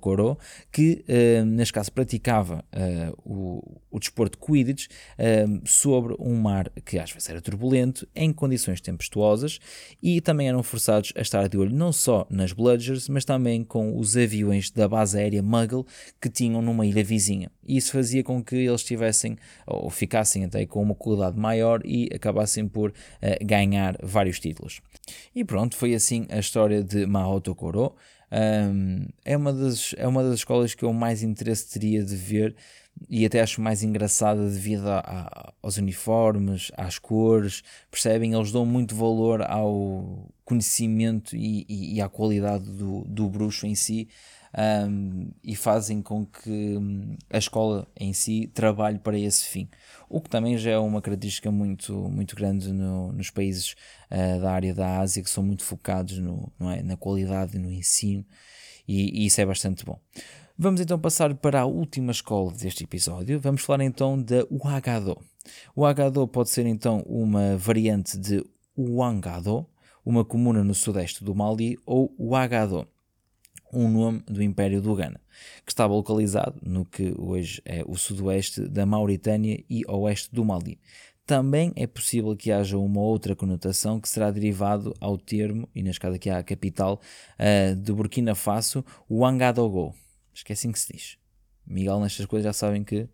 Koro, 0.00 0.38
que 0.72 1.04
uh, 1.06 1.44
neste 1.44 1.74
caso 1.74 1.92
praticava 1.92 2.64
uh, 2.74 3.18
o, 3.22 3.80
o 3.90 3.98
desporto 3.98 4.38
Quidditch 4.38 4.86
uh, 4.86 5.60
sobre 5.68 6.16
um 6.18 6.34
mar 6.34 6.70
que 6.84 6.98
às 6.98 7.12
vezes 7.12 7.28
era 7.28 7.42
turbulento, 7.42 8.08
em 8.16 8.32
condições 8.32 8.80
tempestuosas 8.80 9.58
e 10.02 10.22
também 10.22 10.48
eram 10.48 10.62
forçados 10.62 11.12
a 11.14 11.20
estar 11.20 11.46
de 11.46 11.58
olho 11.58 11.74
não 11.76 11.92
só 11.92 12.26
nas 12.30 12.52
Bludgers, 12.52 13.06
mas 13.06 13.26
também 13.26 13.62
com 13.62 13.98
os 13.98 14.16
aviões 14.16 14.70
da 14.70 14.88
base 14.88 15.18
aérea 15.18 15.42
Muggle 15.42 15.84
que 16.18 16.30
tinham 16.30 16.62
numa 16.62 16.86
ilha 16.86 17.04
vizinha. 17.04 17.50
E 17.66 17.76
isso 17.76 17.92
fazia 17.92 18.24
com 18.24 18.42
que 18.42 18.56
eles 18.56 18.82
tivessem 18.82 19.36
ou 19.66 19.90
ficassem 19.90 20.44
até 20.44 20.64
com 20.64 20.82
uma 20.82 20.94
qualidade 20.94 21.38
maior 21.38 21.82
e 21.84 22.08
acabassem 22.14 22.66
por 22.66 22.92
ganhar 23.44 23.89
ganhar 23.90 23.96
vários 24.02 24.38
títulos. 24.38 24.80
E 25.34 25.44
pronto, 25.44 25.76
foi 25.76 25.94
assim 25.94 26.26
a 26.30 26.38
história 26.38 26.82
de 26.82 27.06
Mahoto 27.06 27.54
Koro. 27.54 27.94
Um, 28.32 29.08
é, 29.24 29.36
uma 29.36 29.52
das, 29.52 29.94
é 29.96 30.06
uma 30.06 30.22
das 30.22 30.34
escolas 30.36 30.74
que 30.74 30.84
eu 30.84 30.92
mais 30.92 31.22
interesse 31.22 31.68
teria 31.68 32.04
de 32.04 32.14
ver 32.14 32.54
e 33.08 33.24
até 33.24 33.40
acho 33.40 33.60
mais 33.60 33.82
engraçada 33.82 34.48
devido 34.48 34.86
a, 34.86 34.98
a, 34.98 35.52
aos 35.62 35.78
uniformes, 35.78 36.70
às 36.76 36.98
cores, 36.98 37.62
percebem? 37.90 38.34
Eles 38.34 38.52
dão 38.52 38.64
muito 38.64 38.94
valor 38.94 39.42
ao 39.42 40.28
conhecimento 40.44 41.34
e, 41.34 41.64
e, 41.68 41.94
e 41.96 42.00
à 42.00 42.08
qualidade 42.08 42.70
do, 42.70 43.04
do 43.04 43.28
bruxo 43.28 43.66
em 43.66 43.74
si 43.74 44.08
um, 44.88 45.30
e 45.44 45.54
fazem 45.54 46.02
com 46.02 46.26
que 46.26 46.76
hum, 46.76 47.16
a 47.30 47.38
escola 47.38 47.86
em 47.98 48.12
si 48.12 48.50
trabalhe 48.52 48.98
para 48.98 49.18
esse 49.18 49.44
fim. 49.46 49.68
O 50.10 50.20
que 50.20 50.28
também 50.28 50.58
já 50.58 50.72
é 50.72 50.78
uma 50.78 51.00
característica 51.00 51.52
muito, 51.52 51.94
muito 52.10 52.34
grande 52.34 52.72
no, 52.72 53.12
nos 53.12 53.30
países 53.30 53.76
uh, 54.10 54.40
da 54.40 54.50
área 54.50 54.74
da 54.74 54.98
Ásia, 54.98 55.22
que 55.22 55.30
são 55.30 55.44
muito 55.44 55.62
focados 55.62 56.18
no, 56.18 56.52
é? 56.60 56.82
na 56.82 56.96
qualidade 56.96 57.56
no 57.60 57.70
ensino, 57.70 58.26
e, 58.88 59.22
e 59.22 59.26
isso 59.26 59.40
é 59.40 59.46
bastante 59.46 59.84
bom. 59.84 60.00
Vamos 60.58 60.80
então 60.80 60.98
passar 60.98 61.32
para 61.36 61.60
a 61.60 61.64
última 61.64 62.10
escola 62.10 62.52
deste 62.52 62.82
episódio. 62.82 63.40
Vamos 63.40 63.62
falar 63.62 63.84
então 63.84 64.20
da 64.20 64.44
Uagado. 64.50 65.16
O 65.74 66.26
pode 66.26 66.50
ser 66.50 66.66
então 66.66 67.02
uma 67.06 67.56
variante 67.56 68.18
de 68.18 68.44
Uangado, 68.76 69.64
uma 70.04 70.24
comuna 70.24 70.64
no 70.64 70.74
sudeste 70.74 71.22
do 71.22 71.34
Mali, 71.36 71.78
ou 71.86 72.12
Uagado, 72.18 72.86
um 73.72 73.88
nome 73.88 74.22
do 74.26 74.42
Império 74.42 74.80
do 74.80 74.94
Ghana, 74.94 75.20
que 75.64 75.72
estava 75.72 75.94
localizado 75.94 76.58
no 76.62 76.84
que 76.84 77.14
hoje 77.16 77.62
é 77.64 77.82
o 77.86 77.96
sudoeste 77.96 78.68
da 78.68 78.84
Mauritânia 78.84 79.62
e 79.68 79.82
oeste 79.88 80.34
do 80.34 80.44
Mali. 80.44 80.78
Também 81.26 81.72
é 81.76 81.86
possível 81.86 82.36
que 82.36 82.50
haja 82.50 82.76
uma 82.76 83.00
outra 83.00 83.36
conotação 83.36 84.00
que 84.00 84.08
será 84.08 84.30
derivado 84.30 84.94
ao 85.00 85.16
termo, 85.16 85.68
e 85.74 85.82
neste 85.82 86.00
caso 86.00 86.16
aqui 86.16 86.28
à 86.28 86.42
capital, 86.42 87.00
uh, 87.38 87.76
de 87.76 87.92
Burkina 87.92 88.34
Faso, 88.34 88.84
Ouagadougou. 89.08 89.94
Acho 90.34 90.44
que 90.44 90.52
é 90.52 90.54
assim 90.54 90.72
que 90.72 90.78
se 90.80 90.92
diz. 90.92 91.18
Miguel, 91.64 92.00
nestas 92.00 92.26
coisas 92.26 92.44
já 92.44 92.52
sabem 92.52 92.82
que 92.82 93.08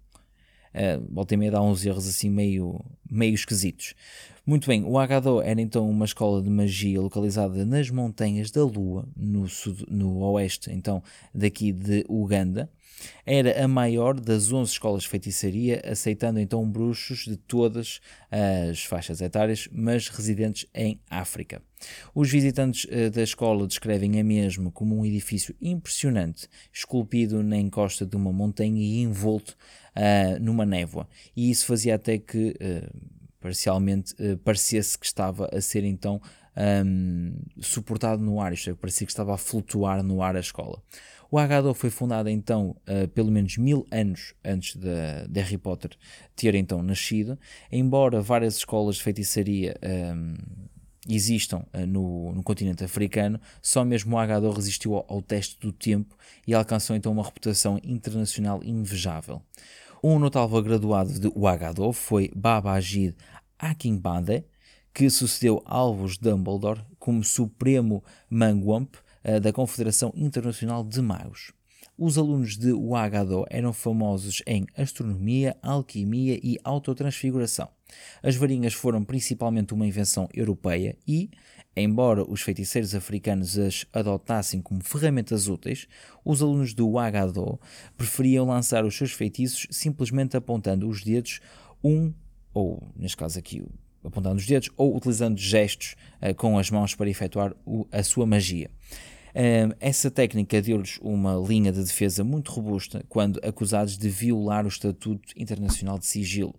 uh, 0.77 1.07
volta 1.11 1.35
e 1.35 1.37
meia 1.37 1.53
dá 1.53 1.63
uns 1.63 1.85
erros 1.85 2.07
assim 2.07 2.31
meio, 2.31 2.81
meio 3.11 3.35
esquisitos. 3.35 3.95
Muito 4.47 4.69
bem, 4.69 4.85
o 4.85 4.97
Agado 4.97 5.43
era 5.43 5.61
então 5.61 5.91
uma 5.91 6.05
escola 6.05 6.41
de 6.41 6.49
magia 6.49 7.01
localizada 7.01 7.65
nas 7.65 7.91
montanhas 7.91 8.51
da 8.53 8.63
Lua, 8.63 9.05
no, 9.17 9.49
sud, 9.49 9.85
no 9.91 10.19
oeste 10.21 10.71
então 10.71 11.03
daqui 11.35 11.73
de 11.73 12.05
Uganda. 12.09 12.71
Era 13.25 13.65
a 13.65 13.69
maior 13.69 14.19
das 14.19 14.53
11 14.53 14.73
escolas 14.73 15.03
de 15.03 15.09
feitiçaria, 15.09 15.83
aceitando 15.85 16.39
então 16.39 16.69
bruxos 16.69 17.25
de 17.25 17.37
todas 17.37 18.01
as 18.31 18.85
faixas 18.85 19.21
etárias, 19.21 19.69
mas 19.71 20.09
residentes 20.09 20.67
em 20.73 21.01
África. 21.11 21.61
Os 22.15 22.31
visitantes 22.31 22.87
eh, 22.89 23.11
da 23.11 23.23
escola 23.23 23.67
descrevem 23.67 24.19
a 24.19 24.25
mesmo 24.25 24.71
como 24.71 24.97
um 24.97 25.05
edifício 25.05 25.55
impressionante, 25.61 26.49
esculpido 26.73 27.43
na 27.43 27.59
encosta 27.59 28.07
de 28.07 28.17
uma 28.17 28.33
montanha 28.33 28.81
e 28.81 29.03
envolto 29.03 29.57
uh, 29.97 30.43
numa 30.43 30.67
névoa. 30.67 31.09
E 31.35 31.51
isso 31.51 31.67
fazia 31.67 31.95
até 31.95 32.19
que 32.19 32.51
uh, 32.51 33.17
parcialmente 33.41 34.15
uh, 34.15 34.37
parecesse 34.39 34.99
que 34.99 35.07
estava 35.07 35.49
a 35.53 35.61
ser 35.61 35.85
então 35.85 36.21
um, 36.57 37.35
suportado 37.61 38.23
no 38.23 38.41
ar, 38.41 38.53
isto 38.53 38.71
é, 38.71 38.75
parecia 38.75 39.07
que 39.07 39.13
estava 39.13 39.35
a 39.35 39.39
flutuar 39.39 40.03
no 40.03 40.23
ar 40.23 40.37
a 40.37 40.41
escola. 40.41 40.83
O 41.31 41.39
Agado 41.39 41.75
foi 41.75 41.91
fundado 41.91 42.29
então 42.29 42.77
uh, 42.89 43.09
pelo 43.09 43.31
menos 43.31 43.57
mil 43.57 43.87
anos 43.91 44.33
antes 44.45 44.77
de, 44.77 45.29
de, 45.29 45.41
Harry 45.41 45.59
Potter 45.59 45.91
ter 46.35 46.55
então 46.55 46.83
nascido, 46.83 47.39
embora 47.71 48.21
várias 48.21 48.57
escolas 48.57 48.97
de 48.97 49.03
feitiçaria 49.03 49.77
um, 50.15 50.35
existam 51.09 51.65
no, 51.87 52.33
no, 52.33 52.43
continente 52.43 52.83
africano, 52.83 53.41
só 53.63 53.85
mesmo 53.85 54.17
o 54.17 54.19
Agado 54.19 54.51
resistiu 54.51 54.97
ao, 54.97 55.07
ao 55.09 55.23
teste 55.23 55.59
do 55.61 55.73
tempo 55.73 56.17
e 56.47 56.55
alcançou 56.55 56.97
então 56.97 57.13
uma 57.13 57.23
reputação 57.23 57.79
internacional 57.85 58.61
invejável. 58.65 59.43
Um 60.03 60.19
notável 60.19 60.63
graduado 60.63 61.19
de 61.19 61.27
Ouagadougou 61.29 61.93
foi 61.93 62.31
Babajid 62.35 63.17
Akinbade, 63.59 64.45
que 64.93 65.09
sucedeu 65.09 65.63
Alvos 65.65 66.19
Dumbledore 66.19 66.85
como 66.99 67.25
Supremo 67.25 68.05
Mangwamp 68.29 68.95
uh, 69.25 69.41
da 69.41 69.53
Confederação 69.53 70.13
Internacional 70.15 70.85
de 70.85 71.01
Magos. 71.01 71.53
Os 71.99 72.19
alunos 72.19 72.59
de 72.59 72.73
Ouagadougou 72.73 73.47
eram 73.49 73.73
famosos 73.73 74.43
em 74.47 74.67
astronomia, 74.77 75.57
alquimia 75.63 76.39
e 76.43 76.59
autotransfiguração. 76.63 77.69
As 78.23 78.37
varinhas 78.37 78.75
foram 78.75 79.03
principalmente 79.03 79.73
uma 79.73 79.87
invenção 79.87 80.29
europeia 80.35 80.97
e, 81.09 81.31
embora 81.77 82.25
os 82.29 82.41
feiticeiros 82.41 82.95
africanos 82.95 83.59
as 83.59 83.87
adotassem 83.93 84.61
como 84.61 84.83
ferramentas 84.83 85.47
úteis, 85.47 85.87
os 86.25 86.43
alunos 86.43 86.73
do 86.73 86.89
Ouagadougou 86.89 87.61
preferiam 87.97 88.47
lançar 88.47 88.85
os 88.85 88.97
seus 88.97 89.13
feitiços 89.13 89.67
simplesmente 89.71 90.37
apontando 90.37 90.89
os 90.89 91.03
dedos 91.03 91.41
um 91.85 92.13
ou 92.55 92.83
neste 92.97 93.19
caso 93.19 93.39
aqui 93.39 93.63
apontando 94.03 94.37
os 94.37 94.47
dedos, 94.47 94.71
ou 94.77 94.97
utilizando 94.97 95.37
gestos 95.37 95.97
uh, 96.23 96.35
com 96.35 96.59
as 96.59 96.71
mãos 96.71 96.95
para 96.95 97.11
efetuar 97.11 97.55
o, 97.67 97.87
a 97.91 98.03
sua 98.03 98.25
magia. 98.25 98.71
Essa 99.79 100.11
técnica 100.11 100.63
deu-lhes 100.63 100.99
uma 101.03 101.35
linha 101.35 101.71
de 101.71 101.85
defesa 101.85 102.25
muito 102.25 102.51
robusta 102.51 103.05
quando 103.07 103.39
acusados 103.47 103.99
de 103.99 104.09
violar 104.09 104.65
o 104.65 104.69
Estatuto 104.69 105.35
Internacional 105.37 105.99
de 105.99 106.07
Sigilo. 106.07 106.55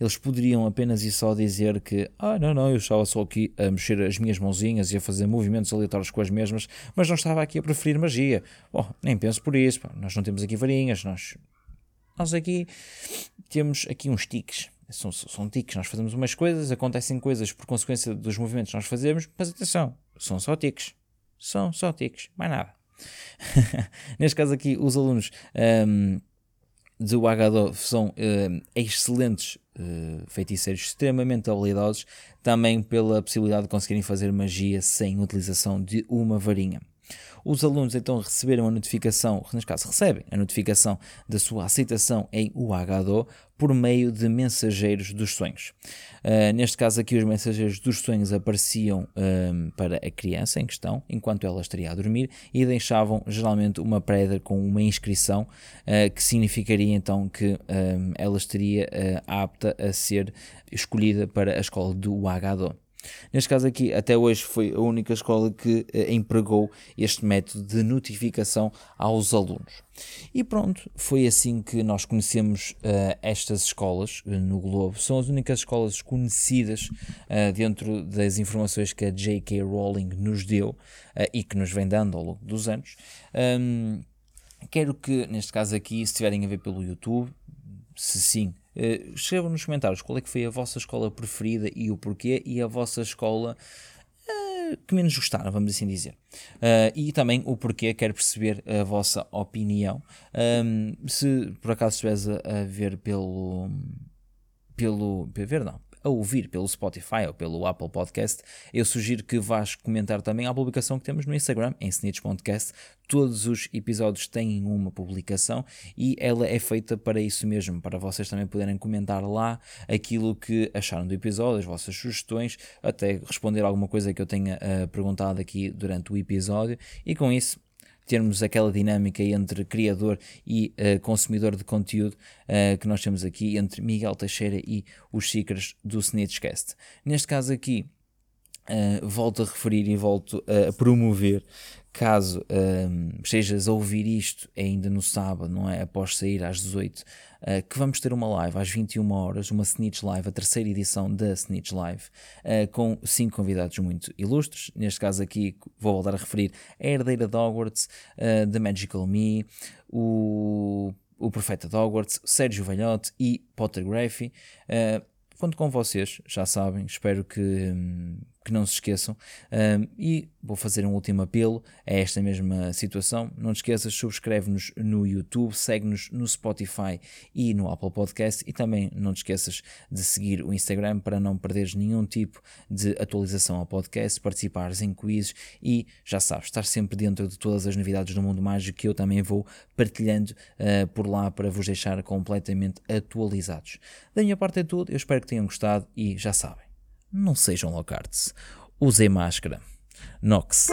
Eles 0.00 0.16
poderiam 0.16 0.66
apenas 0.66 1.02
e 1.02 1.12
só 1.12 1.34
dizer 1.34 1.78
que, 1.82 2.10
ah, 2.18 2.38
não, 2.38 2.54
não, 2.54 2.70
eu 2.70 2.76
estava 2.76 3.04
só 3.04 3.20
aqui 3.20 3.52
a 3.58 3.70
mexer 3.70 4.00
as 4.00 4.18
minhas 4.18 4.38
mãozinhas 4.38 4.92
e 4.92 4.96
a 4.96 5.00
fazer 5.00 5.26
movimentos 5.26 5.70
aleatórios 5.74 6.10
com 6.10 6.22
as 6.22 6.30
mesmas, 6.30 6.66
mas 6.96 7.06
não 7.06 7.16
estava 7.16 7.42
aqui 7.42 7.58
a 7.58 7.62
preferir 7.62 7.98
magia. 7.98 8.42
Bom, 8.72 8.90
nem 9.02 9.14
penso 9.18 9.42
por 9.42 9.54
isso, 9.54 9.80
nós 9.96 10.16
não 10.16 10.22
temos 10.22 10.42
aqui 10.42 10.56
varinhas, 10.56 11.04
nós, 11.04 11.36
nós 12.18 12.32
aqui 12.32 12.66
temos 13.50 13.86
aqui 13.90 14.08
uns 14.08 14.26
tiques 14.26 14.70
são, 14.88 15.10
são 15.10 15.48
tiques. 15.48 15.74
Nós 15.74 15.86
fazemos 15.86 16.14
umas 16.14 16.34
coisas, 16.34 16.70
acontecem 16.70 17.18
coisas 17.18 17.52
por 17.52 17.66
consequência 17.66 18.14
dos 18.14 18.38
movimentos 18.38 18.70
que 18.70 18.76
nós 18.76 18.86
fazemos, 18.86 19.28
mas 19.36 19.50
atenção, 19.50 19.96
são 20.18 20.38
só 20.38 20.54
tiques. 20.56 20.94
São 21.42 21.72
só 21.72 21.92
tiques, 21.92 22.30
mais 22.36 22.52
nada. 22.52 22.72
Neste 24.16 24.36
caso 24.36 24.54
aqui, 24.54 24.76
os 24.78 24.96
alunos 24.96 25.32
um, 25.88 26.20
de 27.00 27.16
Wagado 27.16 27.74
são 27.74 28.10
uh, 28.10 28.62
excelentes 28.76 29.56
uh, 29.76 30.24
feiticeiros, 30.28 30.82
extremamente 30.82 31.50
habilidosos, 31.50 32.06
também 32.44 32.80
pela 32.80 33.20
possibilidade 33.20 33.64
de 33.64 33.68
conseguirem 33.68 34.02
fazer 34.02 34.30
magia 34.30 34.80
sem 34.80 35.18
utilização 35.18 35.82
de 35.82 36.06
uma 36.08 36.38
varinha. 36.38 36.80
Os 37.44 37.64
alunos 37.64 37.94
então 37.94 38.18
receberam 38.18 38.68
a 38.68 38.70
notificação, 38.70 39.44
neste 39.52 39.66
caso 39.66 39.88
recebem 39.88 40.24
a 40.30 40.36
notificação 40.36 40.98
da 41.28 41.38
sua 41.38 41.64
aceitação 41.64 42.28
em 42.32 42.52
UHDO 42.54 43.26
por 43.58 43.72
meio 43.74 44.10
de 44.10 44.28
mensageiros 44.28 45.12
dos 45.12 45.34
sonhos. 45.34 45.72
Uh, 46.24 46.52
neste 46.52 46.76
caso 46.76 47.00
aqui 47.00 47.16
os 47.16 47.24
mensageiros 47.24 47.78
dos 47.78 47.98
sonhos 48.00 48.32
apareciam 48.32 49.06
um, 49.16 49.70
para 49.76 49.96
a 49.96 50.10
criança 50.10 50.60
em 50.60 50.66
questão, 50.66 51.02
enquanto 51.08 51.46
ela 51.46 51.60
estaria 51.60 51.90
a 51.90 51.94
dormir, 51.94 52.30
e 52.52 52.66
deixavam 52.66 53.22
geralmente 53.26 53.80
uma 53.80 54.00
pedra 54.00 54.40
com 54.40 54.58
uma 54.58 54.82
inscrição, 54.82 55.42
uh, 55.42 56.12
que 56.12 56.22
significaria 56.22 56.94
então 56.94 57.28
que 57.28 57.56
ela 58.16 58.36
estaria 58.36 58.84
uh, 58.84 59.22
apta 59.26 59.76
a 59.78 59.92
ser 59.92 60.34
escolhida 60.70 61.26
para 61.26 61.56
a 61.56 61.60
escola 61.60 61.94
do 61.94 62.14
UHDO. 62.14 62.81
Neste 63.32 63.48
caso 63.48 63.66
aqui, 63.66 63.92
até 63.92 64.16
hoje 64.16 64.42
foi 64.42 64.72
a 64.72 64.80
única 64.80 65.12
escola 65.12 65.50
que 65.50 65.86
eh, 65.92 66.12
empregou 66.12 66.70
este 66.96 67.24
método 67.24 67.64
de 67.64 67.82
notificação 67.82 68.72
aos 68.96 69.32
alunos. 69.34 69.82
E 70.32 70.42
pronto, 70.42 70.90
foi 70.94 71.26
assim 71.26 71.62
que 71.62 71.82
nós 71.82 72.04
conhecemos 72.04 72.74
uh, 72.78 73.18
estas 73.20 73.64
escolas 73.64 74.22
uh, 74.24 74.30
no 74.30 74.58
Globo. 74.58 74.98
São 74.98 75.18
as 75.18 75.28
únicas 75.28 75.60
escolas 75.60 76.00
conhecidas 76.00 76.88
uh, 76.88 77.52
dentro 77.54 78.02
das 78.04 78.38
informações 78.38 78.92
que 78.92 79.04
a 79.04 79.10
J.K. 79.10 79.62
Rowling 79.62 80.10
nos 80.16 80.44
deu 80.44 80.76
e 81.32 81.44
que 81.44 81.56
nos 81.56 81.70
vem 81.70 81.86
dando 81.86 82.16
ao 82.16 82.24
longo 82.24 82.44
dos 82.44 82.68
anos. 82.68 82.96
Um, 83.60 84.00
quero 84.70 84.94
que, 84.94 85.26
neste 85.26 85.52
caso 85.52 85.76
aqui, 85.76 85.96
se 85.96 86.12
estiverem 86.12 86.44
a 86.44 86.48
ver 86.48 86.58
pelo 86.58 86.82
YouTube, 86.82 87.30
se 87.94 88.20
sim, 88.20 88.54
Uh, 88.76 89.14
escrevam 89.14 89.50
nos 89.50 89.64
comentários 89.64 90.02
qual 90.02 90.18
é 90.18 90.20
que 90.20 90.28
foi 90.28 90.44
a 90.44 90.50
vossa 90.50 90.78
escola 90.78 91.10
preferida 91.10 91.70
e 91.74 91.90
o 91.90 91.96
porquê, 91.96 92.42
e 92.44 92.60
a 92.60 92.66
vossa 92.66 93.02
escola 93.02 93.56
uh, 94.28 94.76
que 94.86 94.94
menos 94.94 95.14
gostaram, 95.14 95.50
vamos 95.50 95.74
assim 95.74 95.86
dizer. 95.86 96.14
Uh, 96.56 96.92
e 96.94 97.12
também 97.12 97.42
o 97.44 97.56
porquê, 97.56 97.92
quero 97.94 98.14
perceber 98.14 98.62
a 98.66 98.82
vossa 98.84 99.26
opinião. 99.30 100.02
Um, 100.64 100.94
se 101.06 101.52
por 101.60 101.72
acaso 101.72 101.94
estiveres 101.94 102.28
a, 102.28 102.60
a 102.60 102.64
ver 102.64 102.96
pelo. 102.96 103.70
pelo. 104.76 105.28
ver 105.34 105.64
não, 105.64 105.80
a 106.02 106.08
ouvir 106.08 106.48
pelo 106.48 106.66
Spotify 106.66 107.26
ou 107.26 107.34
pelo 107.34 107.66
Apple 107.66 107.88
Podcast, 107.88 108.42
eu 108.72 108.84
sugiro 108.84 109.24
que 109.24 109.38
vás 109.38 109.74
comentar 109.74 110.22
também 110.22 110.46
a 110.46 110.54
publicação 110.54 110.98
que 110.98 111.04
temos 111.04 111.26
no 111.26 111.34
Instagram, 111.34 111.74
em 111.80 111.88
Snitch 111.88 112.20
Podcast. 112.20 112.72
Todos 113.08 113.46
os 113.46 113.68
episódios 113.72 114.26
têm 114.26 114.64
uma 114.64 114.90
publicação 114.90 115.64
e 115.96 116.16
ela 116.18 116.46
é 116.46 116.58
feita 116.58 116.96
para 116.96 117.20
isso 117.20 117.46
mesmo, 117.46 117.80
para 117.80 117.98
vocês 117.98 118.28
também 118.28 118.46
poderem 118.46 118.78
comentar 118.78 119.22
lá 119.22 119.60
aquilo 119.88 120.34
que 120.34 120.70
acharam 120.72 121.06
do 121.06 121.12
episódio, 121.12 121.58
as 121.58 121.64
vossas 121.64 121.94
sugestões, 121.94 122.56
até 122.82 123.20
responder 123.26 123.62
alguma 123.62 123.88
coisa 123.88 124.14
que 124.14 124.22
eu 124.22 124.26
tenha 124.26 124.56
uh, 124.56 124.88
perguntado 124.88 125.40
aqui 125.40 125.70
durante 125.70 126.12
o 126.12 126.16
episódio. 126.16 126.78
E 127.04 127.14
com 127.14 127.30
isso, 127.30 127.60
termos 128.06 128.42
aquela 128.42 128.72
dinâmica 128.72 129.22
entre 129.22 129.64
criador 129.64 130.18
e 130.46 130.74
uh, 130.78 131.00
consumidor 131.00 131.56
de 131.56 131.64
conteúdo 131.64 132.14
uh, 132.14 132.78
que 132.78 132.88
nós 132.88 133.02
temos 133.02 133.24
aqui 133.24 133.56
entre 133.56 133.82
Miguel 133.82 134.14
Teixeira 134.14 134.56
e 134.56 134.84
os 135.12 135.30
seekers 135.30 135.76
do 135.84 135.98
Snitchcast. 135.98 136.74
Neste 137.04 137.28
caso 137.28 137.52
aqui, 137.52 137.86
uh, 138.68 139.06
volto 139.06 139.42
a 139.42 139.44
referir 139.44 139.88
e 139.88 139.96
volto 139.96 140.42
a 140.46 140.72
promover 140.72 141.44
caso 141.92 142.44
um, 142.50 143.20
estejas 143.22 143.68
a 143.68 143.72
ouvir 143.72 144.06
isto 144.06 144.48
ainda 144.56 144.88
no 144.88 145.02
sábado, 145.02 145.52
não 145.52 145.68
é? 145.68 145.82
Após 145.82 146.16
sair 146.16 146.42
às 146.42 146.62
18, 146.62 147.04
uh, 147.42 147.62
que 147.68 147.78
vamos 147.78 148.00
ter 148.00 148.12
uma 148.12 148.26
live 148.26 148.58
às 148.58 148.70
21 148.70 149.10
horas, 149.12 149.50
uma 149.50 149.62
Snitch 149.62 150.02
Live, 150.02 150.28
a 150.28 150.32
terceira 150.32 150.68
edição 150.68 151.12
da 151.12 151.32
Snitch 151.32 151.72
Live, 151.72 152.04
uh, 152.44 152.68
com 152.70 152.98
cinco 153.04 153.36
convidados 153.36 153.78
muito 153.78 154.12
ilustres. 154.16 154.70
Neste 154.74 155.00
caso 155.00 155.22
aqui, 155.22 155.56
vou 155.78 155.94
voltar 155.94 156.14
a 156.14 156.18
referir 156.18 156.52
a 156.80 156.86
herdeira 156.86 157.28
de 157.28 157.36
Hogwarts, 157.36 157.88
uh, 158.16 158.50
The 158.50 158.58
Magical 158.58 159.06
Me, 159.06 159.46
o, 159.88 160.92
o 161.18 161.30
Profeta 161.30 161.68
de 161.68 161.76
Hogwarts, 161.76 162.20
Sérgio 162.24 162.64
Velhote 162.64 163.12
e 163.18 163.44
Potter 163.54 163.84
Graffy. 163.84 164.32
Uh, 164.68 165.04
conto 165.38 165.56
com 165.56 165.68
vocês, 165.68 166.20
já 166.26 166.46
sabem, 166.46 166.86
espero 166.86 167.24
que, 167.24 167.40
hum, 167.40 168.18
que 168.44 168.52
não 168.52 168.66
se 168.66 168.74
esqueçam. 168.74 169.16
Um, 169.50 169.86
e 169.98 170.28
vou 170.42 170.56
fazer 170.56 170.84
um 170.84 170.92
último 170.92 171.22
apelo 171.22 171.62
a 171.86 171.94
esta 171.94 172.20
mesma 172.20 172.72
situação. 172.72 173.30
Não 173.36 173.52
te 173.52 173.56
esqueças, 173.56 173.94
subscreve-nos 173.94 174.72
no 174.76 175.06
YouTube, 175.06 175.52
segue-nos 175.54 176.10
no 176.10 176.26
Spotify 176.26 177.00
e 177.34 177.54
no 177.54 177.70
Apple 177.70 177.90
Podcast. 177.90 178.44
E 178.46 178.52
também 178.52 178.90
não 178.94 179.12
te 179.12 179.18
esqueças 179.18 179.62
de 179.90 180.02
seguir 180.02 180.42
o 180.42 180.52
Instagram 180.52 180.98
para 180.98 181.20
não 181.20 181.36
perderes 181.36 181.74
nenhum 181.74 182.04
tipo 182.04 182.42
de 182.70 182.90
atualização 183.00 183.56
ao 183.56 183.66
podcast, 183.66 184.20
participares 184.20 184.82
em 184.82 184.92
quizzes 184.92 185.34
e 185.62 185.86
já 186.04 186.20
sabes, 186.20 186.46
estar 186.46 186.64
sempre 186.64 186.96
dentro 186.96 187.28
de 187.28 187.38
todas 187.38 187.66
as 187.66 187.76
novidades 187.76 188.14
do 188.14 188.22
mundo 188.22 188.42
mágico 188.42 188.78
que 188.78 188.88
eu 188.88 188.94
também 188.94 189.22
vou 189.22 189.46
partilhando 189.76 190.32
uh, 190.32 190.86
por 190.88 191.06
lá 191.06 191.30
para 191.30 191.50
vos 191.50 191.66
deixar 191.66 192.02
completamente 192.02 192.80
atualizados. 192.88 193.78
Da 194.14 194.22
minha 194.22 194.36
parte 194.36 194.60
é 194.60 194.64
tudo, 194.64 194.90
eu 194.90 194.96
espero 194.96 195.20
que 195.20 195.26
tenham 195.26 195.44
gostado 195.44 195.86
e 195.96 196.16
já 196.18 196.32
sabem 196.32 196.61
não 197.12 197.34
sejam 197.34 197.70
locards. 197.70 198.34
Usem 198.80 199.08
máscara. 199.08 199.60
Nox. 200.20 200.68